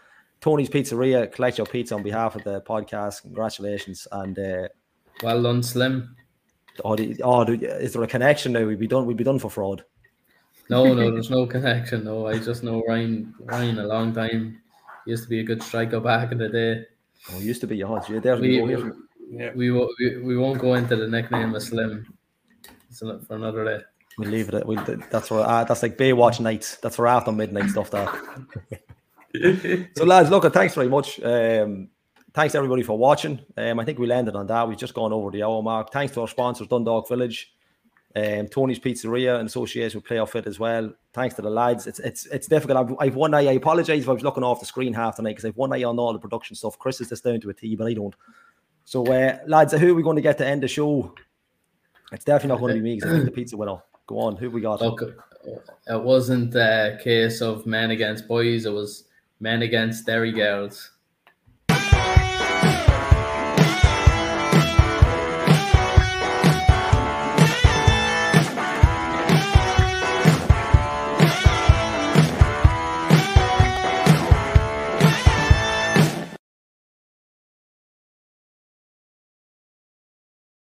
Tony's 0.42 0.68
Pizzeria, 0.68 1.32
collect 1.32 1.56
your 1.56 1.66
pizza 1.66 1.94
on 1.94 2.02
behalf 2.02 2.36
of 2.36 2.44
the 2.44 2.60
podcast. 2.60 3.22
Congratulations. 3.22 4.06
And 4.12 4.38
uh, 4.38 4.68
well 5.22 5.42
done, 5.42 5.62
Slim. 5.62 6.14
Oh, 6.84 6.96
oh, 7.24 7.42
is 7.44 7.94
there 7.94 8.02
a 8.02 8.06
connection 8.06 8.52
now? 8.52 8.66
We'd 8.66 8.78
be 8.78 8.86
done. 8.86 9.06
We'd 9.06 9.16
be 9.16 9.24
done 9.24 9.38
for 9.38 9.50
fraud. 9.50 9.84
No, 10.68 10.92
no, 10.92 11.10
there's 11.10 11.30
no 11.30 11.46
connection. 11.46 12.04
No, 12.04 12.26
I 12.26 12.38
just 12.38 12.62
know 12.62 12.84
Ryan. 12.86 13.34
Ryan 13.40 13.78
a 13.78 13.86
long 13.86 14.14
time 14.14 14.60
used 15.09 15.24
to 15.24 15.28
be 15.28 15.40
a 15.40 15.42
good 15.42 15.62
striker 15.62 16.00
back 16.00 16.32
in 16.32 16.38
the 16.38 16.48
day. 16.48 16.84
Oh, 17.32 17.38
used 17.38 17.61
to 17.62 17.66
be 17.66 17.76
yours. 17.76 18.04
Yeah, 18.09 18.20
there 18.20 18.36
we, 18.36 18.61
we, 18.61 18.76
yeah. 19.30 19.50
we, 19.54 19.70
we, 19.70 20.18
we 20.22 20.36
won't 20.36 20.61
go 20.61 20.74
into 20.74 20.96
the 20.96 21.09
nickname 21.09 21.54
of 21.54 21.62
Slim. 21.62 22.14
It's 22.90 23.00
for 23.00 23.36
another 23.36 23.64
day. 23.64 23.84
We'll 24.18 24.30
leave 24.30 24.48
it. 24.50 24.66
We'll, 24.66 24.84
that's 25.11 25.28
for 25.28 25.40
uh, 25.40 25.64
that's 25.64 25.82
like 25.82 25.96
Baywatch 25.96 26.40
nights. 26.40 26.76
That's 26.76 26.96
for 26.96 27.06
after 27.06 27.32
midnight 27.32 27.70
stuff. 27.70 27.90
That. 27.90 28.09
so 29.96 30.04
lads, 30.04 30.30
look, 30.30 30.52
thanks 30.52 30.74
very 30.74 30.88
much. 30.88 31.20
Um, 31.22 31.88
thanks 32.34 32.54
everybody 32.54 32.82
for 32.82 32.98
watching. 32.98 33.40
Um, 33.56 33.78
I 33.78 33.84
think 33.84 33.98
we 33.98 34.06
landed 34.06 34.34
on 34.34 34.46
that. 34.48 34.68
We've 34.68 34.76
just 34.76 34.94
gone 34.94 35.12
over 35.12 35.30
the 35.30 35.42
hour 35.44 35.62
mark. 35.62 35.92
Thanks 35.92 36.14
to 36.14 36.22
our 36.22 36.28
sponsors, 36.28 36.66
Dundalk 36.66 37.09
Village 37.09 37.52
um, 38.16 38.48
Tony's 38.48 38.78
Pizzeria 38.78 39.38
in 39.38 39.46
association 39.46 40.00
with 40.00 40.09
Playoff 40.09 40.30
Fit 40.30 40.46
as 40.46 40.59
well. 40.59 40.92
Thanks 41.12 41.34
to 41.36 41.42
the 41.42 41.50
lads. 41.50 41.86
It's 41.86 42.00
it's 42.00 42.26
it's 42.26 42.46
difficult. 42.46 42.78
I've, 42.78 42.96
I've 42.98 43.14
one 43.14 43.34
eye. 43.34 43.48
I 43.48 43.52
apologize 43.52 44.02
if 44.02 44.09
I 44.09 44.12
was 44.12 44.22
looking 44.22 44.42
off 44.42 44.61
the 44.61 44.66
screen 44.66 44.92
half 44.94 45.16
the 45.16 45.22
night 45.22 45.30
because 45.30 45.44
I've 45.44 45.56
one 45.56 45.72
eye 45.72 45.84
on 45.84 45.98
all 45.98 46.12
the 46.12 46.18
production 46.18 46.56
stuff. 46.56 46.78
Chris 46.78 47.00
is 47.00 47.11
just 47.11 47.24
down 47.24 47.40
to 47.40 47.50
a 47.50 47.54
T, 47.54 47.76
but 47.76 47.86
I 47.86 47.94
don't. 47.94 48.14
So, 48.84 49.06
uh, 49.12 49.38
lads, 49.46 49.74
who 49.74 49.92
are 49.92 49.94
we 49.94 50.02
going 50.02 50.16
to 50.16 50.22
get 50.22 50.38
to 50.38 50.46
end 50.46 50.62
the 50.62 50.68
show? 50.68 51.14
It's 52.11 52.24
definitely 52.24 52.48
not 52.48 52.61
going 52.61 52.74
to 52.74 52.80
be 52.80 52.88
me 52.88 52.94
because 52.94 53.11
I 53.11 53.14
think 53.14 53.26
the 53.26 53.30
pizza 53.30 53.56
winner. 53.56 53.76
Go 54.06 54.18
on, 54.20 54.36
who 54.36 54.50
we 54.50 54.62
got? 54.62 54.80
Look, 54.80 55.02
it 55.86 56.02
wasn't 56.02 56.54
a 56.54 56.98
case 57.04 57.42
of 57.42 57.66
men 57.66 57.90
against 57.90 58.26
boys. 58.26 58.64
It 58.64 58.72
was 58.72 59.04
men 59.40 59.61
against 59.61 60.06
Derry 60.06 60.32
girls. 60.32 60.92